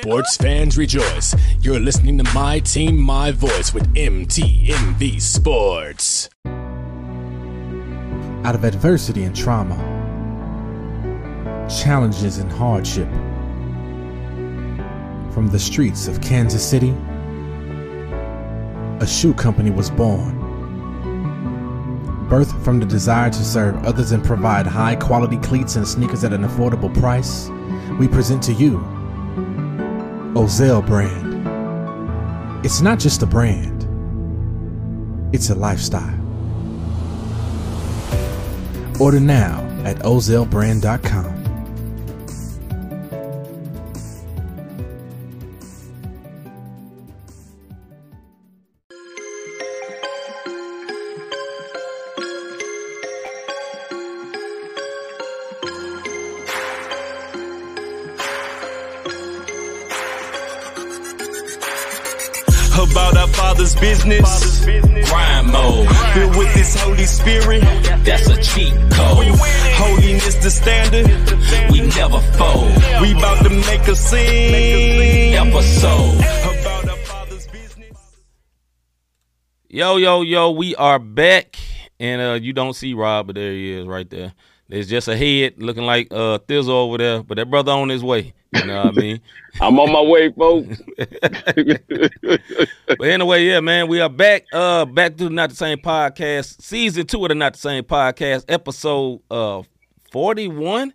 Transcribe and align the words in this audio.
Sports 0.00 0.36
fans 0.36 0.76
rejoice. 0.76 1.36
You're 1.60 1.78
listening 1.78 2.18
to 2.18 2.24
My 2.34 2.58
Team, 2.58 3.00
My 3.00 3.30
Voice 3.30 3.72
with 3.72 3.94
MTMV 3.94 5.20
Sports. 5.20 6.28
Out 8.44 8.56
of 8.56 8.64
adversity 8.64 9.22
and 9.22 9.36
trauma, 9.36 9.76
challenges 11.70 12.38
and 12.38 12.50
hardship, 12.50 13.08
from 15.32 15.48
the 15.52 15.60
streets 15.60 16.08
of 16.08 16.20
Kansas 16.20 16.68
City, 16.68 16.90
a 19.00 19.06
shoe 19.06 19.32
company 19.32 19.70
was 19.70 19.90
born. 19.90 20.40
Birthed 22.28 22.64
from 22.64 22.80
the 22.80 22.86
desire 22.86 23.30
to 23.30 23.44
serve 23.44 23.76
others 23.84 24.10
and 24.10 24.24
provide 24.24 24.66
high 24.66 24.96
quality 24.96 25.36
cleats 25.36 25.76
and 25.76 25.86
sneakers 25.86 26.24
at 26.24 26.32
an 26.32 26.42
affordable 26.42 26.92
price, 26.98 27.48
we 28.00 28.08
present 28.08 28.42
to 28.42 28.52
you 28.52 28.93
Ozell 30.34 30.84
brand. 30.84 31.46
It's 32.66 32.80
not 32.80 32.98
just 32.98 33.22
a 33.22 33.26
brand, 33.26 33.84
it's 35.32 35.50
a 35.50 35.54
lifestyle. 35.54 36.20
Order 39.00 39.20
now 39.20 39.60
at 39.84 39.98
ozellbrand.com. 39.98 41.33
Yo, 79.84 79.96
yo, 79.98 80.22
yo, 80.22 80.50
we 80.50 80.74
are 80.76 80.98
back. 80.98 81.58
And 82.00 82.22
uh 82.22 82.38
you 82.40 82.54
don't 82.54 82.72
see 82.72 82.94
Rob, 82.94 83.26
but 83.26 83.36
there 83.36 83.52
he 83.52 83.72
is 83.74 83.86
right 83.86 84.08
there. 84.08 84.32
There's 84.66 84.88
just 84.88 85.08
a 85.08 85.14
head 85.14 85.62
looking 85.62 85.82
like 85.82 86.08
uh 86.10 86.38
Thizzle 86.38 86.70
over 86.70 86.96
there, 86.96 87.22
but 87.22 87.36
that 87.36 87.50
brother 87.50 87.72
on 87.72 87.90
his 87.90 88.02
way. 88.02 88.32
You 88.54 88.64
know 88.64 88.86
what 88.86 88.96
I 88.96 88.98
mean? 88.98 89.20
I'm 89.60 89.78
on 89.78 89.92
my 89.92 90.00
way, 90.00 90.32
folks. 90.32 90.80
But 92.96 93.08
anyway, 93.08 93.44
yeah, 93.44 93.60
man, 93.60 93.86
we 93.88 94.00
are 94.00 94.08
back. 94.08 94.46
Uh, 94.54 94.86
back 94.86 95.18
to 95.18 95.24
the 95.24 95.30
Not 95.30 95.50
the 95.50 95.56
Same 95.56 95.76
podcast, 95.76 96.62
season 96.62 97.06
two 97.06 97.22
of 97.22 97.28
the 97.28 97.34
Not 97.34 97.52
the 97.52 97.58
Same 97.58 97.84
podcast, 97.84 98.46
episode 98.48 99.20
uh 99.30 99.64
forty 100.10 100.48
one. 100.48 100.94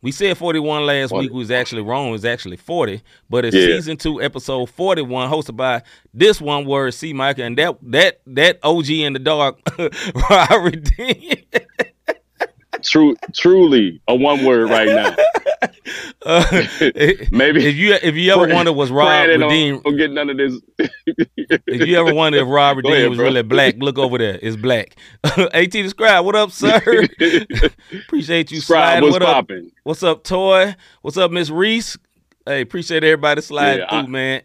We 0.00 0.12
said 0.12 0.38
forty 0.38 0.60
one 0.60 0.86
last 0.86 1.10
40. 1.10 1.26
week. 1.26 1.32
We 1.32 1.38
was 1.40 1.50
actually 1.50 1.82
wrong. 1.82 2.08
It 2.08 2.12
was 2.12 2.24
actually 2.24 2.56
forty, 2.56 3.02
but 3.28 3.44
it's 3.44 3.56
Yeah. 3.56 3.66
season 3.76 3.96
two, 3.96 4.22
episode 4.22 4.70
forty 4.70 5.02
one, 5.02 5.28
hosted 5.30 5.56
by 5.56 5.82
this 6.14 6.40
one 6.40 6.66
word 6.66 6.94
C. 6.94 7.12
Micah, 7.12 7.42
and 7.44 7.58
that 7.58 7.78
that 7.82 8.20
that 8.28 8.58
OG 8.62 8.90
in 8.90 9.12
the 9.14 9.18
dark, 9.18 9.58
Robert 10.30 10.84
Dean. 10.96 11.42
True, 12.82 13.16
truly 13.34 14.00
a 14.06 14.14
one 14.14 14.44
word 14.44 14.70
right 14.70 14.86
now. 14.86 15.16
Uh, 16.26 16.44
Maybe 17.30 17.64
if 17.66 17.76
you 17.76 17.94
if 17.94 18.14
you 18.16 18.32
ever 18.32 18.44
Pray- 18.44 18.54
wonder 18.54 18.72
was 18.72 18.90
Rob 18.90 19.28
Redeem, 19.28 19.80
don't, 19.82 19.96
get 19.96 20.10
none 20.10 20.30
of 20.30 20.36
this. 20.36 20.60
If 21.66 21.86
you 21.86 21.96
ever 21.98 22.12
wonder 22.12 22.38
if 22.40 22.48
Rob 22.48 22.76
Redeem 22.78 22.92
ahead, 22.96 23.08
was 23.10 23.16
bro. 23.18 23.26
really 23.26 23.42
black, 23.42 23.76
look 23.78 23.98
over 23.98 24.18
there. 24.18 24.38
It's 24.42 24.56
black. 24.56 24.96
AT 25.24 25.70
describe. 25.70 26.24
What 26.24 26.34
up, 26.34 26.50
sir? 26.50 26.78
appreciate 28.04 28.50
you 28.50 28.60
Scribe, 28.60 29.00
sliding. 29.00 29.02
what's 29.04 29.12
what 29.14 29.22
up? 29.22 29.28
popping? 29.34 29.70
What's 29.84 30.02
up, 30.02 30.24
Toy? 30.24 30.74
What's 31.02 31.16
up, 31.16 31.30
Miss 31.30 31.50
Reese? 31.50 31.96
Hey, 32.44 32.60
appreciate 32.62 33.04
everybody 33.04 33.40
sliding 33.40 33.80
Yeah, 33.80 33.88
through, 33.90 33.98
I- 34.00 34.06
man. 34.06 34.42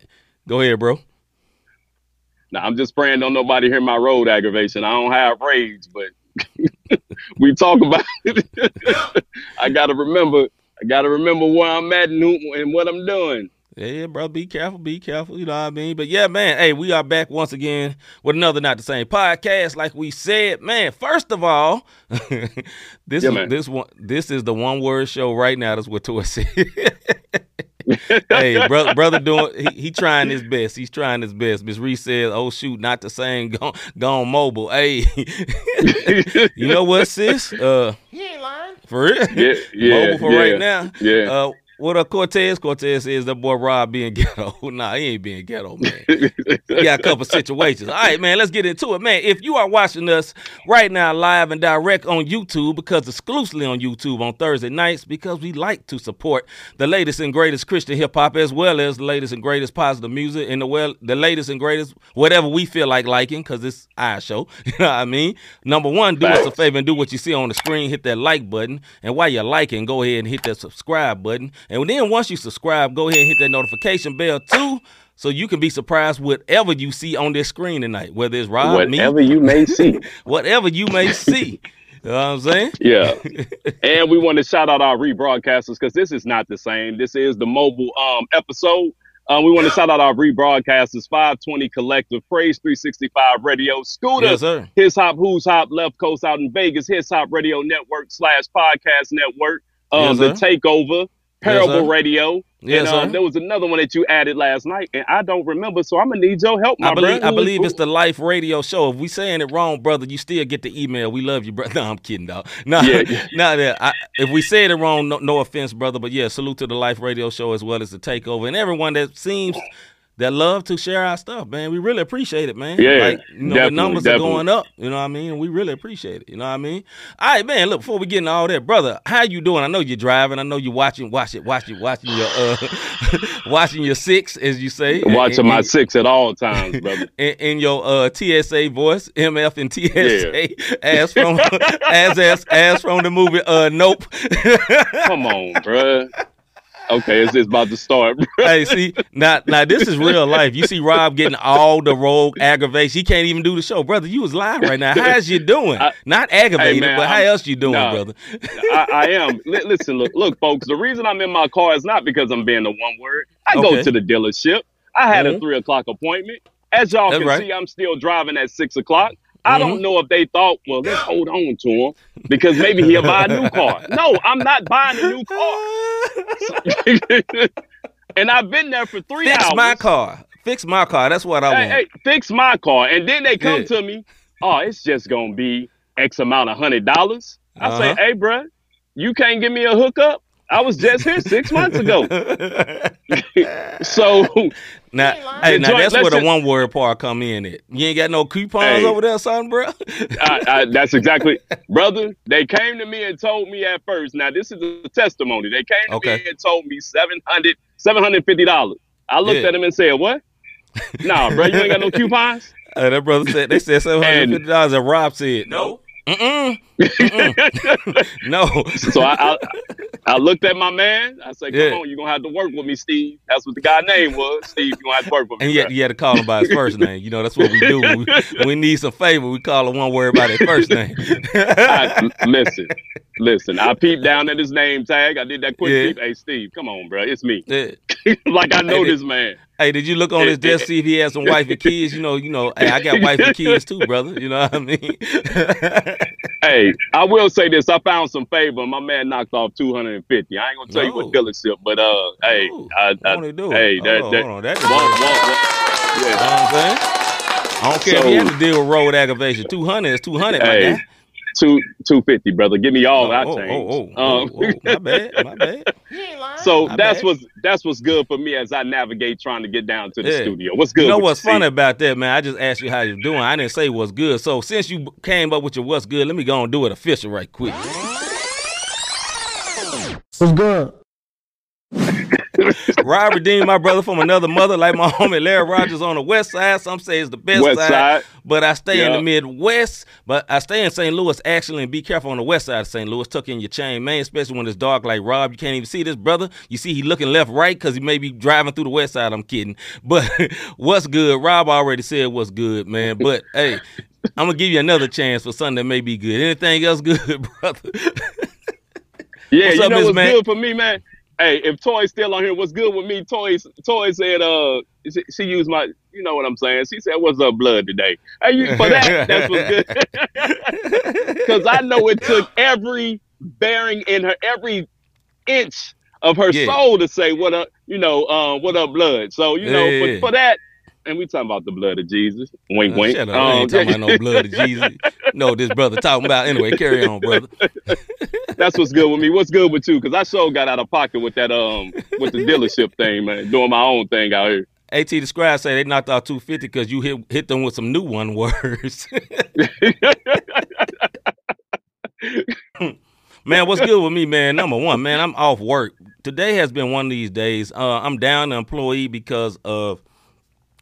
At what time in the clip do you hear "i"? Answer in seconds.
4.84-4.92, 9.60-9.70, 10.82-10.86, 15.68-15.70, 64.94-65.06, 105.10-105.22, 106.92-106.94, 107.34-107.36, 113.82-113.92, 125.02-125.08, 126.52-126.58, 129.64-129.68, 130.38-130.44, 155.82-155.94, 158.72-158.88, 158.92-159.06, 163.48-163.58, 164.98-165.08, 169.46-169.58, 181.44-181.54, 187.60-187.68, 190.54-190.62, 200.22-200.42, 200.48-200.66, 209.10-209.20, 219.04-219.16, 219.34-219.38, 220.06-220.18, 221.26-221.32, 231.36-232.10, 233.60-233.74, 235.18-235.24, 238.54-238.62, 242.70-242.80, 244.56-244.60, 246.92-247.06, 247.70-247.80, 250.38-250.50, 252.78-252.98, 253.06-253.16, 257.64-257.70, 268.52-268.64, 272.16-272.22, 273.20-273.36, 288.44-288.54, 290.30-290.40, 321.48-321.62, 333.16-333.32, 339.96-340.04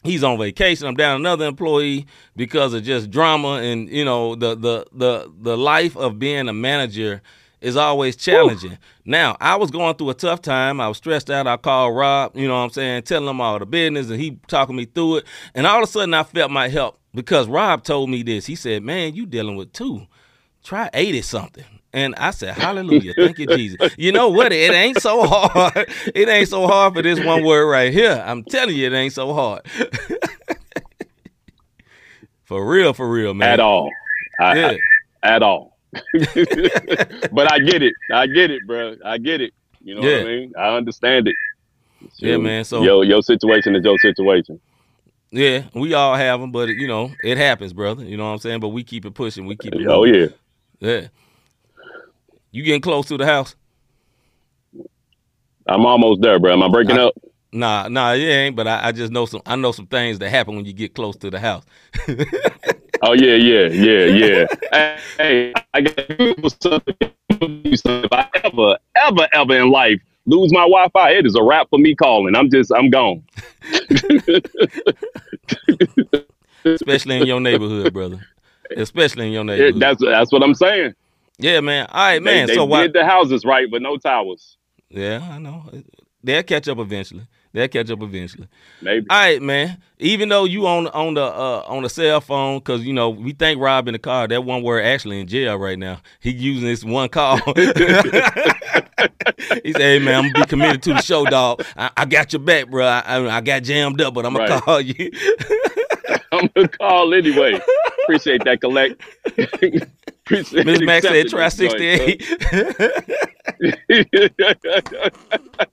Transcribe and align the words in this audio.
he's 0.04 0.24
on 0.24 0.38
vacation. 0.38 0.88
I'm 0.88 0.96
down 0.96 1.20
another 1.20 1.46
employee 1.46 2.06
because 2.36 2.74
of 2.74 2.84
just 2.84 3.10
drama 3.12 3.56
and 3.56 3.90
you 3.90 4.06
know 4.06 4.36
the 4.36 4.56
the 4.56 4.86
the 4.92 5.32
the 5.40 5.58
life 5.58 5.96
of 5.96 6.20
being 6.20 6.48
a 6.48 6.54
manager 6.54 7.22
is 7.62 7.78
always 7.78 8.16
challenging. 8.16 8.78
Now, 9.06 9.38
I 9.40 9.56
was 9.56 9.70
going 9.70 9.96
through 9.96 10.10
a 10.10 10.16
tough 10.16 10.42
time. 10.42 10.82
I 10.82 10.88
was 10.88 10.98
stressed 10.98 11.30
out. 11.30 11.46
I 11.46 11.58
called 11.58 11.96
Rob, 11.96 12.36
you 12.36 12.48
know 12.48 12.56
what 12.56 12.62
I'm 12.62 12.70
saying, 12.72 13.04
telling 13.04 13.30
him 13.30 13.40
all 13.40 13.60
the 13.60 13.68
business 13.68 14.10
and 14.10 14.20
he 14.20 14.40
talking 14.48 14.76
me 14.76 14.86
through 14.86 15.18
it. 15.18 15.26
And 15.54 15.68
all 15.68 15.84
of 15.84 15.88
a 15.88 15.92
sudden 15.92 16.14
I 16.14 16.24
felt 16.24 16.50
my 16.50 16.70
help 16.70 17.00
because 17.14 17.48
Rob 17.48 17.84
told 17.84 18.10
me 18.10 18.24
this. 18.24 18.48
He 18.48 18.56
said, 18.56 18.84
"Man, 18.84 19.14
you 19.14 19.26
dealing 19.26 19.56
with 19.56 19.74
two. 19.74 20.08
Try 20.64 20.90
80 20.94 21.22
something." 21.22 21.81
And 21.94 22.16
I 22.16 22.32
said, 22.32 22.54
Hallelujah. 22.56 23.14
Thank 23.14 23.40
you, 23.40 23.48
Jesus. 23.48 23.94
You 23.98 24.12
know 24.14 24.30
what? 24.30 24.54
It 24.54 24.72
ain't 24.74 25.02
so 25.02 25.24
hard. 25.26 25.90
It 26.16 26.30
ain't 26.30 26.48
so 26.48 26.68
hard 26.68 26.94
for 26.94 27.02
this 27.02 27.20
one 27.24 27.44
word 27.44 27.70
right 27.70 27.92
here. 27.92 28.24
I'm 28.26 28.44
telling 28.44 28.76
you, 28.76 28.88
it 28.88 28.94
ain't 28.94 29.14
so 29.14 29.34
hard. 29.34 29.62
for 32.44 32.66
real, 32.66 32.94
for 32.94 33.10
real, 33.10 33.34
man. 33.34 33.50
At 33.50 33.60
all. 33.60 33.90
I, 34.40 34.56
Yeah. 34.58 34.78
I- 35.24 35.36
at 35.36 35.44
all. 35.44 35.78
but 35.94 37.52
I 37.52 37.60
get 37.60 37.84
it. 37.84 37.94
I 38.12 38.26
get 38.28 38.50
it, 38.50 38.66
bro. 38.66 38.96
I 39.06 39.18
get 39.18 39.42
it. 39.42 39.54
You 39.84 39.96
know 39.96 40.02
Yeah. 40.02 40.20
what 40.20 40.22
I 40.22 40.26
mean? 40.26 40.54
I 40.58 40.76
understand 40.78 41.28
it. 41.28 41.36
Yeah, 42.18 42.38
man. 42.38 42.64
So 42.64 42.82
Yo, 42.82 43.02
your 43.02 43.22
situation 43.22 43.76
is 43.76 43.84
your 43.84 43.98
situation. 44.00 44.60
yeah, 45.32 45.66
we 45.76 45.94
all 45.94 46.16
have 46.16 46.40
them, 46.40 46.52
but 46.52 46.70
you 46.70 46.88
know, 46.88 47.12
it 47.24 47.38
happens, 47.38 47.74
brother. 47.74 48.04
You 48.04 48.18
know 48.18 48.26
what 48.26 48.32
I'm 48.32 48.40
saying? 48.40 48.62
But 48.62 48.70
we 48.70 48.84
keep 48.84 49.06
it 49.06 49.14
pushing. 49.14 49.46
We 49.46 49.56
keep 49.56 49.76
it. 49.76 49.86
Oh 49.88 50.06
moving. 50.06 50.34
yeah. 50.80 50.90
yeah. 50.90 51.08
You 52.52 52.64
getting 52.64 52.82
close 52.82 53.08
to 53.08 53.18
the 53.18 53.26
house? 53.26 53.56
I'm 55.68 55.86
almost 55.86 56.22
there, 56.22 56.40
bro. 56.40 56.54
Am 56.54 56.64
I 56.64 56.70
breaking 56.70 56.98
I- 56.98 57.06
up? 57.06 57.14
Nah, 57.54 57.90
nah, 57.90 58.14
it 58.14 58.20
ain't. 58.22 58.56
But 58.56 58.66
I, 58.68 58.88
I 58.88 58.92
just 58.94 59.12
know 59.12 59.26
some. 59.26 59.42
I 59.46 59.58
know 59.58 59.74
some 59.74 59.86
things 59.88 60.20
that 60.20 60.30
happen 60.30 60.56
when 60.56 60.64
you 60.64 60.72
get 60.72 60.96
close 60.96 61.18
to 61.18 61.30
the 61.30 61.40
house. 61.40 61.64
Oh 63.04 63.14
yeah, 63.14 63.34
yeah, 63.34 63.68
yeah, 63.70 64.06
yeah. 64.06 64.46
hey, 64.72 65.00
hey, 65.18 65.54
I 65.74 65.82
got 65.82 66.62
something. 66.62 66.96
If 67.32 68.12
I 68.12 68.30
ever, 68.44 68.78
ever, 68.96 69.28
ever 69.34 69.58
in 69.60 69.72
life 69.72 70.00
lose 70.28 70.54
my 70.54 70.60
Wi-Fi, 70.60 71.10
it 71.14 71.26
is 71.26 71.34
a 71.36 71.42
wrap 71.42 71.68
for 71.72 71.80
me 71.80 71.96
calling. 71.96 72.36
I'm 72.36 72.52
just, 72.52 72.72
I'm 72.72 72.92
gone. 72.92 73.24
especially 76.64 77.18
in 77.22 77.26
your 77.26 77.40
neighborhood, 77.40 77.92
brother. 77.92 78.20
Especially 78.78 79.26
in 79.26 79.34
your 79.34 79.42
It, 79.42 79.46
neighborhood. 79.46 79.80
that's 79.82 80.04
that's 80.04 80.32
what 80.32 80.44
I'm 80.44 80.54
saying. 80.54 80.94
Yeah, 81.38 81.60
man. 81.60 81.88
All 81.92 82.02
right, 82.02 82.22
man. 82.22 82.48
they, 82.48 82.54
they 82.54 82.58
so 82.58 82.66
why? 82.66 82.84
did 82.84 82.94
the 82.94 83.06
houses 83.06 83.44
right, 83.46 83.70
but 83.70 83.82
no 83.82 83.98
towers. 83.98 84.58
Yeah, 84.90 85.28
I 85.32 85.38
know. 85.40 85.64
they'll 86.24 86.44
catch 86.44 86.68
up 86.68 86.78
eventually. 86.80 87.28
They'll 87.54 87.68
catch 87.68 87.90
up 87.92 88.02
eventually. 88.02 88.48
Maybe. 88.82 89.06
All 89.10 89.18
right, 89.18 89.42
man. 89.42 89.82
Even 90.00 90.30
though 90.30 90.46
you 90.46 90.66
on 90.68 90.88
on 90.88 91.16
the 91.16 91.24
uh, 91.24 91.64
on 91.68 91.84
the 91.84 91.90
cell 91.90 92.22
phone, 92.22 92.60
because 92.60 92.86
you 92.86 92.94
know 92.94 93.10
we 93.10 93.34
think 93.34 93.60
Rob 93.60 93.88
in 93.90 93.94
the 93.94 94.00
car. 94.00 94.28
That 94.28 94.44
one 94.46 94.64
word 94.64 94.84
actually 94.86 95.20
in 95.20 95.28
jail 95.28 95.58
right 95.58 95.78
now. 95.78 96.00
He 96.22 96.32
using 96.32 96.68
this 96.68 96.84
one 96.84 97.10
call. 97.10 97.38
he 97.56 97.66
said, 99.74 99.82
"Hey 99.82 100.00
man, 100.00 100.16
I'm 100.16 100.32
gonna 100.32 100.46
be 100.46 100.50
committed 100.50 100.82
to 100.84 100.94
the 100.94 101.02
show, 101.02 101.26
dog. 101.26 101.64
I, 101.76 101.90
I 101.98 102.06
got 102.06 102.32
your 102.34 102.42
back, 102.42 102.70
bro. 102.70 102.86
I, 102.86 103.00
I, 103.00 103.38
I 103.38 103.42
got 103.42 103.64
jammed 103.64 104.00
up, 104.02 104.14
but 104.14 104.26
I'm 104.26 104.34
gonna 104.34 104.50
Right. 104.50 104.62
call 104.62 104.80
you." 104.82 105.12
I'm 106.32 106.50
gonna 106.56 106.68
call 106.70 107.14
anyway. 107.14 107.60
Appreciate 108.04 108.44
that, 108.46 108.62
collect. 108.62 109.02
Appreciate 110.32 110.66
Miss 110.66 110.82
Max 110.82 111.06
said, 111.06 111.28
"Try 111.30 111.46
this 111.50 111.56
68." 111.56 112.24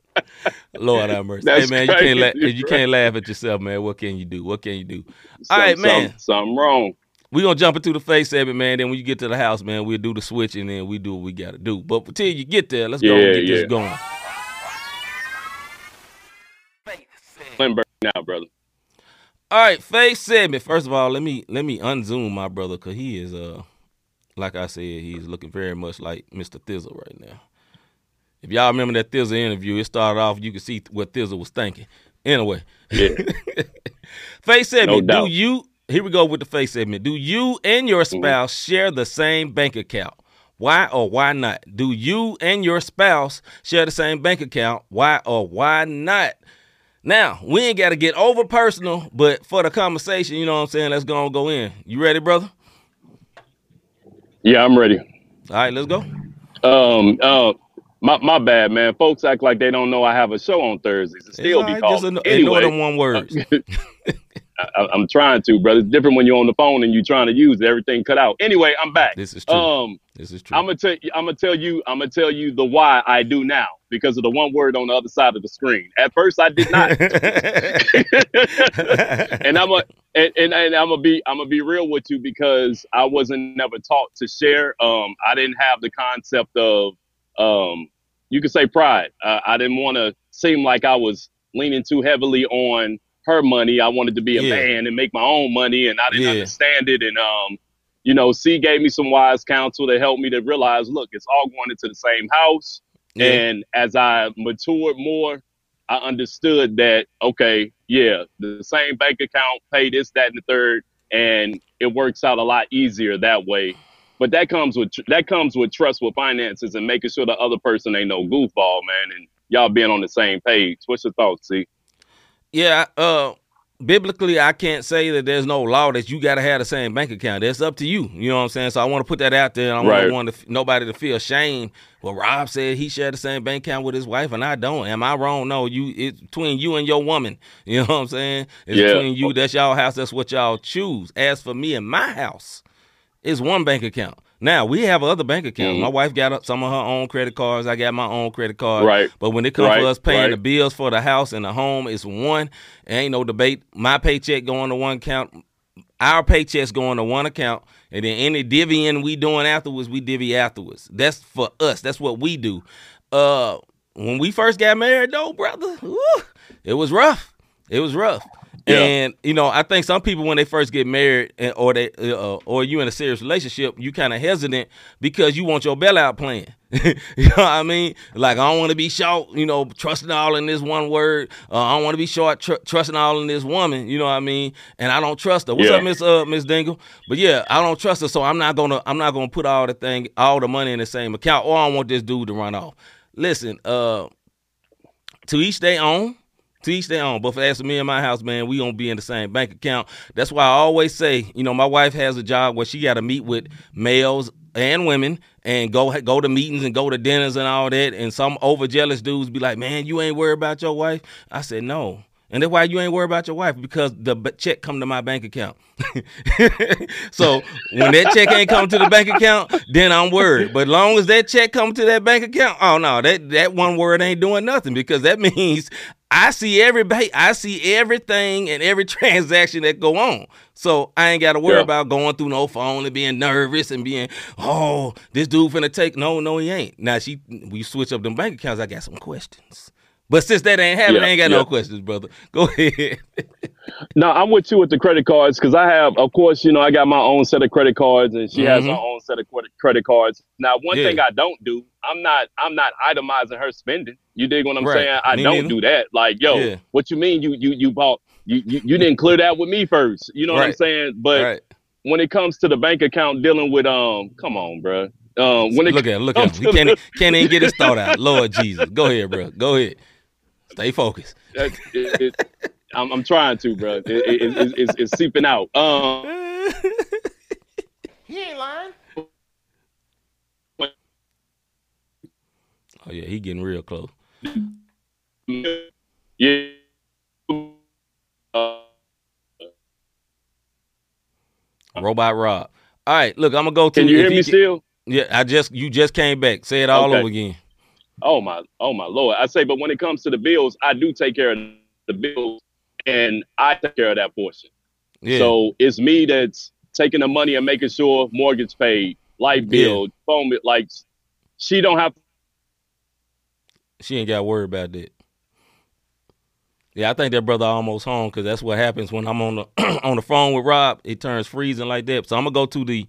Lord 0.79 1.11
have 1.11 1.27
mercy. 1.27 1.43
That's 1.45 1.69
hey 1.69 1.71
man, 1.71 1.87
you 1.89 1.95
can't 1.95 2.19
laugh. 2.19 2.33
crazy, 2.33 2.57
You 2.57 2.65
can't 2.65 2.91
laugh 2.91 3.15
at 3.15 3.29
yourself, 3.29 3.61
man. 3.61 3.83
What 3.83 3.99
can 3.99 4.17
you 4.17 4.25
do? 4.25 4.45
What 4.45 4.63
can 4.63 4.75
you 4.75 4.85
do? 4.85 5.05
son. 5.43 5.61
All 5.61 5.67
right, 5.67 5.79
man. 5.79 6.01
Something, 6.03 6.19
something 6.19 6.57
wrong. 6.57 6.93
We're 7.31 7.43
gonna 7.43 7.55
jump 7.57 7.77
into 7.77 7.93
the 7.93 8.01
face 8.01 8.31
segment, 8.31 8.57
man. 8.59 8.79
Then 8.79 8.89
when 8.89 8.99
you 8.99 9.05
get 9.05 9.19
to 9.21 9.29
the 9.29 9.37
house, 9.37 9.63
man, 9.63 9.85
we'll 9.85 9.99
do 9.99 10.15
the 10.15 10.23
switch 10.23 10.57
and 10.57 10.69
then 10.69 10.87
we 10.87 10.99
do 10.99 11.15
what 11.15 11.23
we 11.23 11.33
gotta 11.33 11.59
do. 11.59 11.83
But 11.83 12.09
until 12.09 12.27
you 12.27 12.45
get 12.45 12.69
there, 12.71 12.89
let's 12.89 13.03
go 13.03 13.15
and 13.15 13.27
Yeah, 13.27 13.33
get 13.41 13.47
this 13.47 13.61
yeah. 13.61 13.67
going. 13.67 13.93
Lindbergh 17.59 17.85
now, 18.03 18.23
brother. 18.23 18.47
All 19.51 19.59
right, 19.61 19.83
face 19.83 20.21
segment. 20.21 20.63
First 20.63 20.87
of 20.87 20.93
all, 20.93 21.11
let 21.11 21.23
me 21.23 21.45
let 21.49 21.65
me 21.65 21.79
unzoom 21.79 22.31
my 22.33 22.49
brother 22.49 22.77
because 22.77 22.95
he 22.95 23.19
is 23.19 23.35
uh 23.35 23.63
like 24.39 24.57
I 24.57 24.67
said, 24.67 24.83
he's 24.83 25.27
looking 25.27 25.51
very 25.51 25.75
much 25.75 26.01
like 26.01 26.27
Mr. 26.33 26.61
Thizzle 26.61 26.97
right 26.97 27.21
now. 27.21 27.41
If 28.43 28.51
y'all 28.51 28.69
remember 28.71 28.95
that 28.95 29.11
Thizzle 29.11 29.37
interview, 29.37 29.77
it 29.77 29.85
started 29.85 30.21
off 30.21 30.39
you 30.41 30.53
could 30.53 30.63
see 30.63 30.83
what 30.91 31.13
Thizzle 31.13 31.39
was 31.39 31.51
thinking. 31.51 31.87
Anyway, 32.25 32.63
Yeah. 32.91 33.09
face 34.43 34.69
segment. 34.69 35.07
No 35.07 35.25
do 35.27 35.31
you 35.31 35.65
here 35.89 36.03
we 36.05 36.11
go 36.11 36.25
with 36.27 36.41
the 36.41 36.47
face 36.47 36.73
segment. 36.73 37.03
Do 37.03 37.15
you 37.17 37.59
and 37.65 37.89
your 37.89 38.03
Mm-hmm. 38.05 38.19
spouse 38.19 38.55
share 38.55 38.91
the 38.91 39.07
same 39.07 39.53
bank 39.53 39.75
account? 39.77 40.15
Why 40.59 40.87
or 40.93 41.09
why 41.09 41.33
not? 41.33 41.65
Do 41.75 41.93
you 41.93 42.37
and 42.41 42.65
your 42.65 42.81
spouse 42.81 43.43
share 43.63 43.85
the 43.87 43.91
same 43.93 44.21
bank 44.21 44.41
account? 44.41 44.83
Why 44.89 45.21
or 45.25 45.47
why 45.49 45.85
not? 45.85 46.35
Now, 47.03 47.41
we 47.45 47.63
ain't 47.63 47.79
got 47.79 47.91
to 47.91 47.97
get 47.97 48.15
over 48.17 48.45
personal, 48.45 49.09
but 49.13 49.47
for 49.47 49.63
the 49.63 49.71
conversation, 49.71 50.37
you 50.37 50.45
know 50.45 50.55
what 50.55 50.61
I'm 50.63 50.67
saying? 50.67 50.91
Let's 50.91 51.05
go 51.05 51.25
and 51.25 51.33
go 51.33 51.49
in. 51.49 51.73
You 51.87 52.03
ready, 52.03 52.19
brother? 52.19 52.51
Yeah, 54.43 54.65
I'm 54.65 54.79
ready. 54.79 54.99
All 55.51 55.57
right, 55.57 55.73
let's 55.73 55.87
go. 55.87 56.05
Um, 56.63 57.19
uh, 57.23 57.53
my 58.01 58.19
my 58.19 58.39
bad, 58.39 58.71
man. 58.71 58.95
Folks 58.95 59.25
act 59.25 59.43
like 59.43 59.59
they 59.59 59.71
don't 59.71 59.91
know 59.91 60.05
I 60.05 60.15
have 60.15 60.33
a 60.33 60.39
show 60.39 60.61
on 60.61 60.79
Thursdays. 60.79 61.27
It 61.29 61.35
still 61.35 61.61
all 61.61 61.75
be 61.75 61.81
called. 61.81 61.95
Just 61.95 62.05
ignore, 62.05 62.23
anyway, 62.25 62.59
ignore 62.59 62.71
them 62.71 62.79
one 62.79 62.97
words. 62.97 63.37
I, 64.59 64.89
I'm 64.93 65.07
trying 65.09 65.43
to, 65.43 65.61
brother. 65.61 65.81
It's 65.81 65.89
different 65.89 66.17
when 66.17 66.27
you're 66.27 66.37
on 66.37 66.47
the 66.47 66.55
phone 66.55 66.83
and 66.83 66.93
you're 66.93 67.05
trying 67.05 67.27
to 67.27 67.33
use 67.33 67.61
it. 67.61 67.67
Everything 67.67 68.05
cut 68.05 68.19
out. 68.19 68.37
Anyway, 68.41 68.75
I'm 68.83 68.93
back. 68.93 69.17
This 69.17 69.35
is 69.35 69.45
true. 69.45 69.57
Um, 69.57 69.99
this 70.15 70.33
is 70.33 70.43
true. 70.43 70.57
I'm 70.57 70.65
gonna 70.65 70.77
tell 70.77 70.97
you. 71.01 71.11
I'm 71.15 71.25
gonna 71.25 71.37
tell 71.37 71.55
you. 71.55 71.83
I'm 71.87 71.99
gonna 71.99 72.11
tell 72.11 72.31
you 72.31 72.53
the 72.53 72.65
why 72.65 73.03
I 73.07 73.23
do 73.23 73.45
now 73.45 73.69
because 73.91 74.17
of 74.17 74.23
the 74.23 74.31
one 74.31 74.53
word 74.53 74.77
on 74.77 74.89
the 74.89 74.95
other 74.95 75.09
side 75.09 75.37
of 75.37 75.43
the 75.43 75.49
screen. 75.49 75.91
At 75.99 76.13
first, 76.13 76.41
I 76.41 76.49
did 76.51 76.71
not. 76.71 76.91
and 79.47 79.59
I'm 79.59 79.71
a 79.71 79.83
and, 80.15 80.33
and, 80.37 80.53
and 80.53 80.75
I'm 80.75 80.89
gonna 80.89 81.01
be 81.01 81.23
I'm 81.27 81.39
gonna 81.39 81.49
be 81.49 81.61
real 81.61 81.89
with 81.89 82.11
you 82.11 82.19
because 82.19 82.85
I 82.93 83.05
wasn't 83.05 83.57
never 83.57 83.79
taught 83.79 84.15
to 84.17 84.29
share. 84.29 84.75
Um, 84.83 85.15
I 85.27 85.35
didn't 85.35 85.57
have 85.59 85.81
the 85.81 85.91
concept 85.91 86.57
of 86.57 86.95
um, 87.39 87.89
you 88.31 88.41
could 88.41 88.51
say 88.51 88.67
pride. 88.67 89.11
Uh, 89.23 89.41
I 89.47 89.57
didn't 89.57 89.77
want 89.77 89.97
to 89.97 90.15
seem 90.31 90.65
like 90.65 90.85
I 90.85 90.97
was 90.97 91.31
leaning 91.55 91.83
too 91.83 92.03
heavily 92.03 92.45
on 92.47 92.99
her 93.29 93.43
money. 93.43 93.81
I 93.81 93.89
wanted 93.89 94.15
to 94.17 94.23
be 94.23 94.39
a 94.39 94.43
Yeah. 94.43 94.57
man 94.57 94.87
and 94.87 94.97
make 94.97 95.13
my 95.13 95.23
own 95.23 95.53
money, 95.53 95.87
and 95.89 96.01
I 96.01 96.11
didn't 96.11 96.25
Yeah. 96.25 96.31
understand 96.33 96.89
it. 96.89 97.03
And 97.03 97.17
um, 97.19 97.59
you 98.05 98.15
know, 98.15 98.33
C 98.33 98.59
gave 98.59 98.81
me 98.81 98.89
some 98.89 99.11
wise 99.11 99.45
counsel 99.45 99.87
that 99.89 100.01
helped 100.01 100.21
me 100.21 100.31
to 100.31 100.41
realize, 100.41 100.89
look, 100.89 101.11
it's 101.13 101.27
all 101.27 101.49
going 101.49 101.71
into 101.71 101.89
the 101.89 101.95
same 101.95 102.29
house. 102.33 102.81
Yeah. 103.15 103.27
And 103.33 103.65
as 103.75 103.95
I 103.95 104.31
matured 104.37 104.97
more, 104.97 105.43
I 105.89 105.97
understood 105.99 106.77
that 106.79 107.07
okay, 107.23 107.71
yeah, 107.89 108.25
the 108.39 108.63
same 108.65 108.97
bank 108.97 109.19
account, 109.21 109.61
pay 109.73 109.91
this, 109.91 110.11
that, 110.13 110.29
and 110.29 110.39
the 110.39 110.43
third, 110.49 110.85
and 111.13 111.61
it 111.81 111.87
works 111.89 112.25
out 112.25 112.39
a 112.39 112.43
lot 112.43 112.67
easier 112.71 113.19
that 113.19 113.47
way. 113.47 113.77
But 114.19 114.31
that 114.33 114.49
comes 114.49 114.77
with 114.77 114.91
that 115.09 115.27
comes 115.27 115.55
with 115.57 115.73
trust 115.73 116.01
with 116.03 116.15
finances 116.15 116.75
and 116.75 116.87
making 116.87 117.11
sure 117.11 117.27
the 117.27 117.37
other 117.37 117.59
person 117.59 117.95
ain't 117.95 118.09
no 118.09 118.25
goofball, 118.25 118.81
man, 118.87 119.17
and 119.17 119.29
y'all 119.49 119.69
being 119.69 119.91
on 119.91 120.01
the 120.01 120.09
same 120.09 120.41
page. 120.41 120.79
What's 120.87 121.05
your 121.05 121.13
thoughts, 121.15 121.49
see? 121.49 121.67
Yeah, 122.53 122.87
uh 122.97 123.35
biblically 123.85 124.41
I 124.41 124.53
can't 124.55 124.85
say 124.85 125.11
that 125.11 125.25
there's 125.25 125.47
no 125.47 125.63
law 125.63 125.93
that 125.93 126.11
you 126.11 126.21
got 126.21 126.35
to 126.35 126.43
have 126.43 126.59
the 126.59 126.65
same 126.65 126.95
bank 126.95 127.11
account. 127.13 127.43
That's 127.43 127.61
up 127.61 127.77
to 127.77 127.87
you. 127.87 128.11
You 128.13 128.31
know 128.31 128.39
what 128.39 128.43
I'm 128.45 128.49
saying? 128.49 128.71
So 128.71 128.81
I 128.81 128.85
want 128.87 129.05
to 129.05 129.09
put 129.09 129.21
that 129.21 129.33
out 129.33 129.55
there. 129.55 129.75
I 129.75 129.83
don't 129.83 130.13
want 130.13 130.35
to, 130.35 130.53
nobody 130.53 130.87
to 130.87 130.93
feel 130.93 131.19
shame. 131.19 131.71
Well, 132.03 132.15
Rob 132.15 132.49
said 132.49 132.77
he 132.77 132.89
shared 132.89 133.15
the 133.15 133.19
same 133.19 133.45
bank 133.45 133.67
account 133.67 133.85
with 133.85 133.95
his 133.95 134.07
wife 134.07 134.33
and 134.33 134.45
I 134.45 134.57
don't. 134.57 134.87
Am 134.87 135.03
I 135.03 135.15
wrong? 135.15 135.47
No, 135.49 135.67
you 135.67 135.93
it's 135.97 136.21
between 136.21 136.59
you 136.59 136.77
and 136.77 136.89
your 136.89 137.03
woman. 137.03 137.39
You 137.67 137.81
know 137.81 137.85
what 137.87 138.01
I'm 138.01 138.09
saying? 138.09 138.47
It's 138.67 138.79
Yeah. 138.79 138.87
between 138.95 139.15
you. 139.15 139.33
That's 139.33 139.53
y'all 139.55 139.75
house. 139.75 139.95
That's 139.95 140.13
what 140.13 140.33
y'all 140.33 140.59
choose. 140.59 141.13
As 141.15 141.43
for 141.43 141.55
me 141.55 141.75
and 141.75 141.89
my 141.89 142.13
house, 142.13 142.63
it's 143.23 143.41
one 143.41 143.63
bank 143.65 143.83
account. 143.83 144.19
Now 144.41 144.65
we 144.65 144.83
have 144.83 145.03
other 145.03 145.25
bank 145.25 145.47
accounts. 145.47 145.77
Mhm. 145.79 145.81
My 145.81 145.89
wife 145.89 146.15
got 146.15 146.33
up 146.33 146.45
some 146.47 146.63
of 146.63 146.71
her 146.71 146.77
own 146.79 147.09
credit 147.09 147.35
cards. 147.35 147.67
I 147.67 147.75
got 147.77 147.93
my 147.95 148.07
own 148.07 148.31
credit 148.31 148.57
card. 148.59 148.85
Right. 148.85 149.11
But 149.19 149.31
when 149.31 149.45
it 149.47 149.55
comes 149.55 149.69
Right, 149.69 149.81
for 149.81 149.87
us 149.89 149.99
paying 149.99 150.21
right. 150.23 150.31
the 150.31 150.37
bills 150.37 150.75
for 150.75 150.91
the 150.91 151.01
house 151.01 151.33
and 151.33 151.45
the 151.45 151.53
home, 151.53 151.89
it's 151.89 152.05
one. 152.05 152.49
Ain't 152.87 153.13
no 153.13 153.25
debate. 153.25 153.63
My 153.75 153.99
paycheck 153.99 154.45
going 154.45 154.71
to 154.71 154.77
one 154.77 154.99
account. 154.99 155.45
Our 156.01 156.23
paychecks 156.23 156.73
going 156.73 156.97
to 156.99 157.03
one 157.03 157.27
account, 157.27 157.65
and 157.91 158.05
then 158.05 158.17
any 158.17 158.45
divvying 158.45 159.03
we 159.03 159.17
doing 159.17 159.47
afterwards, 159.47 159.89
we 159.89 160.01
divvy 160.01 160.37
afterwards. 160.37 160.89
That's 160.93 161.19
for 161.21 161.51
us. 161.59 161.81
That's 161.81 161.99
what 161.99 162.21
we 162.21 162.37
do. 162.37 162.63
Uh, 163.11 163.59
when 163.95 164.19
we 164.19 164.31
first 164.31 164.61
got 164.61 164.79
married, 164.79 165.11
though, 165.11 165.33
brother, 165.33 165.75
whew, 165.79 166.23
it 166.63 166.75
was 166.75 166.93
rough. 166.93 167.35
It 167.69 167.81
was 167.81 167.97
rough. 167.97 168.25
Yeah. 168.69 168.79
And 168.81 169.15
you 169.23 169.35
know, 169.35 169.47
I 169.49 169.63
think 169.63 169.85
some 169.85 170.01
people 170.03 170.25
when 170.25 170.37
they 170.37 170.45
first 170.45 170.73
get 170.73 170.87
married, 170.87 171.33
and, 171.39 171.53
or 171.57 171.73
they, 171.75 171.91
uh, 171.99 172.37
or 172.45 172.65
you 172.65 172.81
in 172.81 172.89
a 172.89 172.93
serious 172.93 173.21
relationship, 173.23 173.75
you 173.79 173.93
kind 173.93 174.13
of 174.13 174.21
hesitant 174.21 174.69
because 175.01 175.37
you 175.37 175.45
want 175.45 175.65
your 175.65 175.77
bailout 175.77 176.17
plan. 176.17 176.47
you 176.71 176.95
know 177.17 177.29
what 177.37 177.39
I 177.39 177.63
mean? 177.63 177.95
Like 178.15 178.37
I 178.37 178.51
don't 178.51 178.59
want 178.59 178.71
to 178.71 178.77
be 178.77 178.91
short, 178.91 179.31
you 179.31 179.47
know, 179.47 179.65
trusting 179.65 180.11
all 180.11 180.37
in 180.37 180.45
this 180.45 180.61
one 180.61 180.91
word. 180.91 181.31
Uh, 181.51 181.57
I 181.63 181.75
don't 181.77 181.85
want 181.85 181.95
to 181.95 181.99
be 181.99 182.05
short 182.07 182.41
tr- 182.41 182.63
trusting 182.67 182.95
all 182.95 183.21
in 183.23 183.27
this 183.27 183.43
woman. 183.43 183.89
You 183.89 183.99
know 183.99 184.05
what 184.05 184.11
I 184.11 184.21
mean? 184.21 184.53
And 184.79 184.93
I 184.93 185.01
don't 185.01 185.19
trust 185.19 185.47
her. 185.49 185.55
What's 185.55 185.71
Yeah. 185.71 185.77
up, 185.77 185.83
Miss 185.83 186.03
uh, 186.03 186.27
Miss 186.27 186.45
Dingle? 186.45 186.79
But 187.09 187.17
yeah, 187.17 187.45
I 187.49 187.63
don't 187.63 187.79
trust 187.81 188.03
her, 188.03 188.09
so 188.09 188.23
I'm 188.23 188.37
not 188.37 188.55
gonna 188.55 188.83
I'm 188.85 188.99
not 188.99 189.13
gonna 189.13 189.29
put 189.31 189.47
all 189.47 189.67
the 189.67 189.73
thing 189.75 190.09
all 190.19 190.41
the 190.41 190.49
money 190.49 190.73
in 190.73 190.79
the 190.79 190.85
same 190.87 191.15
account. 191.15 191.47
Or 191.47 191.57
I 191.57 191.69
want 191.69 191.89
this 191.89 192.03
dude 192.03 192.29
to 192.29 192.35
run 192.35 192.55
off. 192.55 192.75
Listen, 193.17 193.59
uh, 193.65 194.09
to 195.29 195.37
each 195.39 195.61
their 195.61 195.81
own. 195.83 196.17
To 196.63 196.73
each 196.73 196.89
their 196.89 197.05
own. 197.05 197.23
But 197.23 197.35
for 197.35 197.43
as 197.43 197.59
for 197.59 197.65
me 197.65 197.79
and 197.79 197.87
my 197.87 198.01
house, 198.01 198.23
man, 198.23 198.49
we 198.49 198.59
gonna 198.59 198.73
be 198.73 198.91
in 198.91 198.97
the 198.97 199.03
same 199.03 199.33
bank 199.33 199.53
account. 199.53 199.89
That's 200.15 200.33
why 200.33 200.45
I 200.45 200.49
always 200.49 200.93
say, 200.95 201.31
you 201.35 201.45
know, 201.45 201.55
my 201.55 201.67
wife 201.67 201.95
has 201.95 202.17
a 202.17 202.23
job 202.23 202.57
where 202.57 202.67
she 202.67 202.81
got 202.81 202.95
to 202.95 203.03
meet 203.03 203.25
with 203.25 203.47
males 203.75 204.31
and 204.57 204.87
women 204.87 205.21
and 205.45 205.73
go 205.73 205.99
go 206.01 206.21
to 206.21 206.29
meetings 206.29 206.65
and 206.65 206.75
go 206.75 206.91
to 206.91 206.99
dinners 206.99 207.37
and 207.37 207.47
all 207.47 207.71
that. 207.71 207.95
And 207.95 208.13
some 208.13 208.39
over 208.43 208.67
jealous 208.67 209.01
dudes 209.01 209.31
be 209.31 209.39
like, 209.39 209.57
"Man, 209.57 209.87
you 209.87 210.01
ain't 210.01 210.17
worried 210.17 210.35
about 210.35 210.61
your 210.61 210.77
wife." 210.77 211.03
I 211.31 211.43
said, 211.43 211.63
"No." 211.63 212.03
And 212.31 212.43
that's 212.43 212.51
why 212.51 212.65
you 212.65 212.79
ain't 212.79 212.93
worried 212.93 213.07
about 213.07 213.27
your 213.27 213.37
wife 213.37 213.57
because 213.59 213.93
the 213.97 214.15
check 214.37 214.61
come 214.61 214.81
to 214.81 214.87
my 214.87 215.01
bank 215.01 215.25
account. 215.25 215.57
so 217.11 217.41
when 217.73 217.93
that 217.93 218.11
check 218.13 218.31
ain't 218.31 218.51
come 218.51 218.69
to 218.69 218.79
the 218.79 218.89
bank 218.91 219.09
account, 219.09 219.55
then 219.73 219.93
I'm 219.93 220.11
worried. 220.11 220.53
But 220.53 220.69
long 220.69 220.99
as 220.99 221.07
that 221.07 221.29
check 221.29 221.53
come 221.53 221.73
to 221.73 221.85
that 221.87 222.05
bank 222.05 222.25
account, 222.25 222.59
oh 222.61 222.77
no, 222.77 223.01
that 223.01 223.31
that 223.31 223.55
one 223.55 223.79
word 223.79 224.03
ain't 224.03 224.21
doing 224.21 224.45
nothing 224.45 224.75
because 224.75 225.03
that 225.03 225.19
means 225.37 225.71
I 226.11 226.31
see 226.31 226.63
every 226.63 226.85
I 227.13 227.33
see 227.33 227.75
everything 227.75 228.49
and 228.49 228.63
every 228.63 228.85
transaction 228.87 229.63
that 229.63 229.81
go 229.81 229.97
on. 229.97 230.27
So 230.55 230.93
I 230.97 231.11
ain't 231.11 231.21
got 231.21 231.35
to 231.35 231.41
worry 231.41 231.57
Yeah. 231.57 231.63
about 231.63 231.89
going 231.89 232.17
through 232.17 232.31
no 232.31 232.47
phone 232.47 232.85
and 232.85 232.95
being 232.95 233.19
nervous 233.19 233.71
and 233.71 233.85
being, 233.85 234.09
oh, 234.39 234.95
this 235.13 235.29
dude 235.29 235.53
finna 235.53 235.73
take. 235.73 235.97
No, 235.97 236.21
no, 236.21 236.39
he 236.39 236.51
ain't. 236.51 236.79
Now 236.79 236.99
she, 236.99 237.21
we 237.51 237.63
switch 237.63 237.93
up 237.93 238.03
them 238.03 238.15
bank 238.15 238.35
accounts. 238.35 238.61
I 238.61 238.67
got 238.67 238.83
some 238.83 238.97
questions. 238.97 239.71
But 240.11 240.25
since 240.25 240.41
that 240.43 240.59
ain't 240.59 240.81
happening, 240.81 241.03
Yeah, 241.03 241.07
I 241.07 241.11
ain't 241.11 241.19
got 241.19 241.31
yeah. 241.31 241.37
no 241.37 241.45
questions, 241.45 241.81
brother. 241.81 242.09
Go 242.33 242.45
ahead. 242.45 242.99
No, 243.95 244.11
I'm 244.11 244.31
with 244.31 244.51
you 244.51 244.59
with 244.59 244.71
the 244.71 244.79
credit 244.79 245.05
cards 245.05 245.39
because 245.39 245.55
I 245.55 245.69
have, 245.69 245.93
of 245.99 246.13
course, 246.15 246.43
you 246.45 246.53
know, 246.53 246.61
I 246.61 246.71
got 246.71 246.89
my 246.89 246.99
own 246.99 247.27
set 247.27 247.43
of 247.43 247.51
credit 247.51 247.77
cards 247.77 248.15
and 248.15 248.31
she 248.33 248.43
has 248.45 248.63
mm-hmm. 248.65 248.71
her 248.71 248.77
own 248.77 249.01
set 249.01 249.19
of 249.19 249.29
credit 249.31 249.51
credit 249.61 249.85
cards. 249.85 250.23
Now, 250.39 250.55
one 250.63 250.77
thing 250.79 250.99
I 250.99 251.11
don't 251.11 251.43
do, 251.45 251.65
I'm 251.89 252.03
not, 252.03 252.29
I'm 252.39 252.55
not 252.55 252.73
itemizing 252.87 253.39
her 253.39 253.51
spending. 253.53 253.97
You 254.15 254.27
dig 254.29 254.45
what 254.47 254.57
I'm 254.57 254.65
Right. 254.67 254.85
saying? 254.85 255.01
I 255.05 255.17
Me 255.17 255.23
don't 255.23 255.35
neither. 255.35 255.49
do 255.49 255.61
that. 255.63 255.87
Like, 255.93 256.21
yo, 256.21 256.37
Yeah. 256.39 256.57
what 256.73 256.91
you 256.91 256.97
mean? 256.97 257.23
You, 257.23 257.35
you, 257.39 257.51
you 257.51 257.71
bought, 257.71 258.01
you, 258.27 258.43
you, 258.45 258.61
you 258.65 258.79
didn't 258.79 258.97
clear 258.97 259.17
that 259.17 259.39
with 259.39 259.49
me 259.49 259.65
first. 259.67 260.11
You 260.15 260.27
know 260.27 260.35
what 260.35 260.43
I'm 260.45 260.53
saying? 260.53 260.95
But 260.99 261.23
right. 261.23 261.41
when 261.83 262.01
it 262.01 262.11
comes 262.11 262.39
to 262.39 262.49
the 262.49 262.57
bank 262.57 262.83
account 262.83 263.23
dealing 263.23 263.51
with, 263.51 263.67
um, 263.67 264.11
come 264.21 264.37
on, 264.37 264.61
bro. 264.61 264.89
Um, 265.17 265.57
when 265.57 265.67
it 265.67 265.75
look 265.75 265.87
at 265.87 265.95
him, 265.95 266.03
look 266.03 266.17
at 266.17 266.27
comes 266.33 266.39
him. 266.39 266.45
He 266.53 266.53
can't, 266.53 266.79
can't 266.97 267.17
even 267.17 267.31
get 267.31 267.43
his 267.43 267.53
thought 267.57 267.79
out. 267.79 267.99
Lord 267.99 268.33
Jesus. 268.33 268.69
Go 268.71 268.87
ahead, 268.87 269.11
bro. 269.11 269.31
Go 269.31 269.57
ahead. 269.57 269.77
Stay 270.53 270.71
focused. 270.71 271.15
That- 271.35 271.53
it- 271.75 272.01
it- 272.01 272.33
I'm, 272.75 272.93
I'm 272.93 273.03
trying 273.03 273.39
to, 273.39 273.57
bro. 273.57 273.77
It, 273.77 273.89
it, 273.89 274.23
it, 274.23 274.55
it's, 274.59 274.75
it's 274.77 274.97
seeping 274.99 275.25
out. 275.25 275.49
Um, 275.57 276.05
Oh 282.89 282.93
yeah, 282.93 283.05
he 283.05 283.21
getting 283.21 283.43
real 283.43 283.63
close. 283.63 283.89
yeah. 286.19 286.49
Uh, 288.33 288.61
Robot 291.81 292.17
Rob. 292.17 292.51
All 292.87 292.95
right, 292.95 293.17
look, 293.19 293.35
I'm 293.35 293.45
gonna 293.45 293.53
go 293.53 293.69
to. 293.69 293.81
can 293.81 293.89
you 293.89 293.99
hear 293.99 294.09
me 294.11 294.17
can- 294.17 294.25
still? 294.25 294.65
Yeah, 294.87 295.05
I 295.11 295.25
just 295.25 295.53
you 295.53 295.69
just 295.69 295.93
came 295.93 296.19
back. 296.19 296.47
Say 296.47 296.63
it 296.63 296.71
all 296.71 296.85
Okay. 296.89 296.99
over 296.99 297.09
again. 297.09 297.37
Oh 298.01 298.21
my, 298.23 298.43
oh 298.59 298.73
my 298.73 298.87
lord! 298.87 299.17
I 299.19 299.27
say, 299.27 299.45
but 299.45 299.59
when 299.59 299.71
it 299.71 299.79
comes 299.79 300.03
to 300.05 300.11
the 300.11 300.17
bills, 300.17 300.57
I 300.63 300.73
do 300.73 300.93
take 300.95 301.15
care 301.15 301.33
of 301.33 301.39
the 301.87 301.93
bills, 301.93 302.41
and 302.87 303.23
I 303.37 303.55
take 303.57 303.77
care 303.77 303.91
of 303.91 303.97
that 303.97 304.15
portion. 304.15 304.49
Yeah. 305.03 305.19
So 305.19 305.55
it's 305.59 305.79
me 305.79 306.07
that's 306.07 306.53
taking 306.73 307.01
the 307.01 307.09
money 307.09 307.35
and 307.35 307.45
making 307.45 307.69
sure 307.69 308.09
mortgage 308.13 308.57
paid, 308.57 308.97
light 309.19 309.49
bill, 309.49 309.89
phone 310.07 310.31
bill. 310.31 310.39
Like 310.43 310.71
she 311.37 311.61
don't 311.61 311.79
have. 311.79 311.93
She 313.81 313.97
ain't 313.97 314.09
got 314.09 314.19
to 314.19 314.23
worry 314.23 314.45
about 314.45 314.73
that. 314.73 314.93
Yeah, 316.75 316.91
I 316.91 316.95
think 316.95 317.13
that 317.13 317.23
brother 317.23 317.45
almost 317.45 317.85
home 317.85 318.09
because 318.09 318.25
that's 318.25 318.43
what 318.43 318.57
happens 318.59 318.93
when 318.93 319.09
I'm 319.09 319.21
on 319.21 319.35
the 319.37 319.81
on 319.83 319.97
the 319.97 320.03
phone 320.03 320.33
with 320.35 320.45
Rob. 320.45 320.81
It 320.85 321.01
turns 321.01 321.27
freezing 321.27 321.67
like 321.67 321.87
that. 321.87 322.09
So 322.09 322.17
I'm 322.17 322.23
gonna 322.25 322.35
go 322.35 322.47
to 322.47 322.65
the 322.65 322.87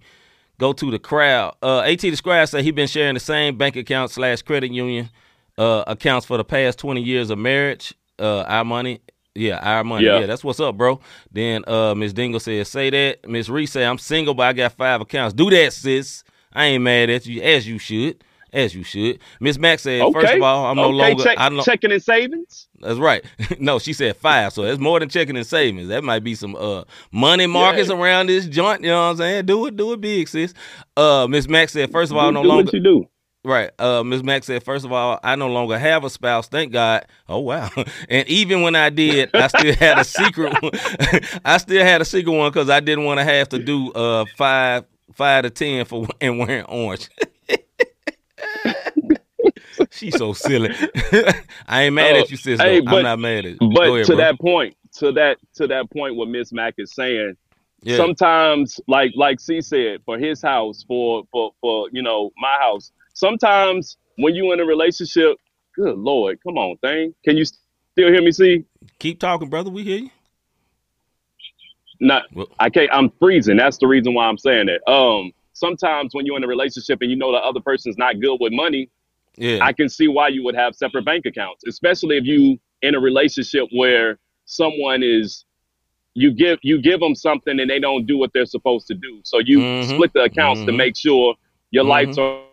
go 0.58 0.72
to 0.72 0.90
the 0.90 0.98
crowd. 0.98 1.56
Uh, 1.62 1.80
At 1.80 1.98
the 1.98 2.14
Scribe 2.14 2.46
said 2.48 2.62
he 2.62 2.70
been 2.70 2.86
sharing 2.86 3.14
the 3.14 3.20
same 3.20 3.56
bank 3.58 3.74
account 3.76 4.12
slash 4.12 4.42
credit 4.42 4.70
union 4.70 5.10
uh, 5.58 5.82
accounts 5.86 6.26
for 6.26 6.36
the 6.36 6.44
past 6.44 6.78
20 6.78 7.02
years 7.02 7.30
of 7.30 7.38
marriage. 7.38 7.94
Uh, 8.18 8.42
our 8.42 8.64
money. 8.64 9.00
Yeah, 9.34 9.58
our 9.58 9.82
money. 9.82 10.04
Yeah. 10.06 10.20
Yeah. 10.20 10.26
that's 10.26 10.44
what's 10.44 10.60
up, 10.60 10.76
bro. 10.76 11.00
Then 11.32 11.64
uh, 11.66 11.94
Miss 11.96 12.12
Dingle 12.12 12.40
said, 12.40 12.66
"Say 12.66 12.90
that." 12.90 13.28
Miss 13.28 13.48
Reese 13.48 13.72
said, 13.72 13.84
"I'm 13.84 13.98
single, 13.98 14.34
but 14.34 14.42
I 14.44 14.52
got 14.52 14.72
five 14.72 15.00
accounts. 15.00 15.34
Do 15.34 15.50
that, 15.50 15.72
sis. 15.72 16.22
I 16.52 16.66
ain't 16.66 16.82
mad 16.84 17.10
at 17.10 17.26
you, 17.26 17.40
as 17.42 17.66
you 17.66 17.78
should, 17.78 18.22
as 18.52 18.74
you 18.74 18.82
should." 18.82 19.18
Miss 19.40 19.58
Max 19.58 19.82
said, 19.82 20.00
Okay. 20.02 20.20
first 20.20 20.32
of 20.34 20.42
all, 20.42 20.66
I'm 20.66 20.76
no 20.76 20.90
longer. 20.90 21.22
check, 21.24 21.36
I 21.38 21.48
no, 21.48 21.62
checking 21.62 21.90
in 21.90 22.00
savings. 22.00 22.68
that's 22.80 22.98
right. 22.98 23.24
no, 23.58 23.78
she 23.78 23.92
said 23.92 24.16
five, 24.16 24.52
so 24.52 24.62
that's 24.62 24.78
more 24.78 25.00
than 25.00 25.08
checking 25.08 25.36
and 25.36 25.46
savings. 25.46 25.88
That 25.88 26.04
might 26.04 26.24
be 26.24 26.34
some 26.34 26.56
uh 26.56 26.84
money 27.12 27.46
markets 27.46 27.88
Yeah. 27.88 27.96
around 27.96 28.26
this 28.28 28.46
joint. 28.46 28.82
You 28.82 28.88
know 28.88 28.98
what 29.06 29.10
I'm 29.10 29.16
saying? 29.16 29.46
Do 29.46 29.66
it, 29.66 29.76
do 29.76 29.92
it 29.92 30.00
big, 30.00 30.28
sis. 30.28 30.54
Uh, 30.96 31.26
Miss 31.28 31.48
Max 31.48 31.72
said, 31.72 31.90
first 31.90 32.10
of 32.12 32.16
all, 32.18 32.28
do, 32.28 32.34
no 32.34 32.42
do 32.42 32.48
longer 32.48 32.64
what 32.64 32.74
you 32.74 32.80
do. 32.82 33.08
right. 33.44 33.70
Uh, 33.78 34.02
Miss 34.04 34.22
Max 34.22 34.46
said, 34.46 34.62
first 34.62 34.84
of 34.84 34.92
all, 34.92 35.18
I 35.22 35.34
no 35.36 35.48
longer 35.48 35.78
have 35.78 36.04
a 36.04 36.10
spouse. 36.10 36.48
Thank 36.48 36.72
God. 36.72 37.06
Oh 37.28 37.38
wow. 37.40 37.70
and 38.08 38.28
even 38.28 38.62
when 38.62 38.74
I 38.76 38.90
did, 38.90 39.30
I 39.34 39.46
still 39.46 39.74
had 39.74 39.98
a 39.98 40.04
secret. 40.04 40.52
one. 40.62 40.72
I 41.44 41.56
still 41.58 41.82
had 41.84 42.00
a 42.02 42.04
secret 42.04 42.32
one 42.32 42.50
because 42.50 42.68
I 42.70 42.80
didn't 42.80 43.04
want 43.04 43.18
to 43.18 43.24
have 43.24 43.48
to 43.50 43.58
do 43.58 43.92
uh 43.92 44.24
five 44.36 44.84
five 45.14 45.42
to 45.44 45.50
ten 45.50 45.84
for 45.86 46.06
and 46.20 46.38
wearing 46.38 46.64
orange. 46.66 47.08
She's 49.90 50.16
so 50.16 50.32
silly. 50.32 50.70
I 51.68 51.82
ain't 51.82 51.94
mad 51.94 52.16
Oh, 52.16 52.20
at 52.20 52.30
you, 52.30 52.36
sis. 52.36 52.60
hey, 52.60 52.80
but- 52.80 52.94
I'm 52.96 53.02
not 53.02 53.18
mad 53.18 53.44
at 53.46 53.52
you. 53.60 53.70
But 53.74 53.88
ahead, 53.88 54.06
to 54.06 54.12
bro. 54.12 54.16
that 54.16 54.38
point, 54.40 54.76
to 54.98 55.12
that 55.12 55.38
to 55.54 55.66
that 55.68 55.90
point, 55.90 56.16
what 56.16 56.28
Miss 56.28 56.52
Mack 56.52 56.74
is 56.78 56.92
saying, 56.94 57.36
yeah. 57.82 57.96
sometimes, 57.96 58.80
like 58.88 59.12
like 59.16 59.40
C 59.40 59.60
said, 59.60 60.00
for 60.04 60.18
his 60.18 60.42
house, 60.42 60.84
for 60.86 61.24
for 61.30 61.52
for 61.60 61.88
you 61.92 62.02
know 62.02 62.30
my 62.36 62.56
house, 62.60 62.90
sometimes 63.14 63.96
when 64.16 64.34
you 64.34 64.52
in 64.52 64.60
a 64.60 64.64
relationship, 64.64 65.36
good 65.74 65.96
lord, 65.96 66.38
come 66.42 66.58
on, 66.58 66.76
thing, 66.78 67.14
can 67.24 67.36
you 67.36 67.44
still 67.44 67.58
hear 68.12 68.20
me? 68.22 68.32
See, 68.32 68.64
Keep 68.98 69.20
talking, 69.20 69.48
brother. 69.48 69.70
We 69.70 69.84
hear 69.84 69.98
you. 69.98 70.10
not 72.00 72.24
Well- 72.34 72.48
I 72.58 72.70
can't. 72.70 72.90
I'm 72.92 73.10
freezing. 73.20 73.56
That's 73.56 73.78
the 73.78 73.86
reason 73.86 74.14
why 74.14 74.26
I'm 74.26 74.38
saying 74.38 74.66
that. 74.66 74.90
Um, 74.90 75.32
sometimes 75.52 76.14
when 76.14 76.26
you're 76.26 76.36
in 76.36 76.44
a 76.44 76.48
relationship 76.48 76.98
and 77.02 77.10
you 77.10 77.16
know 77.16 77.30
the 77.32 77.38
other 77.38 77.60
person's 77.60 77.98
not 77.98 78.20
good 78.20 78.38
with 78.40 78.52
money, 78.52 78.88
Yeah. 79.40 79.58
I 79.62 79.72
can 79.72 79.88
see 79.88 80.06
why 80.06 80.28
you 80.28 80.44
would 80.44 80.54
have 80.54 80.74
separate 80.76 81.04
bank 81.06 81.24
accounts, 81.24 81.64
especially 81.66 82.18
if 82.18 82.24
you 82.24 82.60
in 82.82 82.94
a 82.94 83.00
relationship 83.00 83.68
where 83.72 84.18
someone 84.44 85.02
is 85.02 85.46
you 86.14 86.30
give 86.30 86.58
you 86.62 86.80
give 86.80 87.00
them 87.00 87.14
something 87.14 87.58
and 87.58 87.70
they 87.70 87.78
don't 87.80 88.04
do 88.06 88.18
what 88.18 88.32
they're 88.34 88.44
supposed 88.44 88.86
to 88.88 88.94
do. 88.94 89.20
So 89.24 89.38
you 89.38 89.60
Mhm. 89.60 89.88
split 89.88 90.12
the 90.12 90.24
accounts 90.24 90.60
to 90.66 90.72
Mhm. 90.72 90.76
make 90.76 90.96
sure 90.96 91.34
your 91.70 91.84
Mhm. 91.84 91.88
lights 91.88 92.18
are 92.18 92.44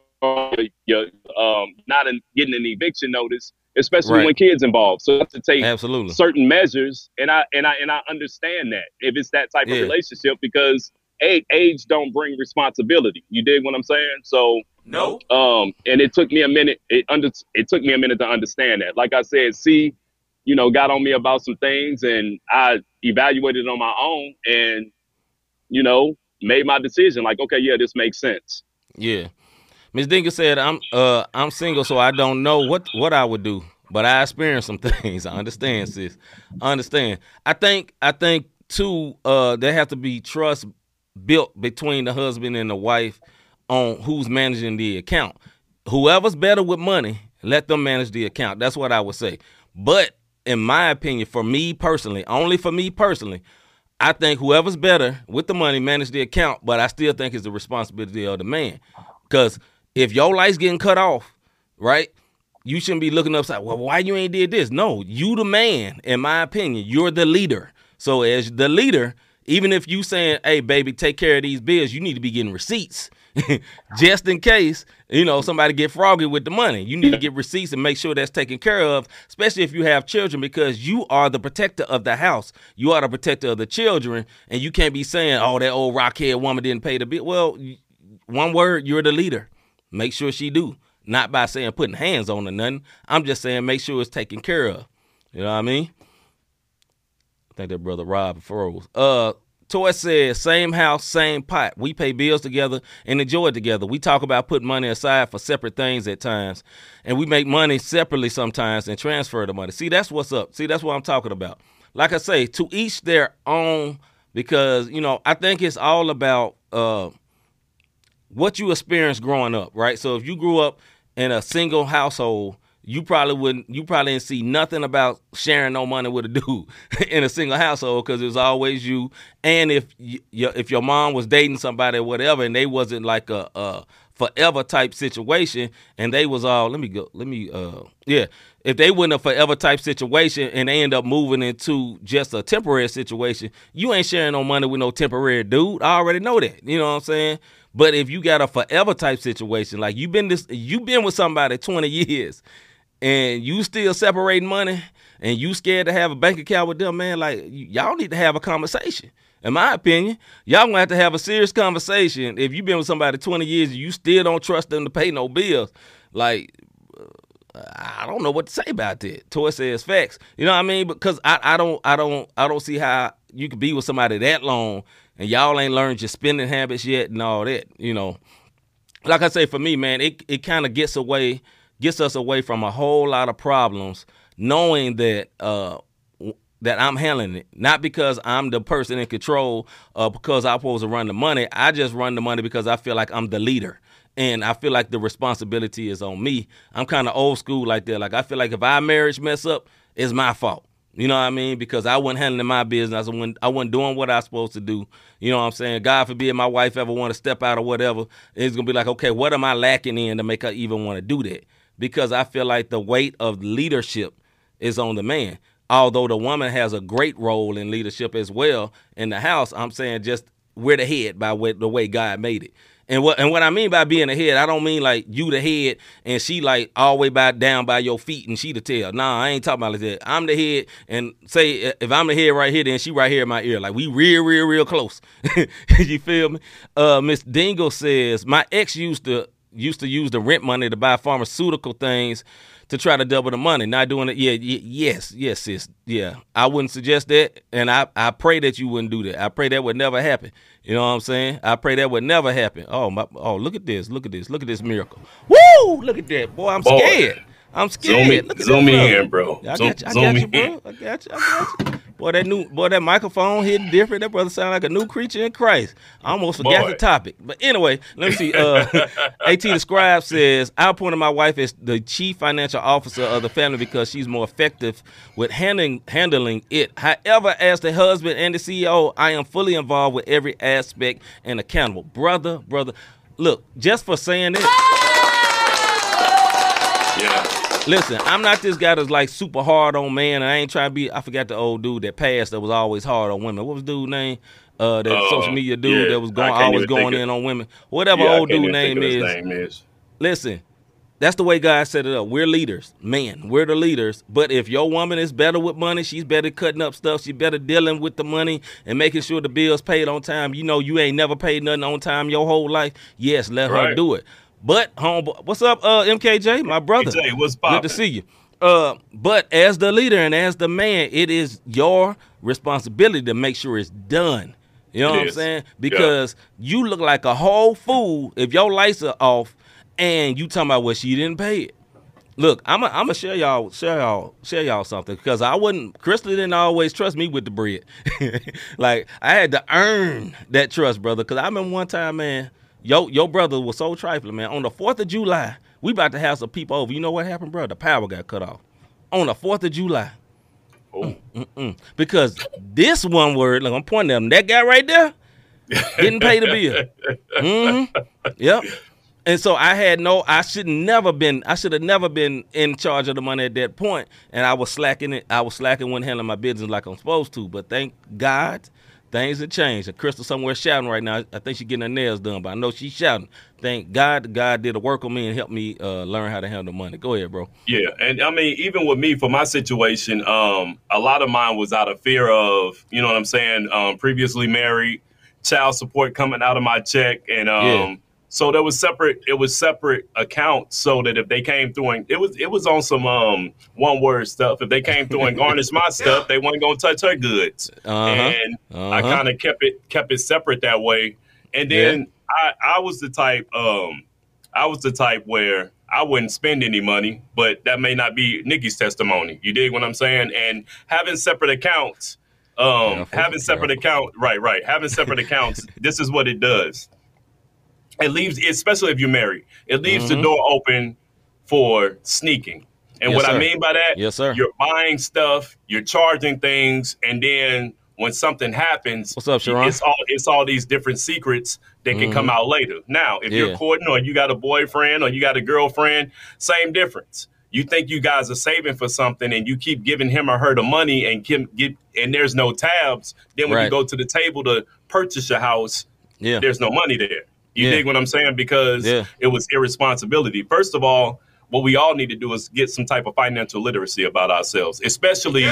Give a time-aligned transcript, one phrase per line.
[0.88, 4.26] you're um, not in, getting an eviction notice, especially Right.
[4.26, 5.04] when kids involved.
[5.04, 6.14] So you have to take Absolutely.
[6.14, 9.76] certain measures, and I and I and I understand that if it's that type Yeah.
[9.76, 13.24] of relationship because age, age don't bring responsibility.
[13.30, 14.20] You dig what I'm saying?
[14.24, 15.20] So No.
[15.30, 16.80] um, and it took me a minute.
[16.90, 18.96] It under it took me a minute to understand that.
[18.96, 19.94] Like I said, C,
[20.46, 24.34] you know, got on me about some things, and I evaluated it on my own,
[24.46, 24.92] and
[25.70, 27.24] you know, made my decision.
[27.24, 28.64] Like, okay, yeah, this makes sense.
[28.96, 29.28] Yeah.
[29.94, 33.44] Miss Dingle said, "I'm uh I'm single, so I don't know what what I would
[33.44, 35.26] do, but I experienced some things.
[35.26, 36.18] I understand, sis.
[36.62, 37.20] I understand.
[37.46, 39.18] I think I think too.
[39.26, 40.66] Uh, there have to be trust
[41.26, 43.20] built between the husband and the wife
[43.70, 45.38] on who's managing the account.
[45.90, 48.60] Whoever's better with money, let them manage the account.
[48.60, 49.40] That's what I would say.
[49.76, 53.42] But in my opinion, for me personally, only for me personally,
[54.00, 57.44] I think whoever's better with the money manage the account, but I still think it's
[57.44, 58.80] the responsibility of the man.
[59.24, 59.60] Because
[59.96, 61.34] if your lights getting cut off,
[61.78, 62.10] right,
[62.64, 63.64] you shouldn't be looking upside.
[63.64, 64.70] Well, why you ain't did this?
[64.70, 66.00] No, you the man.
[66.04, 67.72] In my opinion, you're the leader.
[67.98, 71.94] So as the leader, even if you saying, "Hey, baby, take care of these bills,"
[71.94, 73.10] you need to be getting receipts,
[73.98, 76.84] just in case you know somebody get froggy with the money.
[76.84, 79.84] You need to get receipts and make sure that's taken care of, especially if you
[79.86, 82.54] have children, because you are the protector of the house.
[82.76, 85.96] You are the protector of the children, and you can't be saying, "Oh, that old
[85.96, 87.58] rockhead woman didn't pay the bill." Well,
[88.26, 89.50] one word, you're the leader.
[89.92, 90.76] Make sure she do.
[91.06, 92.84] Not by saying putting hands on or nothing.
[93.08, 94.86] I'm just saying make sure it's taken care of.
[95.32, 95.92] You know what I mean?
[97.52, 98.88] I think that brother Rob froze.
[98.94, 99.34] Uh
[99.70, 101.74] Toy says, same house, same pot.
[101.78, 103.86] We pay bills together and enjoy it together.
[103.86, 106.64] We talk about putting money aside for separate things at times.
[107.04, 109.72] And we make money separately sometimes and transfer the money.
[109.72, 110.56] See, that's what's up.
[110.56, 111.60] See, that's what I'm talking about.
[111.94, 114.00] Like I say, to each their own,
[114.34, 117.10] because, you know, I think it's all about uh
[118.30, 119.98] what you experienced growing up, right?
[119.98, 120.80] So if you grew up
[121.16, 122.58] in a single household,
[122.90, 126.66] you probably wouldn't you probably didn't see nothing about sharing no money with a dude
[127.10, 129.12] in a single household because it was always you.
[129.44, 133.30] And if you, if your mom was dating somebody or whatever and they wasn't like
[133.30, 137.82] a, a forever type situation and they was all let me go let me uh
[138.06, 138.28] yeah.
[138.64, 142.42] If they wasn't a forever type situation and they end up moving into just a
[142.42, 145.84] temporary situation you ain't sharing no money with no temporary dude.
[145.84, 146.64] I already know that.
[146.64, 147.40] You know what i'm saying?
[147.76, 151.16] But if you got a forever type situation like you've been this you've been with
[151.16, 152.42] somebody 20 years
[153.02, 154.82] and you still separating money
[155.20, 158.18] and you scared to have a bank account with them, man, like y'all need to
[158.18, 159.12] have a conversation.
[159.44, 162.38] In my opinion, y'all gonna have to have a serious conversation.
[162.38, 165.12] If you've been with somebody 20 years and you still don't trust them to pay
[165.12, 165.72] no bills,
[166.12, 166.52] like
[167.54, 169.30] uh, I don't know what to say about that.
[169.30, 170.18] Toy says facts.
[170.38, 170.88] You know what I mean?
[170.88, 174.18] Because I, I don't I don't I don't see how you could be with somebody
[174.18, 174.84] that long
[175.20, 177.68] and y'all ain't learned your spending habits yet and all that.
[177.78, 178.18] You know,
[179.06, 181.42] like I say for me, man, it it kind of gets away
[181.82, 184.06] gets us away from a whole lot of problems,
[184.38, 185.78] knowing that uh
[186.62, 190.82] that I'm handling it, not because I'm the person in control, uh, because I'm supposed
[190.82, 191.48] to run the money.
[191.52, 193.80] I just run the money because I feel like I'm the leader
[194.18, 196.48] and I feel like the responsibility is on me.
[196.74, 198.00] I'm kind of old school like that.
[198.00, 200.66] Like I feel like if our marriage mess up, it's my fault.
[200.94, 201.60] You know what I mean?
[201.60, 203.08] Because I wasn't handling my business.
[203.08, 204.88] I wasn't, I wasn't doing what I was supposed to do.
[205.20, 205.84] You know what I'm saying?
[205.84, 208.06] God forbid my wife ever want to step out or whatever.
[208.34, 210.98] It's gonna be like, okay, what am I lacking in to make her even want
[210.98, 211.46] to do that?
[211.80, 214.20] Because I feel like the weight of leadership
[214.60, 215.38] is on the man.
[215.70, 219.72] Although the woman has a great role in leadership as well in the house, I'm
[219.72, 222.54] saying just we're the head by the way God made it.
[222.90, 225.30] And what and what I mean by being the head, I don't mean like you
[225.30, 228.54] the head and she like all the way by down by your feet and she
[228.54, 228.94] the tail.
[228.94, 230.10] Nah, I ain't talking about like that.
[230.10, 233.24] I'm the head and say if I'm the head right here, then she right here
[233.24, 233.60] in my ear.
[233.60, 235.02] Like we real, real, real close.
[235.80, 236.40] you feel me?
[236.78, 240.76] Uh Miss Dingle says, my ex used to used to use the rent money to
[240.78, 242.24] buy pharmaceutical things
[242.70, 243.66] to try to double the money.
[243.66, 244.18] Not doing it.
[244.18, 245.68] Yeah, y- yes, yes, sis.
[245.86, 249.22] Yeah, I wouldn't suggest that, and I I pray that you wouldn't do that.
[249.22, 250.32] I pray that would never happen.
[250.64, 251.40] You know what I'm saying?
[251.44, 252.66] I pray that would never happen.
[252.68, 253.08] Oh my!
[253.16, 253.90] Oh, look at this!
[253.90, 254.30] Look at this!
[254.30, 255.02] Look at this miracle!
[255.30, 255.82] Woo!
[255.82, 256.50] Look at that, boy!
[256.50, 256.78] I'm Boy.
[256.80, 257.24] scared.
[257.54, 258.06] I'm scared.
[258.06, 259.42] Zoom in- Look at zoom in, bro.
[259.48, 259.88] I Zoom- got you.
[259.88, 260.62] I got you, bro.
[260.66, 261.12] I got you.
[261.14, 261.80] I got you.
[261.98, 264.02] Boy, that new boy, that microphone hitting different.
[264.02, 265.74] That brother sound like a new creature in Christ.
[266.04, 266.70] I almost forgot Boy.
[266.72, 267.16] the topic.
[267.20, 268.34] But anyway, let me see.
[268.34, 268.66] Uh,
[269.26, 273.30] At the scribe says, I appointed my wife as the chief financial officer of the
[273.30, 274.84] family because she's more effective
[275.16, 276.72] with handling handling it.
[276.78, 281.40] However, as the husband and the CEO, I am fully involved with every aspect and
[281.40, 281.84] accountable.
[281.84, 282.74] Brother, brother,
[283.18, 284.46] look, just for saying it.
[287.00, 287.47] Yeah.
[287.68, 290.22] Listen, I'm not this guy that's like super hard on man.
[290.22, 290.92] And I ain't trying to be.
[290.92, 293.46] I forgot the old dude that passed that was always hard on women.
[293.46, 294.18] What was dude name?
[294.60, 297.48] Uh, that Uh, social media dude yeah, that was going always going in on women.
[297.70, 299.04] Whatever Yeah, old dude name is.
[299.04, 299.64] name is.
[300.00, 300.42] Listen,
[301.00, 302.08] that's the way God set it up.
[302.08, 303.30] We're leaders, man.
[303.30, 304.04] We're the leaders.
[304.10, 307.02] But if your woman is better with money, she's better cutting up stuff.
[307.04, 310.34] She's better dealing with the money and making sure the bills paid on time.
[310.34, 312.74] You know, you ain't never paid nothing on time your whole life.
[312.98, 314.06] Yes, let her do it.
[314.44, 316.92] But homeboy, what's up, uh, MKJ, my brother?
[316.92, 318.04] MKJ, what's Good to see you.
[318.40, 323.36] Uh, but as the leader and as the man, it is your responsibility to make
[323.36, 324.36] sure it's done.
[324.74, 325.16] You know It what I'm is.
[325.16, 325.44] saying?
[325.46, 325.54] Yeah.
[325.60, 329.36] Because you look like a whole fool if your lights are off
[329.80, 331.56] and you talking about what she didn't pay it.
[332.16, 335.80] Look, I'm I'm gonna share y'all share y'all share y'all something because I wouldn't.
[335.80, 337.64] Crystal didn't always trust me with the bread.
[338.58, 341.04] like I had to earn that trust, brother.
[341.04, 342.32] Because I remember one time, man,
[342.68, 344.30] yo your brother was so trifling, man.
[344.30, 346.74] On the Fourth of July, we about to have some people over.
[346.74, 347.48] You know what happened, bro?
[347.48, 348.42] The power got cut off
[348.92, 349.92] on the Fourth of July
[350.74, 351.58] Oh, mm, mm, mm.
[351.78, 354.94] because this one word, like I'm pointing at him, that guy right there
[355.80, 356.98] didn't pay the bill.
[357.74, 358.44] hmm Yep.
[359.06, 362.58] And so I had no, I should never been, I should have never been in
[362.58, 365.06] charge of the money at that point, and I was slacking it.
[365.10, 367.28] I was slacking when handling my business like I'm supposed to.
[367.30, 368.50] But thank God,
[368.92, 369.68] things have changed.
[369.68, 371.04] And Crystal somewhere shouting right now.
[371.14, 373.10] I think she's getting her nails done, but I know she's shouting.
[373.40, 376.28] Thank God, God did a work on me and helped me uh, learn how to
[376.28, 376.78] handle money.
[376.78, 377.30] Go ahead, bro.
[377.46, 381.38] Yeah, and I mean, even with me for my situation, um, a lot of mine
[381.38, 384.82] was out of fear of, you know what I'm saying, um, previously married,
[385.24, 387.76] child support coming out of my check, and um, Yeah.
[388.10, 389.02] So there was separate.
[389.08, 392.46] It was separate accounts, so that if they came through and it was it was
[392.48, 394.42] on some um one word stuff.
[394.42, 397.90] If they came through and garnished my stuff, they weren't gonna touch her goods, Uh-huh.
[397.90, 398.82] and I Uh-huh.
[398.96, 400.96] kind of kept it kept it separate that way.
[401.34, 403.84] And then I I was the type um
[404.34, 408.22] I was the type where I wouldn't spend any money, but that may not be
[408.24, 409.20] Nikki's testimony.
[409.22, 410.12] You dig what I'm saying?
[410.16, 411.98] And having separate accounts,
[412.38, 415.46] um, having separate account, right, right, having separate accounts.
[415.60, 416.70] This is what it does.
[417.82, 420.04] It leaves, especially if you're married, it leaves the Mhm.
[420.04, 420.78] door open
[421.26, 422.46] for sneaking.
[422.82, 424.14] And Yes, what I mean by that, Yes, sir.
[424.14, 429.48] you're buying stuff, you're charging things, and then when something happens, What's up, Sharon?
[429.48, 432.60] it's all it's all these different secrets that can come out later.
[432.68, 433.14] Now, if Mm-hmm.
[433.16, 433.26] Yeah.
[433.28, 437.08] you're courting or you got a boyfriend or you got a girlfriend, same difference.
[437.30, 440.34] You think you guys are saving for something and you keep giving him or her
[440.34, 442.96] the money and give, get and there's no tabs.
[443.18, 443.44] Then when Right.
[443.46, 445.66] you go to the table to purchase your house,
[446.00, 446.20] Yeah.
[446.20, 447.04] there's no money there.
[447.38, 447.56] You Yeah.
[447.58, 448.16] dig what I'm saying?
[448.16, 448.86] Because Yeah.
[449.00, 450.24] it was irresponsibility.
[450.24, 453.42] First of all, what we all need to do is get some type of financial
[453.42, 455.30] literacy about ourselves, especially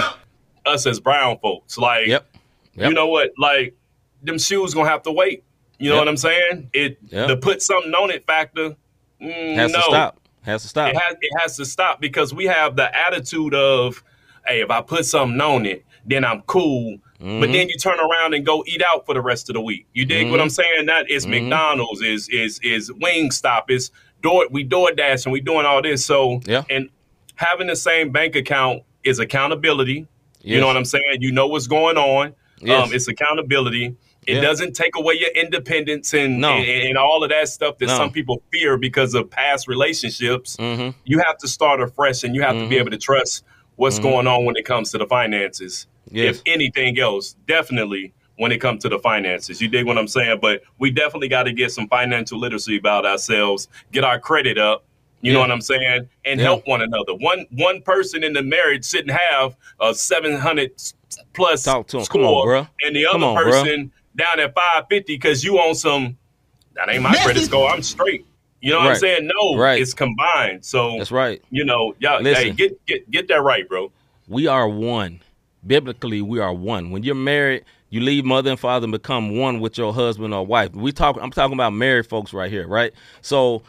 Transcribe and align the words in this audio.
us 0.67 0.85
as 0.85 0.99
brown 0.99 1.39
folks. 1.39 1.77
Like, 1.79 2.07
Yep. 2.07 2.27
Yep. 2.75 2.89
you 2.89 2.93
know 2.93 3.07
what? 3.07 3.31
Like, 3.39 3.73
them 4.21 4.37
shoes 4.37 4.73
gonna 4.75 4.89
have 4.89 5.01
to 5.03 5.11
wait. 5.11 5.43
You 5.79 5.89
know 5.89 5.95
Yep. 5.95 6.01
what 6.01 6.07
I'm 6.09 6.17
saying? 6.17 6.69
It 6.73 6.97
Yep. 7.09 7.27
the 7.27 7.37
put 7.37 7.61
something 7.63 7.93
on 7.93 8.11
it 8.11 8.25
factor. 8.27 8.75
mm, 9.21 9.55
Has 9.55 9.71
no, 9.71 9.77
to 9.79 9.83
stop. 9.83 10.19
Has 10.43 10.61
to 10.61 10.67
stop. 10.67 10.89
it 10.89 10.97
has 10.97 11.15
it 11.21 11.31
has 11.39 11.57
to 11.57 11.65
stop 11.65 11.99
because 12.01 12.33
we 12.33 12.45
have 12.45 12.75
the 12.75 12.95
attitude 12.95 13.55
of, 13.55 14.03
hey, 14.45 14.61
if 14.61 14.69
I 14.69 14.81
put 14.81 15.05
something 15.05 15.39
on 15.41 15.65
it, 15.65 15.83
then 16.05 16.23
I'm 16.23 16.41
cool. 16.43 16.97
Mm-hmm. 17.21 17.39
But 17.39 17.51
then 17.53 17.69
you 17.69 17.77
turn 17.77 17.99
around 17.99 18.33
and 18.33 18.45
go 18.45 18.63
eat 18.67 18.81
out 18.83 19.05
for 19.05 19.13
the 19.13 19.21
rest 19.21 19.49
of 19.49 19.53
the 19.53 19.61
week. 19.61 19.87
You 19.93 20.05
dig 20.05 20.29
what 20.29 20.41
I'm 20.41 20.49
saying? 20.49 20.87
That 20.87 21.09
is 21.09 21.25
Mm-hmm. 21.25 21.45
McDonald's, 21.49 22.01
is 22.01 22.27
is 22.29 22.59
is 22.61 22.89
Wingstop, 22.91 23.69
is 23.69 23.91
door 24.21 24.45
we 24.51 24.67
DoorDash 24.67 25.25
and 25.25 25.31
we 25.33 25.39
doing 25.41 25.65
all 25.65 25.81
this. 25.81 26.05
So 26.05 26.41
Yeah. 26.45 26.63
and 26.69 26.89
having 27.35 27.67
the 27.67 27.75
same 27.75 28.11
bank 28.11 28.35
account 28.35 28.83
is 29.03 29.19
accountability. 29.19 30.07
You 30.41 30.59
know 30.59 30.67
what 30.67 30.77
I'm 30.77 30.85
saying? 30.85 31.21
You 31.21 31.31
know 31.31 31.47
what's 31.47 31.67
going 31.67 31.97
on. 31.97 32.33
Yes. 32.61 32.87
Um, 32.87 32.93
it's 32.93 33.07
accountability. 33.07 33.95
It 34.27 34.35
Yeah. 34.35 34.41
doesn't 34.41 34.73
take 34.75 34.95
away 34.95 35.15
your 35.15 35.29
independence 35.31 36.13
and, 36.13 36.39
No. 36.41 36.49
and 36.53 36.65
and 36.89 36.97
all 36.97 37.23
of 37.23 37.29
that 37.29 37.47
stuff 37.49 37.77
that 37.79 37.87
No. 37.87 37.95
some 37.95 38.11
people 38.11 38.41
fear 38.51 38.77
because 38.77 39.13
of 39.15 39.29
past 39.29 39.67
relationships. 39.67 40.55
Mm-hmm. 40.57 40.89
You 41.05 41.19
have 41.19 41.37
to 41.39 41.47
start 41.47 41.79
afresh, 41.81 42.23
and 42.23 42.35
you 42.35 42.41
have 42.41 42.55
to 42.57 42.67
be 42.67 42.77
able 42.77 42.91
to 42.91 42.97
trust 42.97 43.43
what's 43.77 43.99
going 43.99 44.27
on 44.27 44.45
when 44.45 44.55
it 44.55 44.65
comes 44.65 44.91
to 44.91 44.97
the 44.97 45.05
finances. 45.07 45.87
Yes. 46.11 46.37
If 46.37 46.41
anything 46.45 46.99
else, 46.99 47.35
definitely 47.47 48.13
when 48.37 48.51
it 48.51 48.59
comes 48.59 48.81
to 48.83 48.89
the 48.89 48.99
finances. 48.99 49.61
You 49.61 49.67
dig 49.69 49.85
what 49.85 49.97
I'm 49.97 50.07
saying? 50.07 50.39
But 50.41 50.61
we 50.77 50.91
definitely 50.91 51.29
got 51.29 51.43
to 51.43 51.53
get 51.53 51.71
some 51.71 51.87
financial 51.87 52.37
literacy 52.37 52.77
about 52.77 53.05
ourselves, 53.05 53.69
get 53.91 54.03
our 54.03 54.19
credit 54.19 54.57
up. 54.57 54.83
You 55.21 55.33
know 55.33 55.39
what 55.39 55.49
I'm 55.51 55.61
saying? 55.61 56.07
And 56.25 56.39
Yeah. 56.39 56.45
help 56.45 56.67
one 56.67 56.81
another. 56.81 57.15
One 57.15 57.47
one 57.51 57.81
person 57.81 58.23
in 58.23 58.33
the 58.33 58.43
marriage 58.43 58.85
shouldn't 58.85 59.17
have 59.17 59.55
a 59.79 59.93
700 59.95 60.71
plus 61.33 61.63
Talk 61.63 61.87
to 61.87 61.99
'em. 61.99 62.03
score, 62.03 62.21
Come 62.21 62.27
on, 62.27 62.47
bruh. 62.47 62.69
and 62.83 62.95
the 62.95 63.05
Come 63.11 63.23
other 63.23 63.31
on, 63.31 63.37
bruh. 63.37 63.51
person 63.63 63.91
down 64.15 64.39
at 64.39 64.53
550 64.53 65.15
because 65.15 65.43
you 65.43 65.57
on 65.59 65.73
some. 65.73 66.17
That 66.75 66.89
ain't 66.89 67.01
my 67.01 67.15
credit 67.23 67.41
score. 67.43 67.69
I'm 67.69 67.81
straight. 67.81 68.25
You 68.61 68.71
know 68.73 68.79
what 68.79 68.87
I'm 68.89 68.95
saying? 68.97 69.31
No, 69.33 69.55
Right. 69.57 69.81
it's 69.81 69.93
combined. 69.93 70.63
So 70.65 70.97
That's 70.97 71.11
right. 71.11 71.41
you 71.49 71.63
know, 71.65 71.95
y'all, 71.99 72.21
Listen. 72.21 72.43
hey, 72.47 72.51
get 72.51 72.85
get 72.85 73.09
get 73.09 73.27
that 73.29 73.41
right, 73.41 73.67
bro. 73.67 73.91
we 74.27 74.45
are 74.47 74.67
one. 74.67 75.21
Biblically, 75.65 76.21
we 76.21 76.39
are 76.39 76.53
one. 76.53 76.91
When 76.91 77.03
you're 77.03 77.15
married, 77.15 77.65
you 77.89 78.01
leave 78.01 78.25
mother 78.25 78.51
and 78.51 78.59
father 78.59 78.85
and 78.85 78.91
become 78.91 79.37
one 79.37 79.59
with 79.59 79.77
your 79.77 79.93
husband 79.93 80.33
or 80.33 80.45
wife. 80.45 80.73
We 80.73 80.91
talk. 80.91 81.17
I'm 81.21 81.31
talking 81.31 81.53
about 81.53 81.73
married 81.73 82.07
folks 82.07 82.33
right 82.33 82.51
here, 82.51 82.67
right? 82.67 82.93
So, 83.21 83.63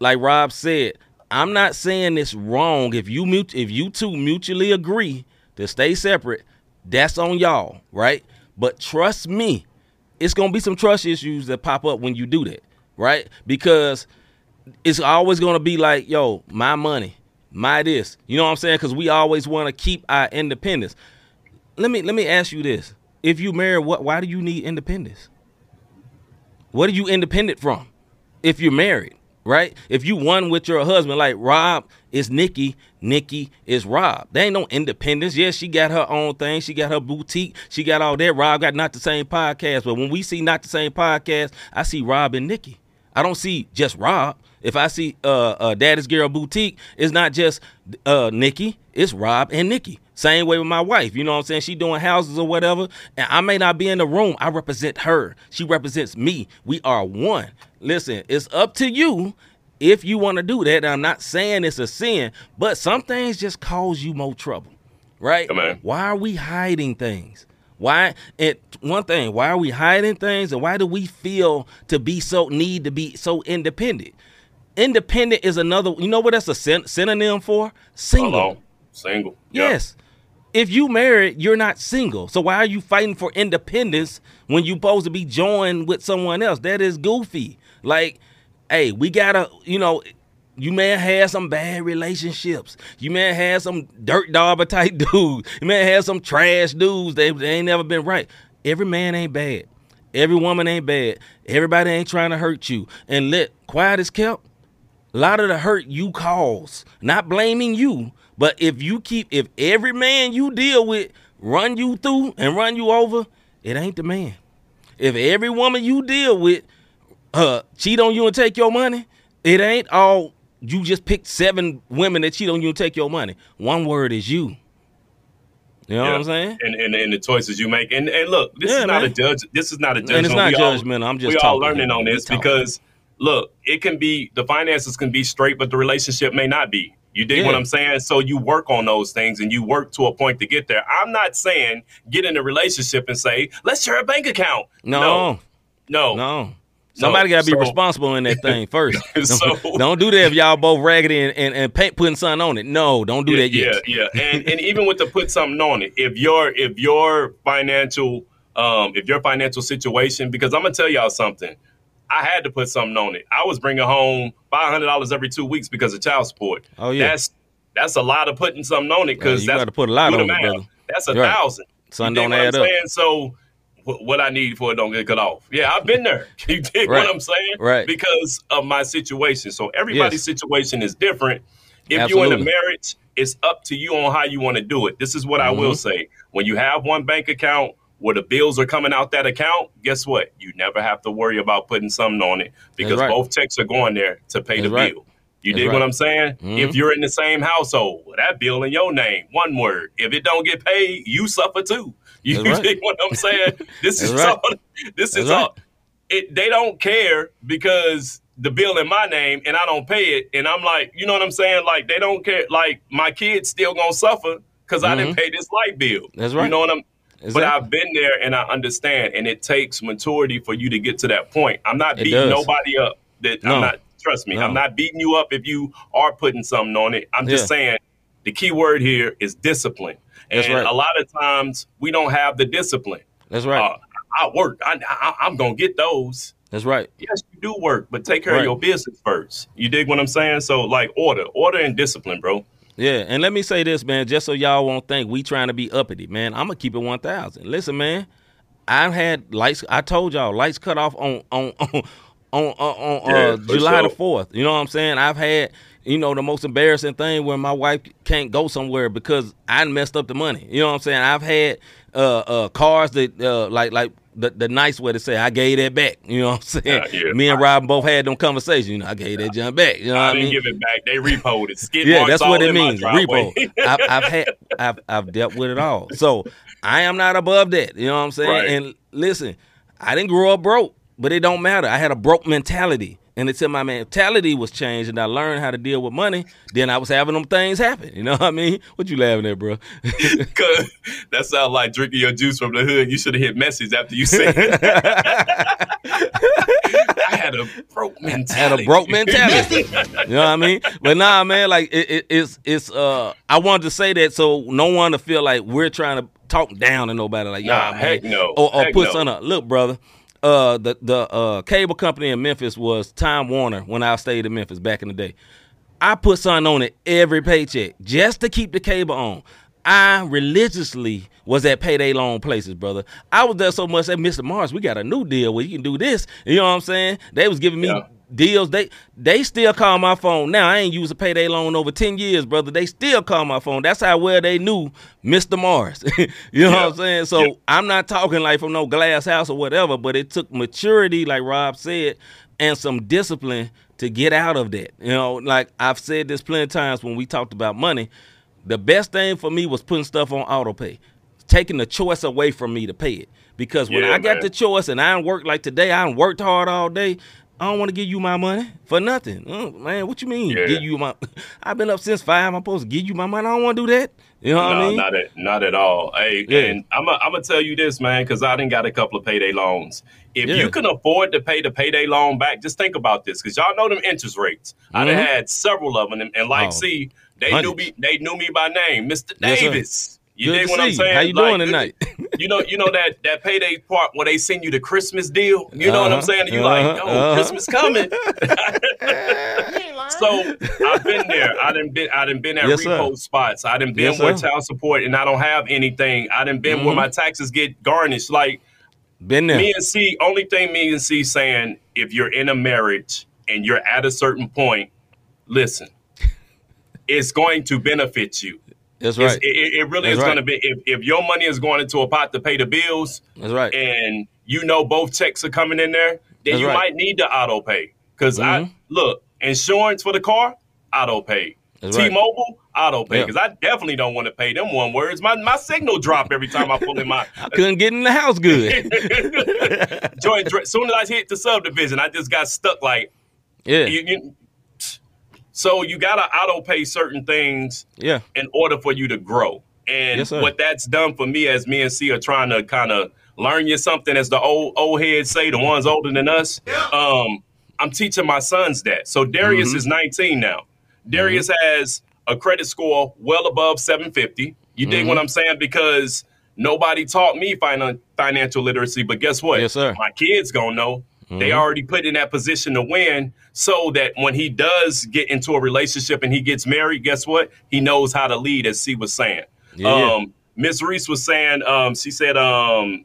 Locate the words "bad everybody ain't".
100.84-102.08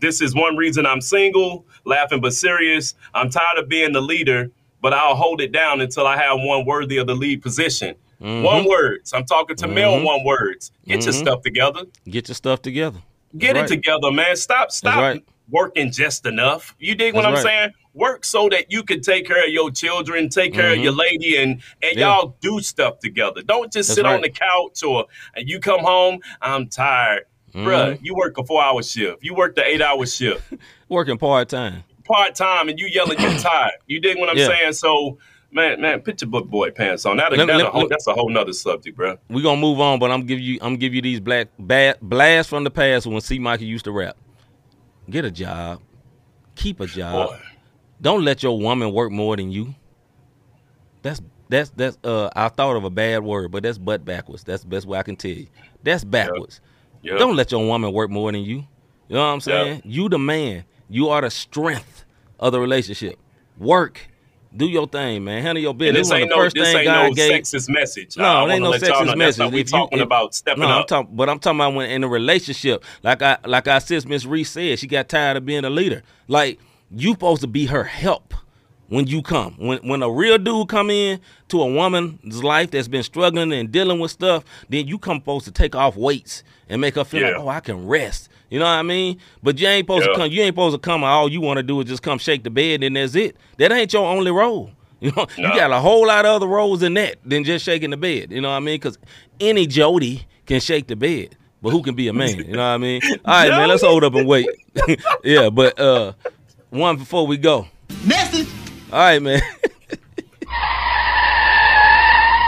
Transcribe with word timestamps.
this 0.00 0.20
is 0.20 0.34
one 0.34 0.56
reason 0.56 0.84
I'm 0.84 1.00
single, 1.00 1.64
laughing 1.84 2.20
but 2.20 2.34
serious. 2.34 2.94
I'm 3.14 3.30
tired 3.30 3.58
of 3.58 3.68
being 3.68 3.92
the 3.92 4.02
leader, 4.02 4.50
but 4.82 4.92
I'll 4.92 5.14
hold 5.16 5.40
it 5.40 5.50
down 5.50 5.80
until 5.80 6.06
I 6.06 6.16
have 6.18 6.38
one 6.40 6.66
worthy 6.66 6.98
of 6.98 7.06
the 7.06 7.14
lead 7.14 7.40
position. 7.42 7.94
Mhm. 8.22 8.42
One 8.42 8.68
words. 8.68 9.12
I'm 9.14 9.24
talking 9.24 9.56
to 9.56 9.68
male 9.68 9.96
Mhm. 9.98 10.04
one 10.04 10.24
words. 10.24 10.70
Get 10.86 11.04
your 11.04 11.14
Mhm. 11.14 11.18
stuff 11.20 11.42
together. 11.42 11.82
Get 12.08 12.28
your 12.28 12.34
stuff 12.34 12.60
together. 12.62 12.98
Get 13.36 13.54
That's 13.54 13.70
it 13.70 13.74
right. 13.76 13.82
together, 13.82 14.10
man. 14.10 14.36
Stop, 14.36 14.70
stop 14.72 14.96
right. 14.96 15.22
Working 15.50 15.90
just 15.90 16.26
enough. 16.26 16.74
You 16.78 16.94
dig 16.94 17.14
what 17.14 17.24
I'm 17.24 17.34
right. 17.34 17.42
saying? 17.42 17.70
Work 17.94 18.24
so 18.24 18.48
that 18.50 18.70
you 18.70 18.82
can 18.82 19.00
take 19.00 19.26
care 19.26 19.44
of 19.44 19.50
your 19.50 19.70
children, 19.70 20.28
take 20.28 20.52
care 20.54 20.72
of 20.72 20.78
Mhm. 20.78 20.82
your 20.84 20.92
lady, 20.92 21.36
and 21.36 21.60
and 21.82 21.96
Yeah. 21.96 22.14
y'all 22.16 22.36
do 22.40 22.60
stuff 22.60 22.98
together. 23.00 23.42
Don't 23.42 23.72
just 23.72 23.88
That's 23.88 23.96
sit 23.96 24.06
on 24.06 24.20
the 24.22 24.28
couch 24.30 24.82
or 24.82 25.06
and 25.34 25.48
you 25.48 25.58
come 25.58 25.80
home. 25.80 26.20
I'm 26.40 26.68
tired, 26.68 27.24
Mhm. 27.54 27.64
bruh. 27.64 27.98
You 28.02 28.14
work 28.14 28.38
a 28.38 28.44
four 28.44 28.62
hour 28.62 28.82
shift. 28.82 29.24
You 29.24 29.34
work 29.34 29.56
the 29.56 29.66
eight 29.66 29.82
hour 29.82 30.04
shift. 30.06 30.42
Working 30.88 31.18
part 31.18 31.48
time. 31.48 31.84
part 32.04 32.34
time 32.34 32.70
and 32.70 32.78
you 32.80 32.86
yelling 32.86 33.20
you're 33.20 33.30
tired. 33.38 33.72
You 33.86 34.00
dig 34.00 34.16
what 34.18 34.30
I'm 34.30 34.38
Yeah. 34.38 34.46
saying? 34.46 34.72
So 34.74 35.18
man, 35.50 35.80
man, 35.80 36.00
put 36.00 36.20
your 36.22 36.30
book 36.30 36.46
boy 36.46 36.70
pants 36.70 37.04
on. 37.04 37.16
That, 37.18 37.32
Let 37.32 37.46
that, 37.46 37.56
let- 37.56 37.66
a 37.66 37.70
whole, 37.70 37.88
that's 37.88 38.06
a 38.06 38.12
whole 38.14 38.28
nother 38.30 38.52
subject, 38.52 38.96
bro. 38.96 39.16
we 39.28 39.42
gonna 39.42 39.60
move 39.60 39.80
on, 39.80 39.98
but 39.98 40.10
I'm 40.10 40.24
give 40.24 40.38
you 40.40 40.58
I'm 40.62 40.76
give 40.76 40.94
you 40.94 41.02
these 41.02 41.20
black 41.20 41.48
bad 41.58 41.96
blasts 42.00 42.48
from 42.48 42.64
the 42.64 42.70
past 42.70 43.06
when 43.06 43.20
C 43.20 43.38
Michael 43.38 43.66
used 43.66 43.84
to 43.86 43.92
rap. 43.92 44.16
Get 45.08 45.24
a 45.24 45.30
job. 45.30 45.80
Keep 46.54 46.80
a 46.80 46.86
job. 46.86 47.28
Boy. 47.28 47.40
Don't 48.00 48.24
let 48.24 48.42
your 48.42 48.58
woman 48.58 48.92
work 48.92 49.10
more 49.10 49.36
than 49.36 49.50
you. 49.50 49.74
That's 51.02 51.20
that's 51.48 51.70
that's 51.70 51.96
uh 52.04 52.30
I 52.34 52.48
thought 52.48 52.76
of 52.76 52.84
a 52.84 52.90
bad 52.90 53.24
word, 53.24 53.50
but 53.50 53.62
that's 53.62 53.78
butt 53.78 54.04
backwards. 54.04 54.44
That's 54.44 54.62
the 54.62 54.68
best 54.68 54.86
way 54.86 54.98
I 54.98 55.02
can 55.02 55.16
tell 55.16 55.30
you. 55.30 55.46
That's 55.82 56.04
backwards. 56.04 56.60
Yeah. 57.02 57.16
Don't 57.16 57.36
let 57.36 57.52
your 57.52 57.66
woman 57.66 57.92
work 57.92 58.10
more 58.10 58.30
than 58.32 58.42
you. 58.42 58.66
You 59.08 59.14
know 59.14 59.20
what 59.20 59.32
I'm 59.32 59.40
saying? 59.40 59.82
Yeah. 59.84 59.90
You 59.90 60.08
the 60.08 60.18
man. 60.18 60.64
You 60.88 61.08
are 61.08 61.20
the 61.20 61.30
strength 61.30 62.04
of 62.38 62.52
the 62.52 62.60
relationship. 62.60 63.18
Work. 63.56 64.08
Do 64.56 64.66
your 64.66 64.86
thing, 64.88 65.24
man. 65.24 65.42
Handle 65.42 65.62
your 65.62 65.74
business. 65.74 66.08
this 66.08 66.08
This 66.08 66.18
ain't 66.18 66.30
the 66.30 66.36
no 66.36 66.42
first 66.42 66.56
this 66.56 66.68
thing 66.68 66.76
ain't 66.78 66.86
God 66.86 67.08
no 67.08 67.12
gave. 67.14 67.32
sexist 67.42 67.68
message. 67.68 68.16
No, 68.16 68.24
I 68.24 68.28
it 68.28 68.52
ain't 68.54 68.62
no 68.62 68.70
wanna 68.70 68.80
let 68.82 68.88
y'all 68.88 69.02
sexist 69.06 69.16
message. 69.18 69.38
not- 69.40 69.52
We 69.52 69.60
If 69.60 69.66
you- 69.66 69.78
talking 69.78 69.98
if- 69.98 70.04
about 70.04 70.34
stepping 70.34 70.62
no, 70.62 70.68
I'm 70.68 70.78
up. 70.82 70.86
talking, 70.88 71.10
but 71.14 71.28
I'm 71.28 71.38
talking 71.38 71.58
about 71.60 71.74
when 71.74 71.90
in 71.90 72.02
a 72.02 72.08
relationship, 72.08 72.84
like 73.02 73.20
I 73.22 73.36
like 73.44 73.68
I 73.68 73.78
sis 73.78 74.06
Miss 74.06 74.24
Reese 74.24 74.50
said, 74.50 74.78
she 74.78 74.86
got 74.86 75.08
tired 75.08 75.36
of 75.36 75.44
being 75.46 75.64
a 75.64 75.70
leader. 75.70 76.02
Like 76.28 76.58
you 76.90 77.10
supposed 77.12 77.42
to 77.42 77.46
be 77.46 77.66
her 77.66 77.84
help 77.84 78.32
when 78.88 79.06
you 79.06 79.22
come. 79.22 79.54
When 79.58 79.78
when 79.88 80.02
a 80.02 80.10
real 80.10 80.38
dude 80.38 80.68
come 80.68 80.90
in 80.90 81.20
to 81.48 81.62
a 81.62 81.66
woman's 81.72 82.42
life 82.42 82.70
that's 82.70 82.88
been 82.88 83.02
struggling 83.02 83.52
and 83.52 83.70
dealing 83.70 84.00
with 84.00 84.10
stuff, 84.10 84.44
then 84.68 84.86
you 84.86 84.98
come 84.98 85.18
supposed 85.18 85.44
to 85.46 85.52
take 85.52 85.74
off 85.74 85.96
weights 85.96 86.42
and 86.68 86.80
make 86.80 86.96
her 86.96 87.04
feel 87.04 87.22
like, 87.22 87.36
oh, 87.36 87.48
I 87.48 87.60
can 87.60 87.86
rest. 87.86 88.28
You 88.50 88.58
know 88.58 88.64
what 88.64 88.70
I 88.72 88.82
mean? 88.82 89.18
But 89.42 89.58
you 89.58 89.68
ain't 89.68 89.84
supposed 89.84 90.06
Yeah. 90.06 90.12
to 90.12 90.18
come. 90.18 90.30
You 90.32 90.42
ain't 90.42 90.54
supposed 90.54 90.74
to 90.74 90.78
come. 90.78 91.04
All 91.04 91.30
you 91.30 91.40
want 91.40 91.58
to 91.58 91.62
do 91.62 91.80
is 91.80 91.86
just 91.86 92.02
come 92.02 92.18
shake 92.18 92.44
the 92.44 92.50
bed, 92.50 92.82
and 92.82 92.96
that's 92.96 93.14
it. 93.14 93.36
That 93.58 93.72
ain't 93.72 93.92
your 93.92 94.06
only 94.06 94.30
role. 94.30 94.70
You 95.00 95.12
know, 95.16 95.28
you 95.36 95.44
got 95.44 95.70
a 95.70 95.78
whole 95.78 96.08
lot 96.08 96.24
of 96.26 96.32
other 96.34 96.48
roles 96.48 96.82
in 96.82 96.94
that 96.94 97.18
than 97.24 97.44
just 97.44 97.64
shaking 97.64 97.90
the 97.90 97.96
bed. 97.96 98.32
You 98.32 98.40
know 98.40 98.48
what 98.50 98.56
I 98.56 98.58
mean? 98.58 98.74
Because 98.80 98.98
any 99.38 99.64
Jody 99.64 100.26
can 100.44 100.58
shake 100.60 100.88
the 100.88 100.96
bed, 100.96 101.36
but 101.62 101.70
who 101.70 101.84
can 101.84 101.94
be 101.94 102.08
a 102.08 102.12
man? 102.12 102.36
You 102.38 102.44
know 102.54 102.58
what 102.58 102.62
I 102.64 102.78
mean? 102.78 103.00
All 103.24 103.32
right, 103.32 103.48
man. 103.48 103.68
Let's 103.68 103.82
hold 103.82 104.02
up 104.02 104.16
and 104.16 104.26
wait. 104.26 104.48
yeah, 105.22 105.50
but 105.50 105.78
uh, 105.78 106.14
one 106.70 106.96
before 106.96 107.28
we 107.28 107.36
go. 107.36 107.68
Nasty. 108.08 108.48
All 108.90 108.98
right, 108.98 109.20
man. 109.20 109.42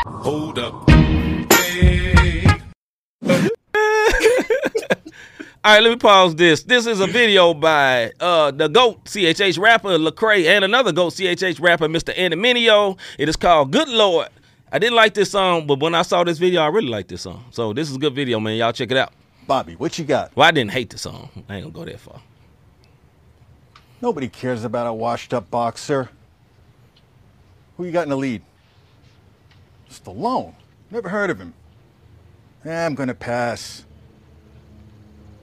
Hold 0.07 0.59
up. 0.59 0.89
Hey. 0.89 2.47
All 5.63 5.75
right, 5.75 5.83
let 5.83 5.91
me 5.91 5.97
pause 5.97 6.35
this. 6.37 6.63
This 6.63 6.87
is 6.87 7.01
a 7.01 7.07
video 7.07 7.53
by 7.53 8.13
uh, 8.21 8.53
the 8.53 8.69
GOAT 8.69 9.05
CHH 9.05 9.59
rapper 9.59 9.99
Lecrae 9.99 10.47
and 10.47 10.65
another 10.65 10.93
GOAT 10.93 11.13
CHH 11.13 11.61
rapper, 11.61 11.89
Mr. 11.89 12.15
Andy 12.17 12.97
It 13.19 13.29
is 13.29 13.37
called 13.37 13.71
Good 13.71 13.91
Lord. 13.91 14.29
I 14.73 14.79
didn't 14.79 14.97
like 14.97 15.13
this 15.13 15.31
song, 15.31 15.67
but 15.67 15.79
when 15.81 15.95
I 15.95 16.01
saw 16.01 16.25
this 16.25 16.39
video, 16.39 16.63
I 16.63 16.69
really 16.69 16.89
liked 16.89 17.11
this 17.11 17.21
song. 17.21 17.45
So 17.51 17.75
this 17.75 17.91
is 17.91 17.97
a 17.97 17.99
good 17.99 18.15
video, 18.15 18.41
man. 18.41 18.57
Y'all 18.57 18.73
check 18.73 18.91
it 18.91 18.97
out. 18.97 19.13
Bobby, 19.47 19.75
what 19.75 19.99
you 19.99 20.07
got? 20.07 20.35
Well, 20.35 20.49
I 20.49 20.53
didn't 20.53 20.71
hate 20.71 20.89
the 20.89 20.97
song. 20.97 21.29
I 21.51 21.57
ain't 21.57 21.65
gonna 21.65 21.85
go 21.85 21.85
that 21.85 22.01
far. 22.01 22.23
Nobody 24.01 24.31
cares 24.31 24.65
about 24.65 24.87
a 24.87 24.95
washed 24.95 25.35
up 25.35 25.51
boxer. 25.51 26.09
Who 27.81 27.87
you 27.87 27.93
got 27.93 28.03
in 28.03 28.11
the 28.11 28.17
lead? 28.19 28.43
Stallone. 29.89 30.53
Never 30.91 31.09
heard 31.09 31.31
of 31.31 31.39
him. 31.41 31.55
Eh, 32.63 32.85
I'm 32.85 32.95
gonna 32.95 33.15
pass. 33.15 33.87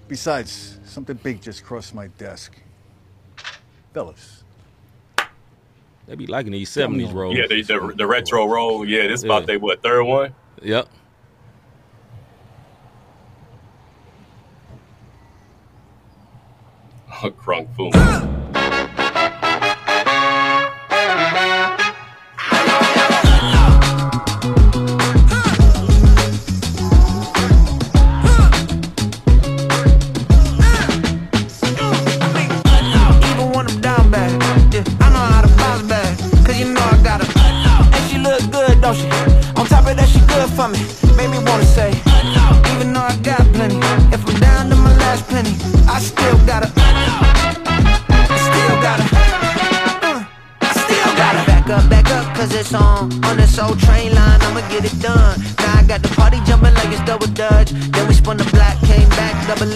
Besides, 0.07 0.77
something 0.85 1.15
big 1.15 1.41
just 1.41 1.63
crossed 1.63 1.95
my 1.95 2.09
desk. 2.19 2.55
Fellas, 3.91 4.43
They 6.05 6.13
be 6.13 6.27
liking 6.27 6.51
these 6.51 6.69
seventies 6.69 7.09
on- 7.09 7.15
roles. 7.15 7.35
Yeah, 7.35 7.47
they, 7.49 7.63
the, 7.63 7.95
the 7.97 8.05
retro 8.05 8.45
roll. 8.45 8.85
Yeah, 8.85 9.07
this 9.07 9.23
Yeah. 9.23 9.33
about 9.35 9.47
they 9.47 9.57
what 9.57 9.81
third 9.81 10.03
one? 10.03 10.35
Yep. 10.61 10.87
A 17.23 17.31
crunk 17.31 17.75
Fu. 17.75 18.36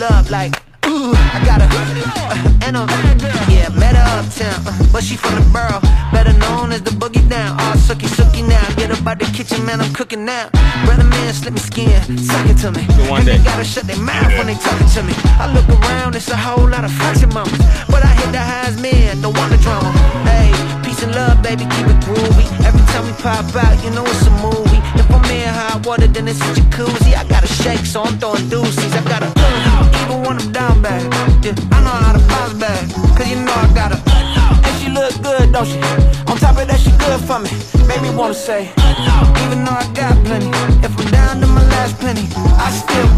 Up 0.02 0.30
like. 0.30 0.56
Ooh, 0.88 1.14
I 1.14 1.39
got 1.45 1.62
her, 1.62 1.70
uh, 1.72 2.66
and 2.66 2.76
I'm, 2.76 2.89
yeah, 3.47 3.70
met 3.70 3.95
her 3.95 4.10
uptown, 4.20 4.60
uh, 4.66 4.74
but 4.91 5.04
she 5.04 5.16
from 5.16 5.36
the 5.36 5.45
borough, 5.54 5.80
better 6.12 6.34
known 6.34 6.72
as 6.74 6.82
the 6.82 6.89
boogie 6.91 7.24
down. 7.30 7.54
All 7.62 7.78
sookie 7.78 8.10
sookie 8.10 8.43
now, 8.43 8.66
get 8.76 8.89
up 8.89 9.06
out 9.06 9.20
the 9.20 9.26
kitchen, 9.26 9.64
man, 9.64 9.80
I'm 9.80 9.93
cooking 9.93 10.26
now. 10.26 10.49
Brother 10.86 11.06
man, 11.06 11.34
slip 11.34 11.54
me 11.54 11.60
skin, 11.60 12.02
suck 12.18 12.49
it 12.49 12.58
to 12.66 12.72
me. 12.72 12.84
one 13.08 13.22
and 13.22 13.26
day. 13.26 13.38
they 13.38 13.43
gotta 13.43 13.64
shut 13.64 13.86
their 13.86 14.02
mouth 14.02 14.34
when 14.38 14.47
they 14.47 14.56
talking 14.56 14.89
to 14.89 15.04
me. 15.04 15.14
I 15.38 15.47
look 15.54 15.70
around, 15.70 16.16
it's 16.16 16.30
a 16.30 16.36
whole 16.36 16.68
lot 16.68 16.84
of 16.84 16.91
French 16.91 17.22
mamas, 17.32 17.62
but 17.88 18.04
I 18.04 18.12
hit 18.18 18.32
the 18.34 18.41
highs, 18.41 18.82
man, 18.82 19.22
don't 19.22 19.38
want 19.38 19.52
the 19.54 19.60
drama. 19.62 19.91
Hey, 20.26 20.49
peace 20.84 21.04
and 21.04 21.14
love, 21.14 21.41
baby, 21.43 21.64
keep 21.78 21.86
it 21.88 21.99
groovy. 22.04 22.45
Every 22.66 22.84
time 22.91 23.06
we 23.06 23.14
pop 23.22 23.45
out, 23.56 23.78
you 23.84 23.91
know 23.91 24.04
it's 24.04 24.26
a 24.26 24.34
movie. 24.41 24.80
If 24.95 25.09
I'm 25.11 25.23
in 25.31 25.47
hot 25.47 25.85
water, 25.85 26.07
then 26.07 26.27
it's 26.27 26.39
a 26.41 26.51
jacuzzi. 26.53 27.15
I 27.15 27.23
gotta 27.27 27.47
shake, 27.47 27.85
so 27.85 28.03
I'm 28.03 28.17
throwing 28.19 28.47
deuces. 28.49 28.93
I 28.93 29.03
gotta, 29.03 29.31
uh, 29.35 30.03
even 30.03 30.23
when 30.23 30.37
I'm 30.39 30.51
down 30.51 30.81
bad, 30.81 31.01
yeah, 31.43 31.55
I 31.71 31.79
know 31.83 31.97
how 32.05 32.13
to 32.13 32.23
bounce 32.27 32.53
back. 32.53 32.81
Cause 33.17 33.27
you 33.29 33.37
know 33.43 33.53
I 33.53 33.67
got 33.73 33.91
her. 33.93 34.01
And 34.65 34.73
she 34.79 34.89
look 34.89 35.13
good, 35.21 35.51
don't 35.53 35.67
she? 35.67 35.79
On 36.29 36.37
top 36.37 36.57
of 36.57 36.67
that, 36.67 36.79
she 36.79 36.91
good 36.91 37.19
for 37.27 37.39
me. 37.39 37.51
Made 37.87 38.01
me 38.01 38.15
wanna 38.15 38.33
say, 38.33 38.71
even 39.43 39.65
though 39.65 39.79
I 39.83 39.85
got 39.93 40.15
plenty, 40.25 40.49
if 40.85 40.91
I'm 40.97 41.11
down 41.11 41.41
to 41.41 41.47
my 41.47 41.63
last 41.75 41.99
penny, 41.99 42.27
I 42.57 42.69
still 42.71 43.11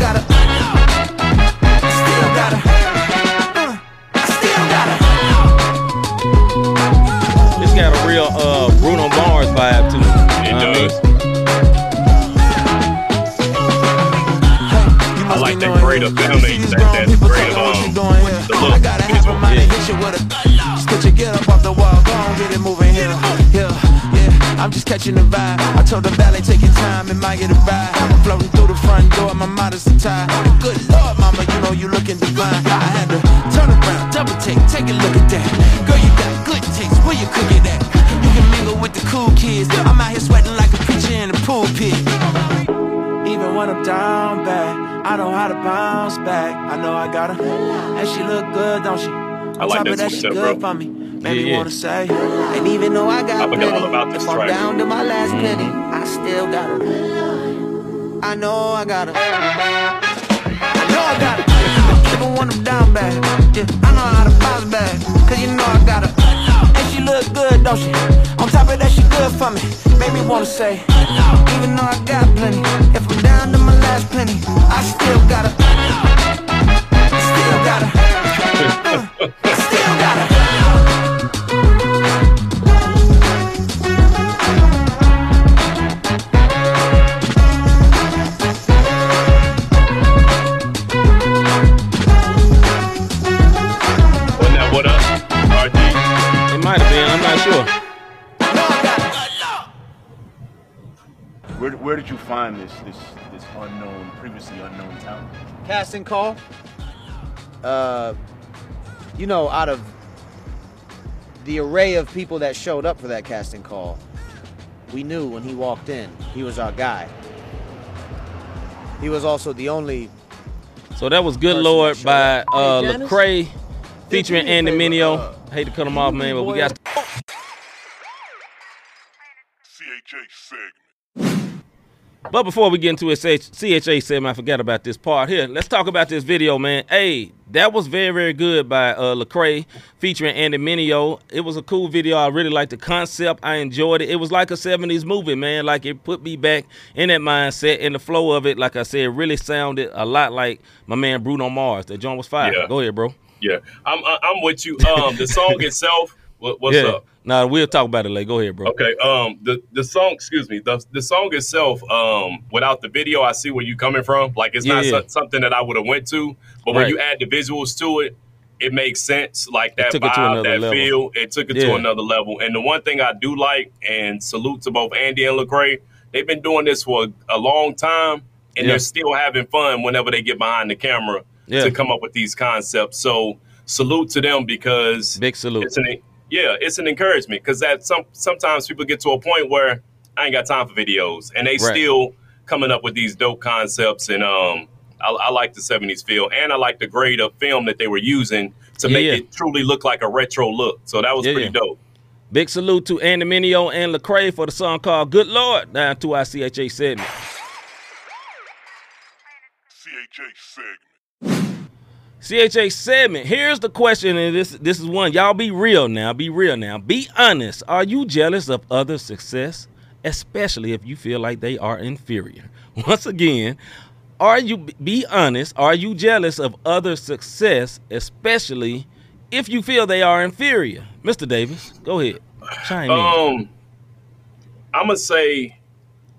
catching 24.94 25.16
the 25.16 25.26
vibe. 25.26 25.58
I 25.74 25.82
told 25.82 26.04
the 26.06 26.14
ballet, 26.18 26.42
take 26.42 26.62
your 26.62 26.72
time, 26.74 27.10
it 27.10 27.18
might 27.18 27.40
get 27.40 27.50
a 27.50 27.58
ride. 27.66 27.90
I'm 27.98 28.22
floating 28.22 28.50
through 28.54 28.68
the 28.68 28.78
front 28.86 29.10
door, 29.18 29.34
my 29.34 29.48
modest 29.48 29.88
attire. 29.88 30.30
Good 30.62 30.78
lord, 30.94 31.18
mama, 31.18 31.42
you 31.50 31.58
know 31.66 31.74
you 31.74 31.88
looking 31.90 32.18
divine. 32.22 32.62
I 32.70 32.78
had 32.94 33.10
to 33.10 33.20
turn 33.50 33.74
around, 33.74 34.14
double 34.14 34.38
take, 34.38 34.62
take 34.70 34.86
a 34.86 34.94
look 34.94 35.16
at 35.18 35.26
that. 35.34 35.50
Girl, 35.90 35.98
you 35.98 36.12
got 36.22 36.32
good 36.46 36.62
taste, 36.78 36.94
where 37.10 37.18
you 37.18 37.26
cook 37.34 37.50
it 37.58 37.66
at? 37.74 37.82
You 38.22 38.30
can 38.38 38.46
mingle 38.54 38.78
with 38.78 38.94
the 38.94 39.02
cool 39.10 39.34
kids. 39.34 39.68
I'm 39.82 39.98
out 40.00 40.12
here 40.14 40.22
sweating 40.22 40.54
like 40.62 40.70
a 40.70 40.78
preacher 40.86 41.18
in 41.18 41.32
the 41.34 41.40
pulpit. 41.42 41.98
Even 43.26 43.56
when 43.58 43.74
I'm 43.74 43.82
down 43.82 44.46
bad, 44.46 44.78
I 45.10 45.18
know 45.18 45.32
how 45.34 45.48
to 45.48 45.56
bounce 45.56 46.20
back. 46.20 46.54
I 46.54 46.78
know 46.78 46.94
I 46.94 47.12
got 47.12 47.34
her, 47.36 47.42
and 47.98 48.08
she 48.14 48.22
look 48.22 48.46
good, 48.54 48.84
don't 48.84 49.00
she? 49.00 49.10
On 49.10 49.58
like 49.58 49.70
top 49.70 49.86
that 49.86 49.94
of 49.94 49.98
that, 49.98 50.10
too, 50.12 50.16
she 50.16 50.22
too, 50.22 50.34
good 50.34 50.60
bro. 50.60 50.70
for 50.70 50.78
me. 50.78 51.03
Made 51.24 51.38
Yeah, 51.38 51.44
me 51.44 51.52
yeah. 51.52 51.58
wanna 51.58 51.70
say, 51.72 52.08
and 52.10 52.68
even 52.68 52.94
though 52.94 53.08
I 53.08 53.22
got 53.24 53.48
I 53.48 53.56
forgot 53.56 53.74
all 53.82 53.88
about 53.88 54.12
this 54.12 54.24
if 54.24 54.30
I'm 54.30 54.36
track. 54.36 54.50
down 54.50 54.78
to 54.78 54.86
my 54.86 55.04
last 55.04 55.32
mm-hmm. 55.32 55.56
penny, 55.56 55.70
I 55.72 56.04
still 56.04 56.48
got 56.52 56.68
her. 56.68 58.20
I 58.22 58.36
know 58.36 58.74
I 58.76 58.84
got 58.84 59.08
her. 59.08 59.14
I 59.16 60.84
know 60.92 61.00
I 61.00 61.16
got 61.24 61.40
her. 61.40 61.48
Even 62.14 62.36
when 62.36 62.52
I'm 62.52 62.64
down 62.66 62.94
bad, 62.94 63.14
yeah, 63.56 63.64
I 63.88 63.92
know 63.96 64.08
how 64.16 64.24
to 64.28 64.36
bounce 64.38 64.66
back. 64.66 64.92
Cause 65.30 65.40
you 65.40 65.48
know 65.56 65.64
I 65.64 65.80
got 65.86 66.04
her. 66.04 66.12
And 66.76 66.86
she 66.92 67.00
look 67.00 67.24
good, 67.32 67.64
don't 67.64 67.80
she? 67.80 67.88
On 68.44 68.50
top 68.50 68.68
of 68.68 68.78
that, 68.84 68.92
she 68.92 69.04
good 69.16 69.32
for 69.40 69.50
me. 69.56 69.64
Made 69.98 70.12
me 70.12 70.28
wanna 70.28 70.46
say, 70.46 70.84
even 71.56 71.78
though 71.78 71.88
I 71.88 71.96
got 72.04 72.28
plenty, 72.36 72.60
if 72.92 73.08
I'm 73.10 73.22
down 73.24 73.54
to 73.54 73.60
my 73.60 73.80
last 73.80 74.12
penny, 74.12 74.36
I 74.68 74.84
still 74.84 75.24
got 75.32 75.48
her. 75.48 75.56
Still 77.32 77.60
got 77.64 77.82
her. 77.82 77.92
Still 79.64 79.96
got 80.04 80.18
her. 80.20 80.43
You 102.14 102.20
find 102.20 102.56
this 102.56 102.72
this 102.86 102.98
this 103.32 103.44
unknown, 103.58 104.12
previously 104.20 104.58
unknown 104.60 104.96
talent? 105.00 105.28
Casting 105.66 106.04
call. 106.04 106.36
Uh, 107.64 108.14
you 109.18 109.26
know, 109.26 109.50
out 109.50 109.68
of 109.70 109.82
the 111.46 111.60
array 111.60 111.96
of 111.96 112.12
people 112.14 112.40
that 112.40 112.56
showed 112.56 112.86
up 112.86 113.00
for 113.00 113.08
that 113.08 113.26
casting 113.26 113.64
call, 113.64 113.98
we 114.94 115.04
knew 115.04 115.28
when 115.28 115.44
he 115.44 115.56
walked 115.56 115.90
in, 115.90 116.10
he 116.34 116.44
was 116.44 116.60
our 116.60 116.72
guy. 116.72 117.10
He 119.02 119.10
was 119.10 119.26
also 119.26 119.52
the 119.54 119.70
only. 119.70 120.10
So 120.98 121.10
that 121.10 121.24
was 121.24 121.36
Good 121.36 121.58
Lord 121.58 121.98
by 122.04 122.44
uh, 122.54 122.82
Hey, 122.84 122.94
Lecrae 122.94 123.48
featuring 124.10 124.48
Andy 124.48 124.72
favor, 124.72 124.84
Mineo. 124.84 125.18
uh, 125.18 125.52
Hate 125.52 125.66
to 125.66 125.72
cut 125.72 125.88
him 125.88 125.98
off, 125.98 126.14
man, 126.14 126.36
but 126.36 126.44
we 126.44 126.58
got. 126.58 126.78
But 132.34 132.42
before 132.42 132.72
we 132.72 132.80
get 132.80 133.00
into 133.00 133.10
his 133.10 133.22
CHA 133.22 134.00
segment, 134.00 134.26
I 134.26 134.34
forgot 134.34 134.60
about 134.60 134.84
this 134.84 134.98
part 134.98 135.30
here. 135.30 135.48
Let's 135.48 135.68
talk 135.68 135.86
about 135.86 136.10
this 136.10 136.24
video, 136.24 136.58
man. 136.58 136.84
Hey, 136.90 137.32
that 137.52 137.72
was 137.74 137.86
very, 137.86 138.10
very 138.10 138.34
good 138.34 138.68
by 138.68 138.96
uh, 138.96 139.14
Lecrae 139.14 139.68
featuring 140.00 140.36
Andy 140.36 140.58
Mineo. 140.58 141.20
It 141.30 141.42
was 141.42 141.58
a 141.58 141.62
cool 141.62 141.90
video. 141.90 142.18
I 142.18 142.30
really 142.30 142.50
liked 142.50 142.72
the 142.72 142.78
concept. 142.78 143.42
I 143.44 143.58
enjoyed 143.58 144.02
it. 144.02 144.10
It 144.10 144.16
was 144.16 144.32
like 144.32 144.50
a 144.50 144.56
70s 144.56 145.06
movie, 145.06 145.36
man. 145.36 145.68
Like 145.68 145.86
it 145.86 146.04
put 146.04 146.24
me 146.24 146.36
back 146.36 146.66
in 146.96 147.10
that 147.10 147.22
mindset 147.22 147.78
and 147.82 147.94
the 147.94 148.00
flow 148.00 148.32
of 148.32 148.48
it. 148.48 148.58
Like 148.58 148.78
I 148.78 148.82
said, 148.82 149.16
really 149.16 149.38
sounded 149.38 149.92
a 149.94 150.04
lot 150.04 150.34
like 150.34 150.60
my 150.88 150.96
man 150.96 151.22
Bruno 151.22 151.52
Mars. 151.52 151.86
That 151.86 152.00
joint 152.00 152.18
was 152.18 152.26
fire. 152.26 152.52
Yeah. 152.52 152.66
Go 152.68 152.80
ahead, 152.80 152.96
bro. 152.96 153.14
Yeah, 153.42 153.60
I'm 153.86 154.04
I'm 154.04 154.42
with 154.42 154.66
you. 154.66 154.76
Um, 154.88 155.16
the 155.18 155.28
song 155.28 155.58
itself. 155.60 156.16
What, 156.40 156.60
what's 156.60 156.78
yeah. 156.78 156.88
up? 156.88 157.06
Nah, 157.26 157.46
we'll 157.46 157.68
talk 157.68 157.86
about 157.86 158.06
it 158.06 158.10
later. 158.10 158.28
Go 158.28 158.40
ahead, 158.40 158.56
bro. 158.56 158.68
Okay. 158.72 158.96
Um, 158.98 159.40
the 159.44 159.62
the 159.72 159.84
song. 159.84 160.12
Excuse 160.12 160.50
me. 160.50 160.60
The 160.60 160.84
the 160.92 161.02
song 161.02 161.30
itself. 161.34 161.82
Um, 161.90 162.40
without 162.52 162.82
the 162.82 162.90
video, 162.90 163.22
I 163.22 163.32
see 163.32 163.50
where 163.52 163.64
you're 163.66 163.78
coming 163.78 164.04
from. 164.04 164.34
Like 164.36 164.56
it's 164.56 164.66
Yeah, 164.66 164.76
not 164.76 164.86
yeah. 164.86 164.92
so- 164.92 165.08
something 165.08 165.42
that 165.42 165.54
I 165.54 165.62
would 165.62 165.78
have 165.78 165.86
went 165.86 166.08
to, 166.10 166.36
but 166.66 166.74
when 166.76 166.84
Right. 166.84 166.90
you 166.90 167.00
add 167.00 167.20
the 167.20 167.26
visuals 167.26 167.78
to 167.80 168.02
it, 168.02 168.18
it 168.60 168.74
makes 168.74 169.02
sense. 169.02 169.48
Like 169.50 169.76
that 169.78 169.94
vibe, 169.94 170.44
that 170.44 170.60
level. 170.60 170.72
feel. 170.72 171.12
It 171.16 171.32
took 171.32 171.50
it 171.50 171.56
Yeah. 171.56 171.68
to 171.68 171.76
another 171.76 172.02
level. 172.02 172.40
And 172.40 172.54
the 172.54 172.62
one 172.62 172.82
thing 172.82 173.00
I 173.00 173.14
do 173.14 173.36
like, 173.38 173.72
and 173.88 174.22
salute 174.22 174.62
to 174.64 174.72
both 174.72 174.94
Andy 174.94 175.26
and 175.26 175.38
Lecrae, 175.40 175.78
they've 176.12 176.28
been 176.28 176.42
doing 176.42 176.66
this 176.66 176.84
for 176.84 177.06
a, 177.06 177.36
a 177.36 177.38
long 177.38 177.74
time, 177.76 178.22
and 178.58 178.70
they're 178.70 178.80
still 178.80 179.14
having 179.14 179.46
fun 179.48 179.82
whenever 179.82 180.12
they 180.12 180.22
get 180.22 180.38
behind 180.38 180.70
the 180.72 180.76
camera 180.76 181.24
to 181.50 181.72
come 181.72 181.90
up 181.92 182.02
with 182.02 182.12
these 182.14 182.36
concepts. 182.36 183.00
So 183.00 183.38
salute 183.66 184.10
to 184.12 184.22
them 184.22 184.46
because 184.46 185.18
big 185.20 185.36
salute. 185.38 185.64
It's 185.66 185.78
an 185.78 185.98
yeah, 186.34 186.56
it's 186.60 186.80
an 186.80 186.88
encouragement 186.88 187.44
because 187.44 187.60
that 187.60 187.86
some 187.86 188.06
sometimes 188.12 188.68
people 188.68 188.86
get 188.86 189.00
to 189.02 189.12
a 189.12 189.20
point 189.20 189.52
where 189.52 189.84
I 190.18 190.26
ain't 190.26 190.34
got 190.34 190.48
time 190.48 190.68
for 190.68 190.74
videos, 190.74 191.32
and 191.36 191.46
they 191.46 191.58
Right. 191.62 191.76
still 191.76 192.16
coming 192.48 192.72
up 192.72 192.84
with 192.84 192.96
these 192.96 193.16
dope 193.16 193.40
concepts. 193.40 194.10
And 194.10 194.24
um, 194.24 194.68
I, 195.00 195.12
I 195.12 195.30
like 195.30 195.54
the 195.54 195.62
'70s 195.62 196.04
feel, 196.04 196.30
and 196.34 196.52
I 196.52 196.56
like 196.56 196.80
the 196.80 196.88
grade 196.88 197.20
of 197.22 197.34
film 197.36 197.66
that 197.66 197.78
they 197.78 197.88
were 197.88 198.00
using 198.00 198.52
to 198.80 198.88
Yeah, 198.90 198.94
make 198.94 199.06
yeah. 199.06 199.14
it 199.14 199.32
truly 199.32 199.64
look 199.64 199.84
like 199.84 200.02
a 200.02 200.10
retro 200.10 200.50
look. 200.50 200.80
So 200.86 201.04
that 201.04 201.16
was 201.16 201.24
Yeah, 201.28 201.34
pretty 201.34 201.48
yeah. 201.54 201.60
dope. 201.62 201.80
Big 202.32 202.50
salute 202.50 202.88
to 202.88 203.00
Andy 203.00 203.26
Mineo 203.28 203.72
and 203.72 203.94
Lecrae 203.94 204.34
for 204.34 204.48
the 204.48 204.52
song 204.52 204.80
called 204.80 205.12
Good 205.12 205.28
Lord. 205.28 205.72
Down 205.72 205.98
to 205.98 206.16
our 206.16 206.26
CHA 206.26 206.68
segment. 206.70 207.08
CHA 209.70 210.24
segment. 210.36 211.53
Here's 212.26 213.60
the 213.60 213.70
question, 213.70 214.16
and 214.16 214.34
this 214.34 214.52
this 214.52 214.80
is 214.80 214.86
one. 214.86 215.12
Y'all 215.12 215.34
be 215.34 215.52
real 215.52 215.90
now. 215.90 216.14
Be 216.14 216.30
real 216.30 216.56
now. 216.56 216.78
Be 216.78 217.10
honest. 217.18 217.64
Are 217.68 217.84
you 217.84 218.06
jealous 218.06 218.48
of 218.48 218.62
others' 218.72 219.02
success, 219.02 219.68
especially 220.06 220.72
if 220.72 220.86
you 220.86 220.96
feel 220.96 221.20
like 221.20 221.42
they 221.42 221.58
are 221.58 221.78
inferior? 221.78 222.50
Once 222.88 223.06
again, 223.06 223.58
are 224.22 224.40
you 224.40 224.58
be 224.82 225.06
honest? 225.08 225.54
Are 225.58 225.76
you 225.76 225.94
jealous 225.94 226.40
of 226.40 226.56
others' 226.66 227.02
success, 227.02 227.82
especially 227.92 228.88
if 229.30 229.50
you 229.50 229.62
feel 229.62 229.86
they 229.86 230.02
are 230.02 230.24
inferior? 230.24 230.88
Mr. 231.04 231.28
Davis, 231.28 231.74
go 231.84 232.00
ahead. 232.00 232.20
Chime 232.64 232.90
in. 232.90 233.00
Um, 233.00 233.50
I'm 234.74 234.88
gonna 234.88 234.96
say 234.96 235.58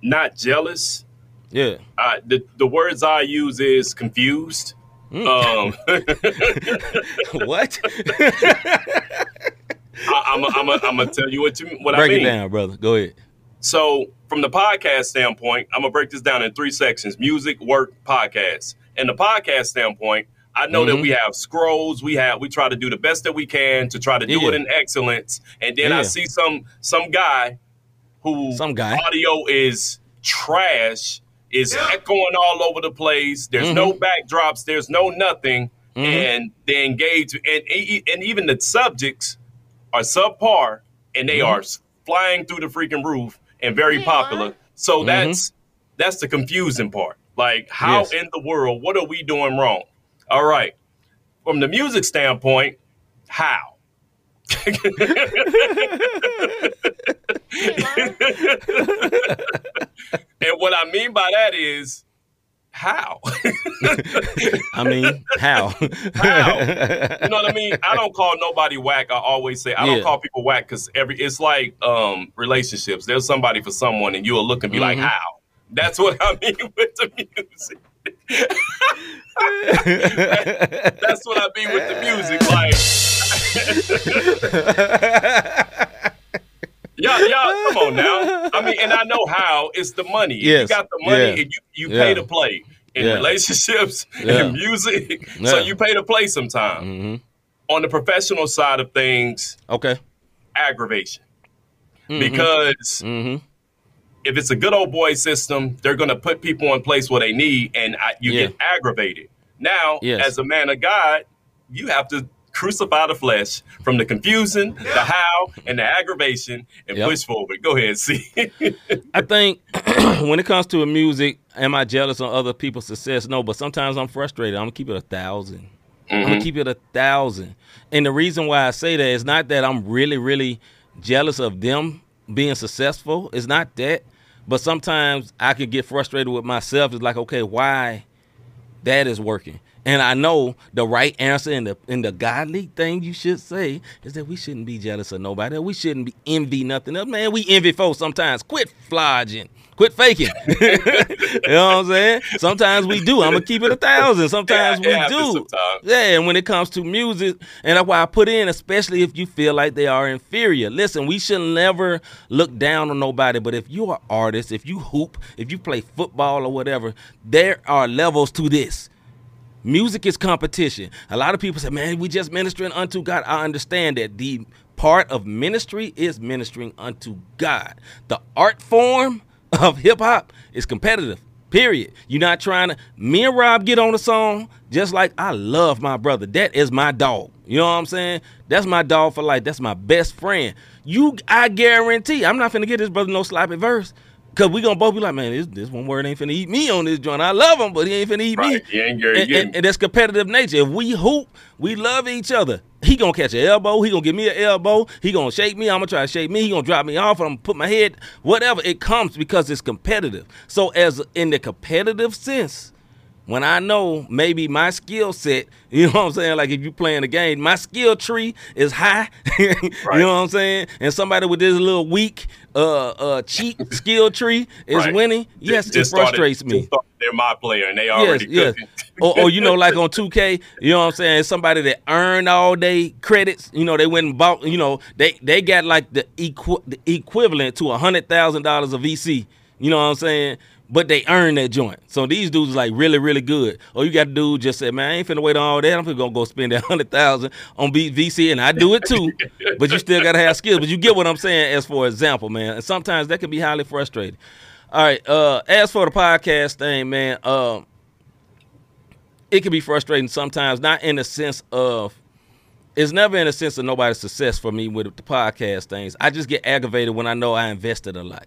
not 0.02 0.36
jealous. 0.36 1.06
Yeah. 1.50 1.76
Uh, 1.96 2.16
the 2.26 2.44
the 2.58 2.66
words 2.66 3.02
I 3.02 3.22
use 3.22 3.58
is 3.58 3.94
confused. 3.94 4.74
Mm. 5.12 5.26
Um, 5.26 5.72
what? 7.46 7.78
I, 10.06 10.22
I'm 10.26 10.44
I'm 10.44 10.70
I'm 10.70 10.96
gonna 10.96 11.06
tell 11.06 11.28
you 11.30 11.40
what 11.40 11.58
you 11.60 11.66
what 11.82 11.94
Break 11.94 12.10
I 12.10 12.14
mean. 12.14 12.22
Break 12.22 12.22
it 12.22 12.24
down, 12.24 12.50
brother. 12.50 12.76
Go 12.76 12.96
ahead. 12.96 13.14
So, 13.60 14.06
from 14.28 14.40
the 14.42 14.50
podcast 14.50 15.04
standpoint, 15.04 15.68
I'm 15.72 15.82
gonna 15.82 15.92
break 15.92 16.10
this 16.10 16.20
down 16.20 16.42
in 16.42 16.52
three 16.52 16.70
sections: 16.70 17.18
music, 17.18 17.60
work, 17.60 17.92
podcast. 18.04 18.74
And 18.96 19.08
the 19.08 19.14
podcast 19.14 19.66
standpoint, 19.66 20.26
I 20.54 20.66
know 20.66 20.84
that 20.84 20.96
Mhm. 20.96 21.02
we 21.02 21.10
have 21.10 21.34
scrolls. 21.34 22.02
We 22.02 22.14
have 22.14 22.40
we 22.40 22.48
try 22.48 22.68
to 22.68 22.76
do 22.76 22.90
the 22.90 22.96
best 22.96 23.24
that 23.24 23.34
we 23.34 23.46
can 23.46 23.88
to 23.90 23.98
try 23.98 24.18
to 24.18 24.26
do 24.26 24.40
Yeah. 24.40 24.48
it 24.48 24.54
in 24.54 24.66
excellence. 24.68 25.40
And 25.60 25.76
then 25.76 25.92
I 25.92 26.02
see 26.02 26.26
some 26.26 26.64
some 26.80 27.10
guy 27.10 27.58
who 28.22 28.52
Some 28.56 28.74
guy. 28.74 28.96
audio 29.06 29.44
is 29.46 29.98
trash, 30.22 31.20
is 31.54 31.74
echoing 31.74 32.34
all 32.36 32.62
over 32.64 32.80
the 32.80 32.90
place. 32.90 33.46
There's 33.46 33.72
no 33.72 33.92
Mhm. 33.92 34.00
backdrops. 34.00 34.64
There's 34.64 34.90
no 34.90 35.08
nothing. 35.10 35.70
Mhm. 35.96 36.04
And 36.04 36.50
they 36.66 36.84
engage, 36.84 37.34
and 37.34 37.62
e- 37.70 38.02
and 38.12 38.22
even 38.24 38.46
the 38.46 38.60
subjects 38.60 39.38
are 39.92 40.00
subpar, 40.00 40.80
and 41.14 41.28
they 41.28 41.38
Mhm. 41.38 41.46
are 41.46 41.62
flying 42.04 42.44
through 42.44 42.60
the 42.60 42.66
freaking 42.66 43.04
roof 43.04 43.38
and 43.60 43.76
very 43.76 44.02
popular. 44.02 44.54
So 44.74 45.02
Mhm. 45.02 45.06
that's 45.06 45.52
that's 45.96 46.16
the 46.16 46.26
confusing 46.26 46.90
part. 46.90 47.16
Like, 47.36 47.68
how 47.70 48.00
Yes. 48.00 48.12
in 48.12 48.28
the 48.32 48.40
world? 48.40 48.82
What 48.82 48.96
are 48.96 49.06
we 49.06 49.22
doing 49.22 49.56
wrong? 49.56 49.84
All 50.28 50.44
right, 50.44 50.74
from 51.44 51.60
the 51.60 51.68
music 51.68 52.04
standpoint, 52.04 52.78
how? 53.28 53.73
and 60.40 60.52
what 60.58 60.72
I 60.74 60.90
mean 60.90 61.12
by 61.12 61.30
that 61.32 61.54
is 61.54 62.04
how. 62.70 63.20
I 64.74 64.82
mean, 64.84 65.24
how? 65.38 65.68
How? 66.14 66.58
you 66.58 67.28
know 67.28 67.36
what 67.36 67.48
I 67.48 67.52
mean? 67.54 67.74
I 67.82 67.94
don't 67.94 68.12
call 68.16 68.34
nobody 68.40 68.76
whack. 68.76 69.10
I 69.10 69.14
always 69.14 69.62
say 69.62 69.74
I 69.74 69.86
don't 69.86 70.02
call 70.02 70.18
people 70.18 70.42
whack 70.44 70.66
because 70.68 70.90
every 70.94 71.16
it's 71.18 71.38
like 71.40 71.76
um 71.82 72.32
relationships. 72.36 73.06
There's 73.06 73.26
somebody 73.26 73.62
for 73.62 73.70
someone, 73.70 74.14
and 74.14 74.26
you'll 74.26 74.46
look 74.46 74.64
and 74.64 74.72
be 74.72 74.80
like, 74.80 74.98
Mhm. 74.98 75.02
how? 75.08 75.20
That's 75.70 75.98
what 75.98 76.16
I 76.20 76.36
mean 76.42 76.56
with 76.76 76.94
the 76.96 77.10
music. 77.16 77.78
That's 79.36 81.24
what 81.26 81.38
I 81.38 81.48
mean 81.56 81.72
with 81.72 81.88
the 81.88 81.96
music. 82.00 82.40
Like, 82.50 82.74
y'all, 86.96 87.28
y'all, 87.28 87.52
come 87.72 87.76
on 87.78 87.96
now. 87.96 88.48
I 88.52 88.60
mean, 88.64 88.76
and 88.80 88.92
I 88.92 89.02
know 89.04 89.26
how. 89.26 89.70
It's 89.74 89.92
the 89.92 90.04
money. 90.04 90.36
If 90.40 90.44
you 90.62 90.66
got 90.68 90.88
the 90.90 90.98
money, 91.04 91.18
Yeah. 91.24 91.28
and 91.30 91.38
you, 91.38 91.60
you 91.74 91.88
Yeah. 91.90 92.02
pay 92.04 92.14
to 92.14 92.22
play 92.22 92.62
in 92.94 93.06
Yeah. 93.06 93.14
relationships, 93.14 94.06
in 94.22 94.52
music. 94.52 95.28
So 95.44 95.58
you 95.58 95.76
pay 95.76 95.94
to 95.94 96.02
play 96.02 96.26
sometime. 96.28 96.84
Mhm. 96.84 97.20
On 97.68 97.82
the 97.82 97.88
professional 97.88 98.46
side 98.46 98.78
of 98.80 98.92
things, 98.92 99.56
Okay. 99.68 99.96
aggravation. 100.54 101.22
Mhm. 102.10 102.20
Because 102.20 103.02
Mhm. 103.04 103.40
If 104.24 104.36
it's 104.36 104.50
a 104.50 104.56
good 104.56 104.72
old 104.72 104.92
boy 104.92 105.14
system, 105.14 105.76
they're 105.82 105.96
going 105.96 106.08
to 106.08 106.16
put 106.16 106.40
people 106.40 106.72
in 106.74 106.82
place 106.82 107.10
where 107.10 107.20
they 107.20 107.32
need, 107.32 107.72
and 107.74 107.96
I, 107.96 108.14
you 108.20 108.32
Yeah. 108.32 108.46
get 108.46 108.56
aggravated. 108.60 109.28
Now, 109.58 109.98
Yes. 110.02 110.26
as 110.26 110.38
a 110.38 110.44
man 110.44 110.68
of 110.70 110.80
God, 110.80 111.24
you 111.70 111.88
have 111.88 112.08
to 112.08 112.26
crucify 112.52 113.06
the 113.08 113.14
flesh 113.14 113.62
from 113.82 113.98
the 113.98 114.04
confusion, 114.04 114.74
the 114.76 115.00
how, 115.00 115.48
and 115.66 115.78
the 115.78 115.82
aggravation, 115.82 116.66
and 116.88 116.96
Yep. 116.96 117.08
push 117.08 117.24
forward. 117.24 117.62
Go 117.62 117.76
ahead, 117.76 117.90
and 117.90 117.98
see. 117.98 118.30
I 119.14 119.20
think 119.22 119.60
when 120.22 120.38
it 120.38 120.46
comes 120.46 120.66
to 120.68 120.82
a 120.82 120.86
music, 120.86 121.38
am 121.56 121.74
I 121.74 121.84
jealous 121.84 122.20
on 122.20 122.32
other 122.32 122.52
people's 122.52 122.86
success? 122.86 123.26
No, 123.26 123.42
but 123.42 123.56
sometimes 123.56 123.96
I'm 123.96 124.08
frustrated. 124.08 124.54
I'm 124.54 124.62
gonna 124.62 124.72
keep 124.72 124.88
it 124.88 124.92
a 124.92 125.00
1000 125.00 125.68
i 126.10 126.14
I'm 126.14 126.20
mm-hmm. 126.20 126.28
gonna 126.32 126.40
keep 126.40 126.56
it 126.56 126.68
a 126.68 126.76
thousand. 126.92 127.54
And 127.90 128.06
the 128.06 128.12
reason 128.12 128.46
why 128.46 128.66
I 128.66 128.70
say 128.70 128.96
that 128.96 129.06
is 129.06 129.24
not 129.24 129.48
that 129.48 129.64
I'm 129.64 129.86
really, 129.86 130.18
really 130.18 130.60
jealous 131.00 131.38
of 131.38 131.60
them 131.60 132.02
being 132.32 132.54
successful. 132.54 133.30
It's 133.32 133.46
not 133.46 133.74
that. 133.76 134.02
But 134.46 134.60
sometimes 134.60 135.32
I 135.40 135.54
could 135.54 135.70
get 135.70 135.84
frustrated 135.84 136.28
with 136.28 136.44
myself. 136.44 136.92
It's 136.92 137.02
like, 137.02 137.16
okay, 137.16 137.42
why 137.42 138.04
that 138.82 139.06
is 139.06 139.20
working? 139.20 139.60
And 139.86 140.00
I 140.00 140.14
know 140.14 140.56
the 140.72 140.86
right 140.86 141.14
answer 141.18 141.52
and 141.52 141.66
the 141.66 141.76
the 141.86 142.12
godly 142.12 142.70
thing 142.74 143.02
you 143.02 143.12
should 143.12 143.38
say 143.38 143.82
is 144.02 144.14
that 144.14 144.26
we 144.26 144.36
shouldn't 144.36 144.66
be 144.66 144.78
jealous 144.78 145.12
of 145.12 145.20
nobody. 145.20 145.58
We 145.58 145.74
shouldn't 145.74 146.06
be 146.06 146.14
envy 146.26 146.64
nothing 146.64 146.96
else. 146.96 147.08
Man, 147.08 147.32
we 147.32 147.44
envy 147.48 147.72
folks 147.72 147.98
sometimes. 147.98 148.42
Quit 148.42 148.72
flogging. 148.88 149.48
Quit 149.76 149.92
faking. 149.92 150.28
you 150.60 150.78
know 151.48 151.66
what 151.66 151.76
I'm 151.76 151.86
saying? 151.86 152.22
Sometimes 152.38 152.86
we 152.86 153.00
do. 153.04 153.22
I'm 153.22 153.32
gonna 153.32 153.44
keep 153.44 153.62
it 153.62 153.72
a 153.72 153.76
thousand. 153.76 154.28
Sometimes 154.28 154.80
Yeah, 154.84 155.08
we 155.08 155.14
do. 155.14 155.32
sometimes. 155.32 155.80
Yeah, 155.82 156.16
and 156.16 156.26
when 156.26 156.36
it 156.36 156.46
comes 156.46 156.70
to 156.70 156.84
music, 156.84 157.36
and 157.64 157.76
that's 157.76 157.86
why 157.86 158.00
I 158.02 158.06
put 158.06 158.28
in, 158.28 158.48
especially 158.48 159.02
if 159.02 159.16
you 159.18 159.26
feel 159.26 159.54
like 159.54 159.74
they 159.74 159.86
are 159.88 160.08
inferior. 160.08 160.70
Listen, 160.70 161.06
we 161.06 161.18
should 161.18 161.40
never 161.40 162.00
look 162.28 162.56
down 162.56 162.90
on 162.90 162.98
nobody, 163.00 163.40
but 163.40 163.54
if 163.54 163.68
you 163.68 163.90
are 163.90 164.00
artist, 164.08 164.52
if 164.52 164.64
you 164.64 164.78
hoop, 164.78 165.18
if 165.36 165.50
you 165.50 165.58
play 165.58 165.80
football 165.80 166.44
or 166.44 166.52
whatever, 166.52 166.94
there 167.24 167.60
are 167.66 167.88
levels 167.88 168.30
to 168.32 168.48
this. 168.48 168.88
Music 169.64 170.04
is 170.06 170.16
competition. 170.16 170.90
A 171.10 171.16
lot 171.16 171.34
of 171.34 171.40
people 171.40 171.58
say, 171.60 171.70
man, 171.70 171.98
we 171.98 172.08
just 172.08 172.30
ministering 172.30 172.70
unto 172.72 173.02
God. 173.02 173.24
I 173.26 173.42
understand 173.44 173.96
that 173.96 174.18
the 174.18 174.46
part 174.76 175.10
of 175.10 175.24
ministry 175.24 175.92
is 175.96 176.20
ministering 176.20 176.74
unto 176.76 177.16
God. 177.38 177.74
The 178.08 178.20
art 178.36 178.60
form 178.60 179.22
of 179.60 179.78
hip 179.78 179.98
hop 179.98 180.32
is 180.52 180.66
competitive. 180.66 181.20
Period. 181.50 181.92
You're 182.08 182.20
not 182.20 182.40
trying 182.40 182.70
to. 182.70 182.76
Me 182.96 183.24
and 183.24 183.36
Rob 183.36 183.64
get 183.64 183.78
on 183.78 183.94
a 183.94 183.98
song 183.98 184.48
just 184.70 184.92
like 184.92 185.12
I 185.16 185.30
love 185.30 185.80
my 185.80 185.96
brother. 185.96 186.26
That 186.26 186.54
is 186.54 186.72
my 186.72 186.90
dog. 186.90 187.30
You 187.46 187.58
know 187.58 187.64
what 187.64 187.72
I'm 187.72 187.86
saying? 187.86 188.22
That's 188.48 188.66
my 188.66 188.82
dog 188.82 189.14
for 189.14 189.22
life. 189.22 189.44
That's 189.44 189.60
my 189.60 189.74
best 189.74 190.16
friend. 190.16 190.54
You, 190.84 191.16
I 191.28 191.48
guarantee, 191.48 192.24
I'm 192.24 192.38
not 192.38 192.52
finna 192.52 192.66
get 192.66 192.78
this 192.78 192.88
brother 192.88 193.12
no 193.12 193.22
sloppy 193.22 193.56
verse. 193.56 193.94
Cause 194.34 194.48
we 194.48 194.62
gonna 194.62 194.74
both 194.74 194.94
be 194.94 195.00
like, 195.00 195.14
man, 195.14 195.30
this, 195.30 195.46
this 195.46 195.70
one 195.70 195.86
word 195.86 196.06
ain't 196.06 196.18
finna 196.18 196.32
eat 196.32 196.48
me 196.48 196.68
on 196.68 196.86
this 196.86 196.98
joint. 196.98 197.22
I 197.22 197.30
love 197.30 197.60
him, 197.60 197.72
but 197.72 197.86
he 197.86 197.92
ain't 197.94 198.10
finna 198.10 198.22
eat 198.22 198.36
me. 198.36 198.54
Right. 198.54 198.74
Ain't 198.74 199.04
And, 199.04 199.30
and, 199.30 199.56
and 199.56 199.64
that's 199.64 199.76
competitive 199.76 200.26
nature. 200.26 200.56
If 200.56 200.68
we 200.68 200.90
hoop, 200.90 201.28
we 201.56 201.76
love 201.76 202.08
each 202.08 202.32
other. 202.32 202.60
He 202.84 202.96
gonna 202.96 203.12
catch 203.12 203.34
an 203.34 203.40
elbow. 203.40 203.80
He 203.82 203.90
gonna 203.90 204.02
give 204.02 204.14
me 204.14 204.28
an 204.28 204.36
elbow. 204.36 204.86
He 205.00 205.12
gonna 205.12 205.32
shake 205.32 205.56
me. 205.56 205.70
I'm 205.70 205.76
gonna 205.76 205.86
try 205.86 206.02
to 206.02 206.06
shake 206.06 206.30
me. 206.30 206.42
He 206.42 206.50
gonna 206.50 206.62
drop 206.62 206.84
me 206.86 206.96
off. 206.96 207.20
I'm 207.20 207.26
gonna 207.28 207.38
put 207.38 207.56
my 207.56 207.66
head. 207.68 207.96
Whatever 208.22 208.60
it 208.64 208.80
comes 208.80 209.16
because 209.16 209.48
it's 209.50 209.62
competitive. 209.62 210.26
So 210.48 210.68
as 210.70 211.02
in 211.14 211.30
the 211.30 211.38
competitive 211.38 212.14
sense, 212.14 212.72
when 213.26 213.42
I 213.42 213.58
know 213.58 214.06
maybe 214.10 214.48
my 214.48 214.70
skill 214.70 215.12
set, 215.12 215.46
you 215.70 215.86
know 215.86 215.92
what 215.92 216.06
I'm 216.06 216.12
saying? 216.12 216.36
Like 216.36 216.50
if 216.50 216.60
you 216.60 216.70
playing 216.72 217.04
a 217.04 217.08
game, 217.08 217.40
my 217.40 217.54
skill 217.56 217.96
tree 217.96 218.34
is 218.54 218.72
high. 218.72 219.08
you 219.38 219.54
know 219.92 220.08
what 220.14 220.22
I'm 220.22 220.28
saying? 220.28 220.66
And 220.80 220.92
somebody 220.92 221.26
with 221.26 221.40
this 221.40 221.54
little 221.54 221.86
weak, 221.88 222.26
uh, 222.54 222.90
uh, 222.90 223.22
cheap 223.22 223.60
skill 223.72 224.10
tree 224.10 224.46
is 224.66 224.76
Right. 224.76 224.94
winning. 224.94 225.26
Yes, 225.40 225.70
Just 225.70 225.92
it 225.92 225.96
frustrates 225.96 226.40
started- 226.40 226.62
me. 226.62 226.68
they're 227.00 227.12
my 227.12 227.34
player, 227.40 227.66
and 227.68 227.76
they 227.78 227.90
already 227.90 228.26
yes, 228.28 228.54
yes. 228.58 228.66
or, 229.00 229.18
or 229.22 229.30
you 229.30 229.40
know, 229.40 229.54
like 229.54 229.74
on 229.76 229.88
2K, 229.90 230.40
you 230.60 230.70
know 230.72 230.78
what 230.80 230.84
I'm 230.86 230.92
saying? 230.92 231.22
Somebody 231.24 231.60
that 231.62 231.80
earned 231.88 232.28
all 232.28 232.54
day 232.56 232.94
credits, 233.00 233.50
you 233.52 233.64
know, 233.64 233.76
they 233.76 233.86
went 233.86 234.06
and 234.06 234.16
bought, 234.18 234.42
you 234.44 234.56
know, 234.58 234.80
they 234.96 235.18
they 235.22 235.42
got 235.42 235.64
like 235.64 235.92
the, 235.92 236.06
equi- 236.18 236.62
the 236.66 236.78
equivalent 236.86 237.56
to 237.56 237.72
a 237.72 237.78
hundred 237.78 238.08
thousand 238.08 238.42
dollars 238.42 238.72
of 238.72 238.82
VC. 238.82 239.26
You 239.58 239.70
know 239.70 239.76
what 239.76 239.82
I'm 239.84 239.94
saying? 239.94 240.36
But 240.70 240.88
they 240.88 241.04
earn 241.08 241.34
that 241.34 241.50
joint. 241.50 241.78
So 241.88 242.06
these 242.06 242.30
dudes 242.30 242.54
like 242.54 242.72
really, 242.74 242.98
really 242.98 243.20
good. 243.20 243.58
Or 243.74 243.84
you 243.84 243.90
got 243.90 244.08
a 244.08 244.10
dude 244.10 244.40
just 244.40 244.58
say, 244.58 244.70
man, 244.70 244.90
I 244.90 244.94
ain't 244.94 245.06
finna 245.06 245.20
wait 245.22 245.36
on 245.36 245.42
all 245.42 245.60
that. 245.60 245.78
I'm 245.78 245.84
finna 245.84 245.96
gonna 245.98 246.12
go 246.12 246.24
spend 246.24 246.52
that 246.52 246.64
hundred 246.64 246.90
thousand 246.90 247.32
on 247.58 247.70
B- 247.70 247.92
VC, 247.92 248.32
and 248.32 248.40
I 248.40 248.52
do 248.52 248.74
it 248.74 248.84
too. 248.86 249.12
but 249.58 249.70
you 249.70 249.78
still 249.78 250.02
gotta 250.02 250.18
have 250.18 250.36
skills. 250.36 250.60
But 250.60 250.68
you 250.68 250.76
get 250.78 250.96
what 250.96 251.06
I'm 251.06 251.18
saying, 251.18 251.54
as 251.54 251.66
for 251.66 251.86
example, 251.86 252.30
man. 252.30 252.54
And 252.54 252.64
sometimes 252.64 253.08
that 253.08 253.20
can 253.20 253.30
be 253.30 253.38
highly 253.38 253.64
frustrating. 253.64 254.16
All 254.72 254.82
right. 254.82 255.06
Uh, 255.08 255.42
as 255.46 255.70
for 255.70 255.84
the 255.84 255.90
podcast 255.92 256.54
thing, 256.56 256.88
man, 256.90 257.18
um, 257.24 257.66
it 259.30 259.42
can 259.42 259.52
be 259.52 259.60
frustrating 259.60 260.08
sometimes, 260.08 260.60
not 260.60 260.82
in 260.82 260.96
the 260.96 261.04
sense 261.04 261.42
of 261.52 261.94
it's 262.76 262.92
never 262.92 263.16
in 263.16 263.26
the 263.26 263.32
sense 263.32 263.58
of 263.58 263.64
nobody's 263.64 263.98
success 263.98 264.38
for 264.38 264.50
me 264.50 264.68
with 264.68 264.96
the 264.96 265.02
podcast 265.02 265.66
things. 265.66 265.94
I 266.00 266.10
just 266.10 266.28
get 266.28 266.44
aggravated 266.44 266.94
when 266.94 267.06
I 267.06 267.14
know 267.14 267.34
I 267.34 267.48
invested 267.48 267.96
a 267.96 268.02
lot. 268.02 268.26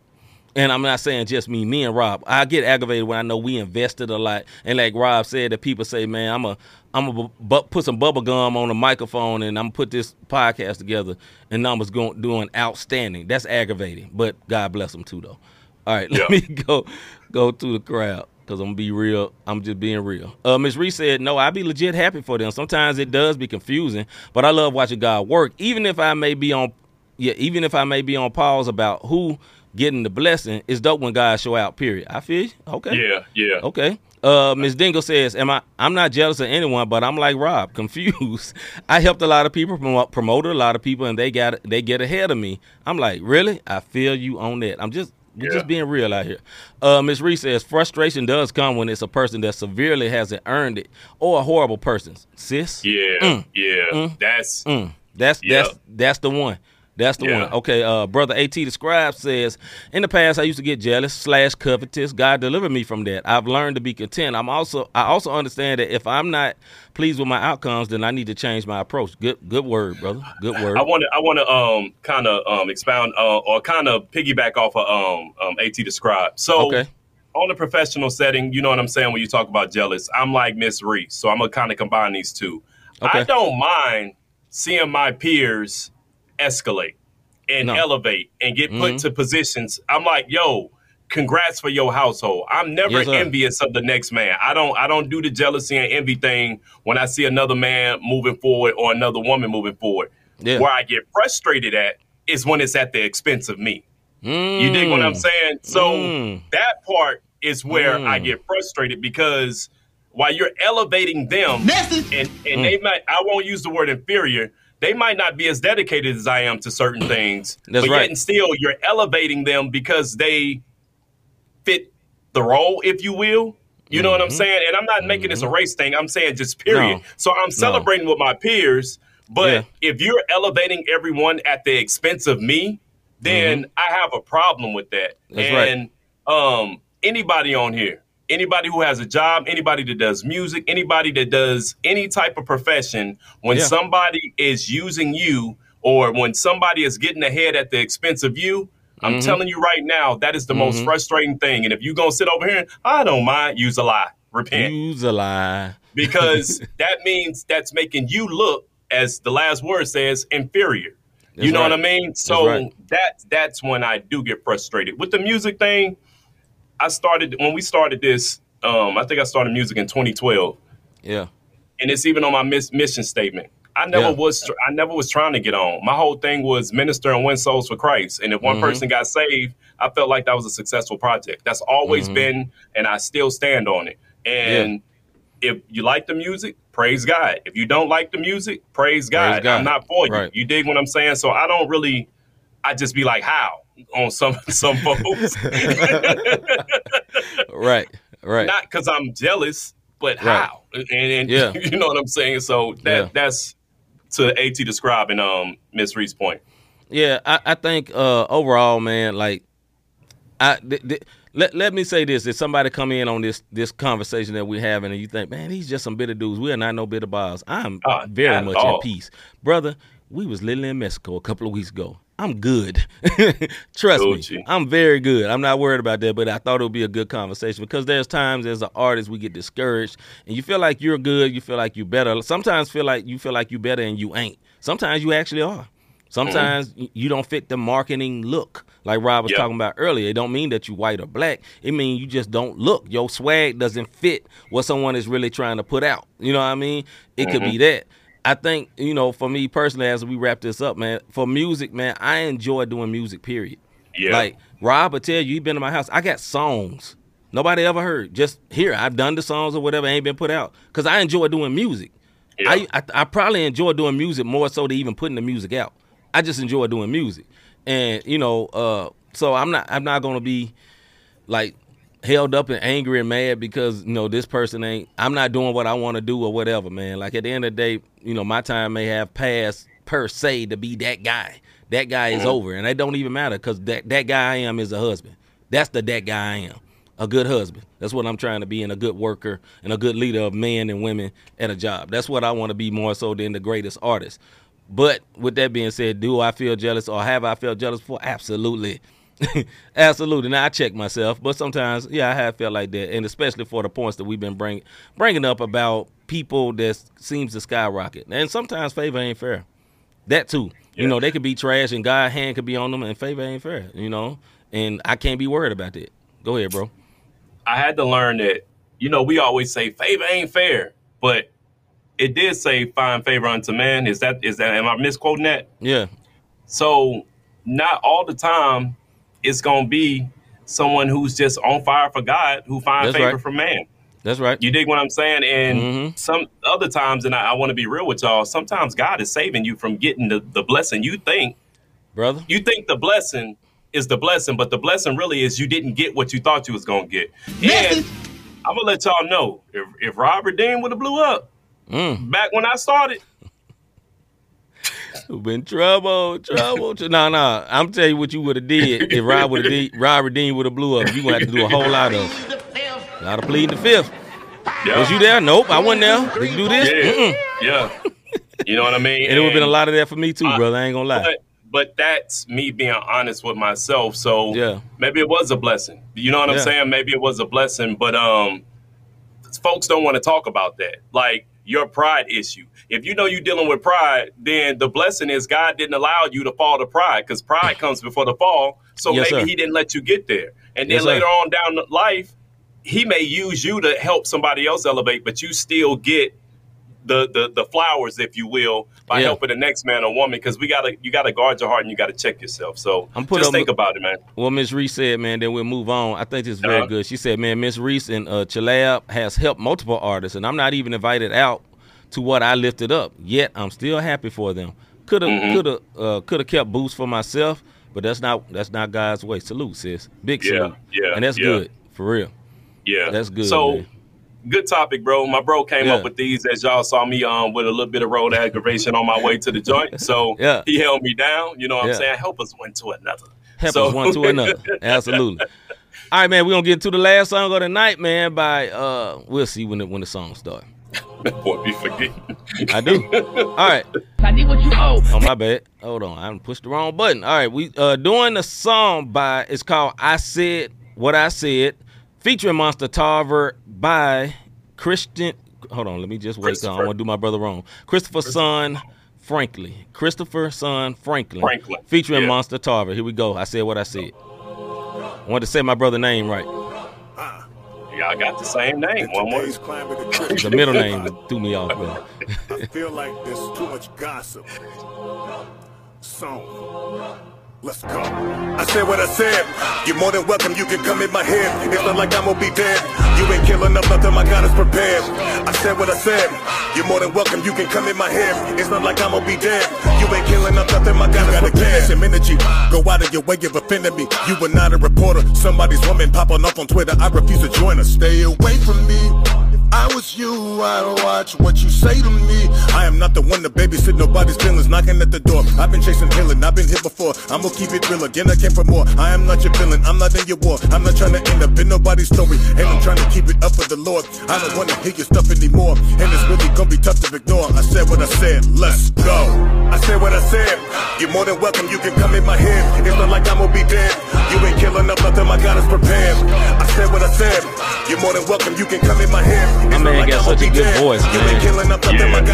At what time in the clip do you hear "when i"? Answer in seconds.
3.07-3.21, 96.83-97.05, 163.61-163.99, 352.31-352.55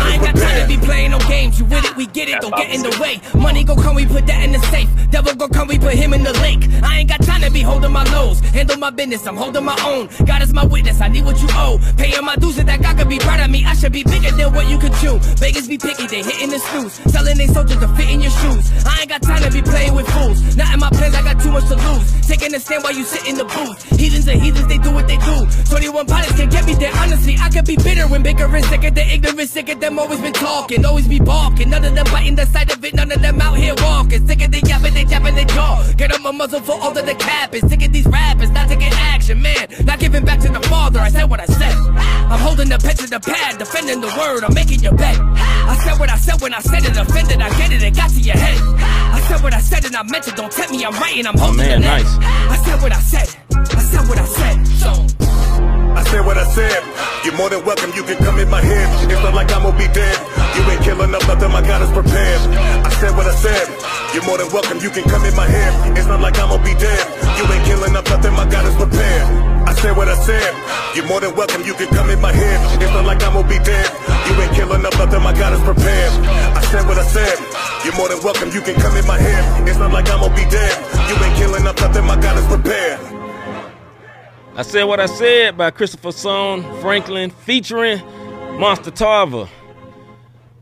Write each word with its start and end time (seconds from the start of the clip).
I 0.02 0.14
ain't 0.14 0.24
got 0.24 0.36
time 0.36 0.62
to 0.62 0.68
be 0.68 0.78
playing 0.86 1.12
no 1.12 1.20
games. 1.20 1.60
You 1.60 1.66
with 1.66 1.86
it, 1.86 1.96
we 1.96 2.06
get 2.08 2.28
it. 2.30 2.42
Don't 2.42 2.56
get 2.56 2.70
in 2.74 2.82
the 2.82 2.92
way. 3.00 3.22
Money 3.40 3.64
go 3.64 3.76
come, 3.76 3.96
we 3.96 4.06
put 4.06 4.28
that 4.28 4.44
in 4.44 4.52
the 4.52 4.60
safe. 4.74 4.90
Devil 5.12 5.36
go 5.36 5.48
come, 5.48 5.68
we 5.68 5.78
put 5.80 5.94
him 5.94 6.14
in 6.14 6.24
the 6.24 6.34
lake. 6.42 6.68
I 6.84 7.00
ain't 7.00 7.10
got 7.10 7.22
time 7.22 7.42
to 7.42 7.52
be 7.52 7.62
holding 7.62 7.92
my 7.92 8.04
nose. 8.06 8.40
Handle 8.40 8.78
my 8.78 8.90
business, 8.90 9.26
I'm 9.28 9.38
holding 9.38 9.64
my 9.64 9.78
own. 9.86 10.10
God 10.26 10.42
is 10.42 10.54
my 10.54 10.66
witness, 10.66 11.00
I 11.00 11.08
need 11.08 11.24
what 11.24 11.40
you 11.42 11.48
owe. 11.52 11.80
Paying 11.98 12.26
my 12.26 12.36
dues, 12.36 12.56
so 12.56 12.64
that 12.64 12.82
God 12.82 12.98
could 12.98 13.10
be 13.10 13.20
proud 13.20 13.40
of 13.40 13.50
me. 13.50 13.64
I 13.64 13.74
should 13.76 13.94
be 13.94 14.04
bigger 14.04 14.32
than 14.32 14.54
what 14.54 14.68
you 14.68 14.78
could 14.80 14.94
chew. 14.96 15.20
Beggars 15.40 15.68
be 15.68 15.78
picky, 15.78 16.08
they 16.08 16.24
hitting 16.24 16.50
the 16.50 16.60
snooze. 16.60 16.94
Selling 17.14 17.38
they 17.38 17.48
soldiers 17.48 17.78
to 17.78 17.88
fit 17.96 18.10
in 18.10 18.22
your 18.22 18.32
shoes. 18.32 18.72
I 18.86 19.02
ain't 19.02 19.10
got 19.10 19.22
time 19.22 19.42
to 19.44 19.52
be 19.52 19.62
playing 19.62 19.94
with 19.94 20.08
fools. 20.08 20.58
Not 20.58 20.74
in 20.74 20.80
my 20.80 20.90
plans, 20.90 21.16
I 21.16 21.22
got 21.22 21.40
too 21.42 21.52
much 21.52 21.68
to 21.70 21.76
lose. 21.76 22.28
Taking 22.34 22.56
a 22.56 22.60
stand 22.60 22.84
while 22.84 22.96
you 22.96 23.04
sit 23.04 23.30
in 23.30 23.38
the 23.38 23.46
booth. 23.46 23.78
Heathens 23.94 24.28
are 24.28 24.32
heathens, 24.32 24.66
they 24.66 24.80
do 24.80 24.90
what 24.92 25.08
they 25.08 25.18
do. 25.18 25.46
21 25.70 26.08
pilots 26.08 26.34
can 26.34 26.50
get 26.50 26.66
me 26.66 26.74
there. 26.74 26.92
Honestly, 26.96 27.38
I 27.40 27.48
could 27.48 27.64
be 27.64 27.76
bitter 27.76 28.08
when 28.08 28.24
bickering, 28.24 28.64
sick 28.64 28.84
of 28.86 28.96
the 28.96 29.06
ignorant, 29.06 29.48
sick 29.48 29.70
of 29.70 29.80
them 29.80 30.00
always 30.00 30.20
been 30.20 30.34
talking, 30.34 30.84
always 30.84 31.08
be 31.08 31.20
balking. 31.20 31.70
None 31.70 31.86
of 31.86 31.94
them 31.94 32.06
biting 32.06 32.36
the 32.36 32.48
side 32.48 32.72
of 32.72 32.84
it, 32.84 32.96
none 32.96 33.12
of 33.12 33.22
them 33.22 33.40
out 33.40 33.56
here 33.56 33.76
walking. 33.78 34.26
Sick 34.26 34.42
of 34.42 34.52
the 34.52 34.62
yapping, 34.66 34.96
they 34.96 35.06
tapping 35.06 35.36
their 35.36 35.46
jaw. 35.46 35.86
Get 35.96 36.12
on 36.12 36.24
my 36.24 36.32
muzzle 36.32 36.62
for 36.62 36.72
all 36.82 36.98
of 36.98 37.06
the 37.06 37.14
capping. 37.14 37.70
Sick 37.70 37.86
of 37.86 37.94
these 37.94 38.08
rappers, 38.08 38.50
not 38.50 38.68
taking 38.68 38.92
action, 39.14 39.40
man. 39.40 39.68
Not 39.86 40.00
giving 40.00 40.26
back 40.26 40.40
to 40.40 40.50
the 40.50 40.62
father. 40.62 41.02
I 41.02 41.10
said 41.10 41.30
what 41.30 41.40
I 41.40 41.46
said. 41.46 41.76
I'm 42.34 42.40
holding 42.40 42.68
the 42.68 42.80
pen 42.80 42.96
to 42.96 43.06
the 43.06 43.20
pad, 43.20 43.60
defending 43.60 44.02
the 44.02 44.10
word. 44.18 44.44
I'm 44.44 44.56
making 44.56 44.80
your 44.80 44.96
bet. 44.96 45.20
I 45.20 45.78
said 45.86 46.00
what 46.00 46.10
I 46.10 46.18
said 46.18 46.42
when 46.42 46.56
I 46.56 46.62
said 46.62 46.84
it, 46.84 46.98
offended. 46.98 47.42
I 47.42 47.50
get 47.60 47.72
it, 47.72 47.84
it 47.84 47.96
got 47.96 48.10
to 48.10 48.20
your 48.20 48.38
head. 48.38 48.58
I 49.14 49.22
said 49.28 49.44
what 49.44 49.54
I 49.54 49.60
said 49.60 49.86
and 49.86 49.96
I 49.96 50.02
meant 50.04 50.28
it. 50.28 50.36
Don't 50.36 50.52
tempt 50.52 50.72
me, 50.72 50.84
I'm 50.84 50.94
writing, 50.94 51.28
I'm 51.28 51.36
oh, 51.38 51.40
holding 51.40 51.58
man, 51.58 51.82
the 51.82 51.88
nice. 51.88 52.23
I 52.26 52.58
said 52.66 52.82
what 52.82 52.92
I 52.92 53.00
said. 53.00 53.30
I 53.54 53.82
said 53.82 54.08
what 54.08 54.18
I 54.18 54.26
said. 54.26 55.33
I 55.96 56.04
said 56.10 56.26
what 56.26 56.38
I 56.38 56.46
said. 56.54 56.82
You're 57.24 57.38
more 57.38 57.50
than 57.50 57.64
welcome, 57.66 57.92
you 57.96 58.04
can 58.04 58.18
come 58.18 58.40
in 58.40 58.50
my 58.50 58.62
head. 58.62 58.88
It's 59.10 59.22
not 59.24 59.34
like 59.34 59.52
I'm 59.54 59.64
gonna 59.64 59.78
be 59.78 59.88
dead. 59.94 60.18
You 60.58 60.62
ain't 60.70 60.84
killing 60.84 61.14
up 61.14 61.24
nothing, 61.28 61.52
my 61.52 61.62
God 61.62 61.82
is 61.82 61.92
prepared. 61.92 62.42
I 62.84 62.90
said 63.00 63.16
what 63.16 63.26
I 63.26 63.36
said. 63.36 63.68
You're 64.14 64.26
more 64.26 64.38
than 64.38 64.50
welcome, 64.52 64.80
you 64.82 64.90
can 64.90 65.04
come 65.08 65.24
in 65.26 65.36
my 65.36 65.48
head. 65.48 65.98
It's 65.98 66.08
not 66.08 66.20
like 66.20 66.38
I'm 66.38 66.50
gonna 66.50 66.64
be 66.64 66.76
dead. 66.76 67.04
You 67.38 67.46
ain't 67.48 67.66
killing 67.66 67.96
up 67.96 68.06
nothing, 68.10 68.34
my 68.34 68.46
God 68.50 68.66
is 68.66 68.76
prepared. 68.76 69.26
I 69.66 69.74
said 69.74 69.96
what 69.98 70.08
I 70.10 70.16
said. 70.20 70.52
You're 70.96 71.08
more 71.08 71.22
than 71.22 71.34
welcome, 71.36 71.64
you 71.64 71.74
can 71.74 71.88
come 71.88 72.10
in 72.10 72.22
my 72.22 72.32
head. 72.32 72.60
It's 72.82 72.94
not 72.94 73.06
like 73.06 73.24
I'm 73.24 73.34
gonna 73.34 73.48
be 73.48 73.60
dead. 73.64 73.88
You 74.28 74.34
ain't 74.42 74.54
killing 74.54 74.86
up 74.86 74.94
nothing, 75.00 75.24
my 75.24 75.34
God 75.34 75.54
is 75.54 75.64
prepared. 75.64 76.14
I 76.58 76.62
said 76.70 76.86
what 76.86 76.98
I 76.98 77.06
said. 77.08 77.38
You're 77.86 77.96
more 77.96 78.10
than 78.10 78.22
welcome, 78.22 78.50
you 78.52 78.62
can 78.62 78.76
come 78.76 78.96
in 78.98 79.06
my 79.08 79.18
head. 79.18 79.68
It's 79.68 79.80
not 79.80 79.92
like 79.92 80.10
I'm 80.10 80.22
gonna 80.22 80.36
be 80.36 80.46
dead. 80.50 80.74
You 81.10 81.16
ain't 81.24 81.36
killing 81.38 81.66
up 81.66 81.78
nothing, 81.80 82.06
my 82.06 82.20
God 82.20 82.38
is 82.38 82.46
prepared. 82.46 83.13
I 84.56 84.62
said 84.62 84.84
what 84.84 85.00
I 85.00 85.08
said 85.08 85.58
by 85.58 85.72
Christopher 85.72 86.12
Song 86.12 86.62
Franklin 86.80 87.32
featuring 87.32 88.00
Monster 88.60 88.92
Tarver. 88.92 89.50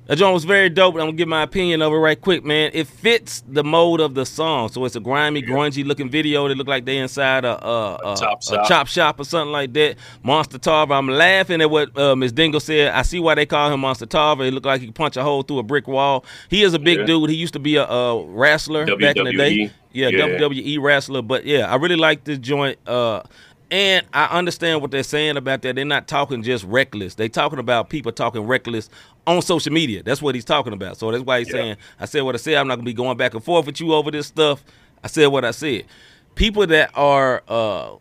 That 0.08 0.18
joint 0.18 0.34
was 0.34 0.44
very 0.46 0.70
dope. 0.70 0.96
I'm 0.96 1.00
gonna 1.02 1.12
give 1.14 1.28
my 1.28 1.44
opinion 1.44 1.82
of 1.82 1.92
it 1.94 1.98
right 1.98 2.20
quick, 2.20 2.44
man. 2.44 2.72
It 2.74 2.88
fits 2.88 3.44
the 3.48 3.64
mode 3.64 4.00
of 4.02 4.14
the 4.14 4.26
song, 4.26 4.70
so 4.70 4.84
it's 4.86 4.96
a 4.96 5.00
grimy, 5.00 5.42
grungy 5.42 5.86
looking 5.86 6.10
video. 6.10 6.48
That 6.48 6.56
look 6.58 6.68
like 6.68 6.86
they 6.86 6.98
inside 6.98 7.46
a, 7.46 7.64
a, 7.66 7.96
a, 7.96 8.18
chop 8.18 8.40
a 8.42 8.46
shop. 8.46 8.68
chop 8.68 8.88
shop 8.88 9.20
or 9.20 9.24
something 9.26 9.52
like 9.52 9.72
that. 9.74 9.98
Monster 10.24 10.58
Tarver. 10.58 10.94
I'm 10.94 11.08
laughing 11.08 11.62
at 11.62 11.70
what 11.70 11.98
uh, 11.98 12.16
Ms. 12.16 12.32
Dingle 12.34 12.60
said. 12.60 12.94
I 12.94 13.04
see 13.04 13.20
why 13.20 13.36
they 13.36 13.46
call 13.46 13.72
him 13.72 13.82
Monster 13.82 14.06
Tarver. 14.06 14.44
He 14.46 14.52
looked 14.52 14.66
like 14.66 14.82
he 14.82 14.88
could 14.88 14.96
punch 14.96 15.16
a 15.18 15.24
hole 15.24 15.44
through 15.44 15.60
a 15.60 15.64
brick 15.64 15.88
wall. 15.88 16.26
He 16.50 16.64
is 16.64 16.74
a 16.74 16.80
big 16.80 17.00
Yeah. 17.00 17.06
dude. 17.06 17.30
He 17.30 17.36
used 17.36 17.54
to 17.54 17.60
be 17.60 17.76
a, 17.76 17.86
a 17.86 18.26
wrestler 18.26 18.86
back 18.98 19.16
in 19.18 19.26
the 19.26 19.34
day. 19.34 19.72
Yeah, 19.94 20.08
Yeah. 20.10 20.26
WWE 20.28 20.82
wrestler. 20.82 21.22
But 21.22 21.46
yeah, 21.46 21.72
I 21.72 21.76
really 21.76 21.98
like 21.98 22.24
this 22.26 22.40
joint. 22.40 22.80
Uh, 22.88 23.22
and 23.72 24.06
I 24.14 24.26
understand 24.38 24.82
what 24.82 24.92
they're 24.92 25.02
saying 25.02 25.38
about 25.38 25.62
that. 25.62 25.76
They're 25.76 25.86
not 25.86 26.08
talking 26.08 26.44
just 26.44 26.66
reckless. 26.66 27.16
They're 27.16 27.30
talking 27.30 27.58
about 27.58 27.90
people 27.90 28.12
talking 28.12 28.42
reckless 28.42 28.90
on 29.26 29.42
social 29.42 29.72
media. 29.72 30.04
That's 30.04 30.22
what 30.22 30.36
he's 30.36 30.46
talking 30.46 30.74
about. 30.74 30.98
So 30.98 31.10
that's 31.10 31.24
why 31.24 31.40
he's 31.40 31.50
saying, 31.50 31.78
I 32.00 32.06
said 32.06 32.22
what 32.22 32.36
I 32.36 32.38
said. 32.38 32.56
I'm 32.56 32.68
not 32.68 32.76
gonna 32.76 32.86
be 32.86 32.94
going 32.94 33.18
back 33.18 33.34
and 33.34 33.44
forth 33.44 33.66
with 33.66 33.80
you 33.80 33.94
over 33.94 34.12
this 34.12 34.28
stuff. 34.28 34.64
I 35.04 35.08
said 35.08 35.28
what 35.28 35.46
I 35.46 35.52
said. 35.52 35.86
People 36.36 36.68
that 36.68 36.92
are 36.96 37.44
uh 37.48 37.96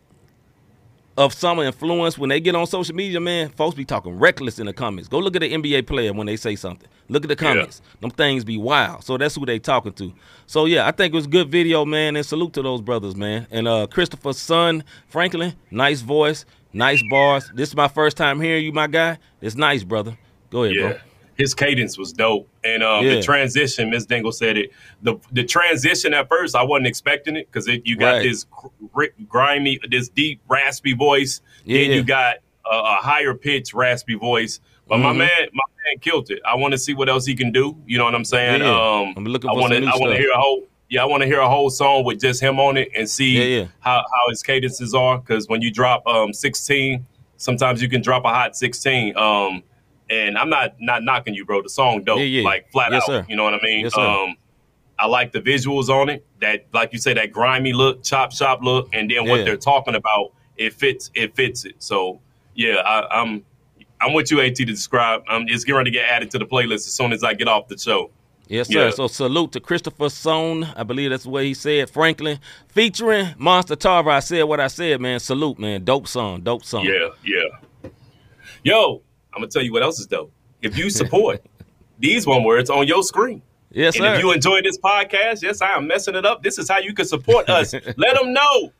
of 1.17 1.33
some 1.33 1.59
influence 1.59 2.17
when 2.17 2.29
they 2.29 2.39
get 2.39 2.55
on 2.55 2.65
social 2.65 2.95
media, 2.95 3.19
man, 3.19 3.49
folks 3.49 3.75
be 3.75 3.83
talking 3.85 4.17
reckless 4.17 4.59
in 4.59 4.65
the 4.65 4.73
comments. 4.73 5.09
Go 5.09 5.19
look 5.19 5.35
at 5.35 5.41
the 5.41 5.51
NBA 5.51 5.85
player 5.87 6.13
when 6.13 6.25
they 6.27 6.37
say 6.37 6.55
something. 6.55 6.87
Look 7.09 7.23
at 7.25 7.27
the 7.27 7.35
comments. 7.35 7.81
Them 7.99 8.11
things 8.11 8.43
be 8.45 8.57
wild. 8.57 9.03
So 9.03 9.17
that's 9.17 9.35
who 9.35 9.45
they 9.45 9.59
talking 9.59 9.93
to. 9.93 10.13
So 10.47 10.65
yeah, 10.65 10.87
I 10.87 10.91
think 10.91 11.13
it 11.13 11.15
was 11.15 11.25
a 11.25 11.29
good 11.29 11.49
video, 11.49 11.83
man, 11.85 12.15
and 12.15 12.25
salute 12.25 12.53
to 12.53 12.61
those 12.61 12.81
brothers, 12.81 13.15
man. 13.15 13.45
And 13.51 13.67
uh 13.67 13.87
Christopher's 13.87 14.37
son, 14.37 14.83
Franklin, 15.07 15.53
nice 15.69 16.01
voice, 16.01 16.45
nice 16.73 17.03
bars. 17.09 17.51
This 17.53 17.69
is 17.69 17.75
my 17.75 17.89
first 17.89 18.15
time 18.15 18.39
hearing 18.39 18.63
you, 18.63 18.71
my 18.71 18.87
guy. 18.87 19.17
It's 19.41 19.55
nice, 19.55 19.83
brother. 19.83 20.17
Go 20.49 20.63
ahead, 20.63 20.75
Yeah. 20.75 20.87
bro. 20.87 20.97
His 21.41 21.53
cadence 21.55 21.97
was 21.97 22.13
dope. 22.13 22.47
And 22.63 22.83
um, 22.83 23.05
Yeah. 23.05 23.15
the 23.15 23.21
transition, 23.23 23.89
Miss 23.89 24.05
Dingle 24.05 24.31
said 24.31 24.57
it. 24.57 24.71
The 25.01 25.15
the 25.31 25.43
transition 25.43 26.13
at 26.13 26.29
first, 26.29 26.55
I 26.55 26.63
wasn't 26.63 26.87
expecting 26.87 27.35
it 27.35 27.47
because 27.51 27.67
you 27.67 27.95
got 27.97 28.13
Right. 28.13 28.23
this 28.23 28.45
gr- 28.93 29.05
grimy, 29.27 29.79
this 29.89 30.07
deep, 30.09 30.39
raspy 30.47 30.93
voice. 30.93 31.41
Yeah, 31.65 31.79
then 31.81 31.91
you 31.91 32.03
got 32.03 32.35
a, 32.71 32.75
a 32.75 32.95
higher 33.01 33.33
pitch, 33.33 33.73
raspy 33.73 34.15
voice. 34.15 34.59
But 34.87 34.97
my 34.99 35.13
Mhm. 35.13 35.17
man, 35.17 35.41
my 35.53 35.63
man 35.85 35.99
killed 35.99 36.29
it. 36.29 36.39
I 36.45 36.55
want 36.55 36.73
to 36.73 36.77
see 36.77 36.93
what 36.93 37.09
else 37.09 37.25
he 37.25 37.33
can 37.35 37.51
do. 37.51 37.75
You 37.87 37.97
know 37.97 38.05
what 38.05 38.13
I'm 38.15 38.25
saying? 38.25 38.61
Yeah. 38.61 38.69
Um, 38.69 39.13
I'm 39.17 39.25
looking 39.25 39.49
I 39.49 39.53
for 39.53 39.59
want 39.61 39.71
to. 39.73 39.77
some 39.77 39.85
new 39.85 39.91
I 39.91 39.97
want 39.97 40.11
to 40.13 40.19
hear 40.19 40.31
a 40.31 40.37
whole. 40.39 40.67
Yeah, 40.89 41.01
I 41.03 41.05
want 41.05 41.21
to 41.21 41.27
hear 41.27 41.39
a 41.39 41.47
whole 41.49 41.69
song 41.69 42.03
with 42.03 42.19
just 42.19 42.41
him 42.41 42.59
on 42.59 42.75
it 42.77 42.89
and 42.95 43.09
see 43.09 43.61
how 43.79 43.97
how 44.13 44.29
his 44.29 44.43
cadences 44.43 44.93
are. 44.93 45.17
Because 45.19 45.47
when 45.47 45.61
you 45.61 45.71
drop 45.71 46.05
um 46.05 46.33
16, 46.33 47.05
sometimes 47.37 47.81
you 47.81 47.87
can 47.89 48.01
drop 48.01 48.25
a 48.25 48.29
hot 48.29 48.55
16. 48.55 49.15
Um, 49.17 49.63
and 50.11 50.37
I'm 50.37 50.49
not 50.49 50.75
not 50.79 51.03
knocking 51.03 51.33
you, 51.33 51.45
bro. 51.45 51.61
The 51.63 51.69
song 51.69 52.03
dope, 52.03 52.19
Yeah, 52.19 52.25
yeah. 52.25 52.43
like 52.43 52.69
flat 52.71 52.91
Yes, 52.91 53.03
out. 53.03 53.07
sir. 53.07 53.25
You 53.29 53.35
know 53.37 53.43
what 53.45 53.53
I 53.55 53.59
mean? 53.63 53.81
Yes. 53.85 53.97
Um, 53.97 54.35
I 54.99 55.07
like 55.07 55.31
the 55.31 55.41
visuals 55.41 55.89
on 55.89 56.09
it. 56.09 56.23
That, 56.41 56.65
like 56.73 56.93
you 56.93 56.99
say, 56.99 57.13
that 57.15 57.31
grimy 57.31 57.73
look, 57.73 58.03
chop 58.03 58.31
shop 58.31 58.59
look, 58.61 58.89
and 58.93 59.09
then 59.09 59.25
Yeah. 59.25 59.31
what 59.31 59.45
they're 59.45 59.57
talking 59.57 59.95
about, 59.95 60.33
it 60.57 60.73
fits. 60.73 61.09
It 61.15 61.35
fits 61.35 61.65
it. 61.65 61.75
So 61.79 62.19
yeah, 62.53 62.75
I, 62.75 63.21
I'm 63.21 63.43
I'm 64.01 64.13
with 64.13 64.29
you, 64.31 64.41
At, 64.41 64.55
to 64.55 64.65
describe. 64.65 65.23
I'm 65.29 65.47
just 65.47 65.65
getting 65.65 65.77
ready 65.77 65.91
to 65.91 65.97
get 65.97 66.07
added 66.09 66.29
to 66.31 66.39
the 66.39 66.45
playlist 66.45 66.87
as 66.87 66.93
soon 66.93 67.13
as 67.13 67.23
I 67.23 67.33
get 67.33 67.47
off 67.47 67.67
the 67.67 67.77
show. 67.77 68.09
Yes, 68.47 68.67
sir. 68.67 68.85
Yeah. 68.85 68.89
So 68.89 69.07
salute 69.07 69.53
to 69.53 69.59
Christopher 69.61 70.09
Sohn. 70.09 70.65
I 70.75 70.83
believe 70.83 71.11
that's 71.11 71.23
the 71.23 71.29
way 71.29 71.45
he 71.45 71.53
said. 71.53 71.89
Franklin 71.89 72.39
featuring 72.67 73.33
Monster 73.37 73.75
Tarver. 73.77 74.09
I 74.09 74.19
said 74.19 74.43
what 74.43 74.59
I 74.59 74.67
said, 74.67 74.99
man. 74.99 75.19
Salute, 75.21 75.57
man. 75.57 75.83
Dope 75.85 76.07
song. 76.07 76.41
Dope 76.41 76.65
song. 76.65 76.83
Yeah, 76.83 77.09
yeah. 77.23 77.89
Yo, 78.63 79.01
I'm 79.33 79.41
gonna 79.41 79.47
tell 79.51 79.61
you 79.61 79.71
what 79.73 79.83
else 79.83 79.99
is 79.99 80.07
dope. 80.07 80.31
If 80.61 80.77
you 80.77 80.89
support 80.89 81.43
these 81.99 82.25
one 82.27 82.43
words 82.43 82.69
on 82.69 82.87
your 82.87 83.03
screen. 83.03 83.41
Yes, 83.73 83.95
and 83.95 84.03
sir. 84.03 84.15
if 84.15 84.21
you 84.21 84.31
enjoy 84.33 84.61
this 84.61 84.77
podcast, 84.77 85.41
yes, 85.41 85.61
I 85.61 85.71
am 85.77 85.87
messing 85.87 86.15
it 86.15 86.25
up. 86.25 86.43
This 86.43 86.57
is 86.57 86.69
how 86.69 86.79
you 86.79 86.93
can 86.93 87.05
support 87.05 87.49
us. 87.49 87.73
Let 87.95 88.15
them 88.19 88.33
know. 88.33 88.73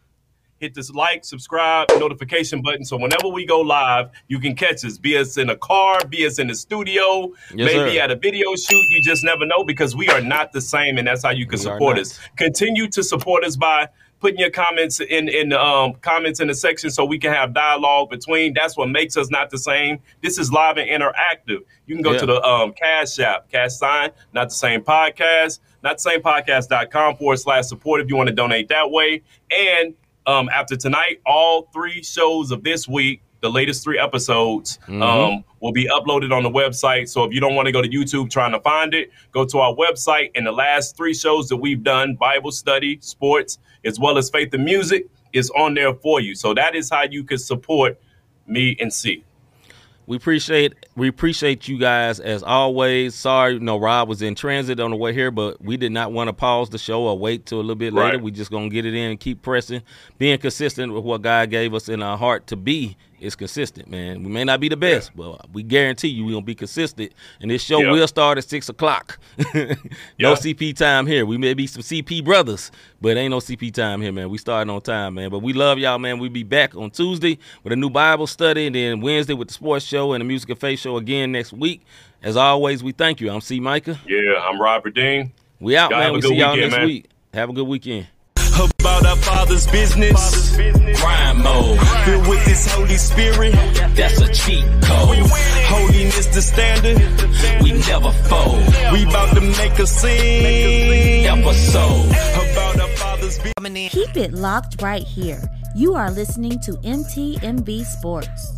Hit 0.60 0.76
this 0.76 0.92
like, 0.92 1.24
subscribe, 1.26 1.88
notification 1.98 2.62
button. 2.62 2.84
So 2.84 2.98
whenever 2.98 3.30
we 3.30 3.46
go 3.46 3.62
live, 3.62 4.10
you 4.28 4.38
can 4.38 4.54
catch 4.56 4.84
us. 4.86 4.98
Be 4.98 5.18
us 5.18 5.38
in 5.38 5.50
a 5.50 5.56
car, 5.56 6.06
be 6.08 6.26
us 6.28 6.38
in 6.40 6.48
the 6.48 6.56
studio, 6.56 7.32
Yes, 7.56 7.74
maybe 7.74 7.96
sir. 7.96 8.02
at 8.02 8.12
a 8.12 8.16
video 8.16 8.54
shoot. 8.56 8.84
You 8.90 9.02
just 9.04 9.24
never 9.24 9.46
know 9.46 9.64
because 9.64 9.96
we 9.96 10.10
are 10.10 10.22
not 10.22 10.52
the 10.52 10.62
same, 10.62 10.98
and 11.00 11.08
that's 11.08 11.24
how 11.24 11.32
you 11.32 11.46
can 11.48 11.58
We 11.58 11.64
support 11.64 11.98
us. 11.98 12.20
Continue 12.36 12.88
to 12.90 13.02
support 13.02 13.44
us 13.46 13.56
by 13.56 13.88
putting 14.22 14.40
your 14.40 14.50
comments 14.52 15.02
in 15.02 15.28
in 15.28 15.50
the 15.50 15.62
um, 15.62 15.94
comments 15.96 16.40
in 16.40 16.48
the 16.48 16.54
section 16.56 16.90
so 16.92 17.04
we 17.04 17.18
can 17.20 17.34
have 17.34 17.54
dialogue 17.54 18.10
between. 18.10 18.54
That's 18.54 18.78
what 18.78 18.88
makes 18.90 19.18
us 19.18 19.30
not 19.30 19.50
the 19.50 19.58
same. 19.58 20.00
This 20.22 20.38
is 20.38 20.52
live 20.52 20.78
and 20.78 20.90
interactive. 20.90 21.60
You 21.88 21.96
can 21.96 22.02
go 22.04 22.14
Yeah. 22.14 22.20
to 22.20 22.26
the 22.28 22.42
um, 22.44 22.72
Cash 22.74 23.20
App, 23.20 23.52
Cash 23.52 23.74
Sign, 23.74 24.12
not 24.34 24.50
the 24.50 24.56
same 24.56 24.82
podcast, 24.82 25.60
not 25.84 25.98
the 25.98 26.02
same 26.02 26.22
podcast.com 26.22 27.18
forward 27.18 27.38
slash 27.40 27.66
support 27.66 28.00
if 28.02 28.08
you 28.10 28.16
want 28.16 28.30
to 28.30 28.36
donate 28.36 28.70
that 28.70 28.90
way. 28.92 29.24
And 29.52 29.96
um, 30.28 30.50
after 30.50 30.78
tonight, 30.78 31.20
all 31.26 31.68
three 31.74 32.04
shows 32.04 32.52
of 32.52 32.64
this 32.64 32.88
week, 32.88 33.24
the 33.42 33.50
latest 33.50 33.84
three 33.84 33.98
episodes, 33.98 34.78
Mhm. 34.88 35.02
um, 35.02 35.44
will 35.62 35.72
be 35.72 35.86
uploaded 35.86 36.32
on 36.32 36.44
the 36.44 36.50
website. 36.50 37.10
So 37.10 37.24
if 37.24 37.34
you 37.34 37.40
don't 37.40 37.56
want 37.56 37.66
to 37.66 37.72
go 37.72 37.82
to 37.82 37.90
YouTube 37.90 38.30
trying 38.30 38.52
to 38.52 38.60
find 38.60 38.94
it, 38.94 39.10
go 39.32 39.46
to 39.46 39.58
our 39.60 39.74
website. 39.74 40.30
And 40.36 40.46
the 40.46 40.52
last 40.52 40.96
three 40.96 41.14
shows 41.16 41.50
that 41.50 41.58
we've 41.58 41.84
done 41.84 42.16
Bible 42.16 42.52
study, 42.52 43.00
sports, 43.02 43.58
as 43.86 44.00
well 44.00 44.18
as 44.18 44.30
faith 44.30 44.54
and 44.54 44.66
music 44.66 45.08
is 45.34 45.50
on 45.52 45.74
there 45.74 45.94
for 45.94 46.20
you. 46.20 46.36
So 46.36 46.54
that 46.54 46.76
is 46.76 46.90
how 46.90 47.04
you 47.04 47.24
can 47.24 47.38
support 47.38 48.00
me 48.48 48.76
and 48.80 48.94
C. 48.94 49.24
We 50.08 50.18
appreciate 50.18 50.74
we 50.98 51.08
appreciate 51.08 51.68
you 51.68 51.78
guys 51.78 52.20
as 52.20 52.44
always. 52.44 53.16
Sorry, 53.16 53.54
you 53.54 53.60
know, 53.60 53.78
Rob 53.78 54.10
was 54.10 54.22
in 54.22 54.36
transit 54.36 54.80
on 54.80 54.92
the 54.92 54.98
way 54.98 55.14
here, 55.14 55.32
but 55.32 55.62
we 55.62 55.78
did 55.78 55.92
not 55.92 56.12
want 56.12 56.28
to 56.28 56.34
pause 56.34 56.70
the 56.70 56.78
show 56.78 57.04
or 57.04 57.18
wait 57.18 57.46
till 57.46 57.60
a 57.60 57.62
little 57.62 57.76
bit 57.76 57.94
later. 57.94 58.18
Right. 58.18 58.22
We 58.22 58.32
just 58.32 58.52
gonna 58.52 58.68
get 58.68 58.86
it 58.86 58.94
in 58.94 59.12
and 59.12 59.20
keep 59.20 59.42
pressing, 59.42 59.84
being 60.18 60.38
consistent 60.40 60.92
with 60.92 61.04
what 61.04 61.22
God 61.22 61.50
gave 61.50 61.74
us 61.74 61.88
in 61.88 62.02
our 62.02 62.18
heart 62.18 62.48
to 62.48 62.58
be 62.58 62.98
is 63.22 63.36
consistent, 63.36 63.90
man. 63.90 64.24
We 64.24 64.30
may 64.30 64.44
not 64.44 64.60
be 64.60 64.68
the 64.70 64.76
best, 64.78 65.16
but 65.16 65.50
we 65.54 65.64
guarantee 65.64 66.08
you 66.10 66.26
we 66.26 66.34
gonna 66.34 66.44
be 66.46 66.56
consistent. 66.56 67.12
And 67.40 67.52
this 67.52 67.64
show 67.64 67.80
Yeah. 67.80 67.92
will 67.92 68.08
start 68.08 68.38
at 68.38 68.44
six 68.44 68.68
o'clock. 68.70 69.20
no 69.54 69.76
Yeah. 70.18 70.34
CP 70.36 70.74
time 70.76 71.06
here. 71.08 71.26
We 71.26 71.38
may 71.38 71.54
be 71.54 71.68
some 71.68 71.82
CP 71.84 72.24
brothers, 72.24 72.72
but 73.00 73.18
ain't 73.18 73.32
no 73.32 73.38
CP 73.40 73.72
time 73.74 74.02
here, 74.02 74.12
man. 74.12 74.30
We 74.30 74.38
starting 74.38 74.70
on 74.70 74.82
time, 74.82 75.14
man. 75.14 75.30
But 75.30 75.40
we 75.40 75.54
love 75.54 75.78
y'all, 75.78 76.00
man. 76.00 76.20
We 76.20 76.30
be 76.30 76.44
back 76.44 76.76
on 76.76 76.90
Tuesday 76.92 77.38
with 77.64 77.72
a 77.74 77.76
new 77.76 77.90
Bible 77.90 78.28
study, 78.28 78.66
and 78.68 78.76
then 78.76 79.02
Wednesday 79.02 79.34
with 79.34 79.48
the 79.50 79.54
sports 79.54 79.86
show 79.86 80.14
and 80.14 80.22
the 80.22 80.26
music 80.26 80.50
and 80.50 80.60
faith 80.60 80.80
show 80.80 80.98
again 80.98 81.32
next 81.32 81.54
week. 81.54 81.82
As 82.24 82.36
always, 82.38 82.84
we 82.84 82.92
thank 82.92 83.22
you. 83.22 83.30
I'm 83.32 83.42
C. 83.42 83.60
Micah. 83.60 84.00
Yeah, 84.08 84.34
I'm 84.42 84.62
Robert 84.62 84.94
Dean. 84.96 85.32
We 85.60 85.78
out, 85.78 85.92
Y'all 85.92 86.00
man. 86.00 86.14
We 86.14 86.22
see 86.22 86.36
y'all 86.36 86.56
next 86.56 86.72
man. 86.76 86.86
week. 86.88 87.06
Have 87.34 87.50
a 87.50 87.54
good 87.54 87.68
weekend. 87.68 88.08
About 88.92 89.06
our 89.06 89.16
father's 89.24 89.68
business. 89.68 90.54
Crime 91.00 91.42
mode. 91.42 91.80
Filled 92.04 92.28
with 92.28 92.44
this 92.44 92.70
Holy 92.74 92.98
Spirit. 92.98 93.54
That's 93.96 94.20
a 94.20 94.28
cheat 94.34 94.66
code. 94.84 95.18
Holiness 95.72 96.28
the 96.28 96.42
standard. 96.42 96.98
We 97.64 97.72
never 97.72 98.12
fold. 98.28 98.66
We 98.92 99.04
about 99.06 99.34
to 99.36 99.42
make 99.42 99.80
a 99.80 99.88
scene. 99.88 101.26
Episode. 101.26 102.06
About 102.52 102.82
our 102.82 102.90
father's 102.98 103.40
business. 103.40 103.94
Keep 103.94 104.18
it 104.18 104.34
locked 104.34 104.82
right 104.82 105.04
here. 105.04 105.42
You 105.74 105.96
are 105.96 106.12
listening 106.12 106.60
to 106.60 106.74
MTMB 106.74 107.86
Sports. 107.86 108.52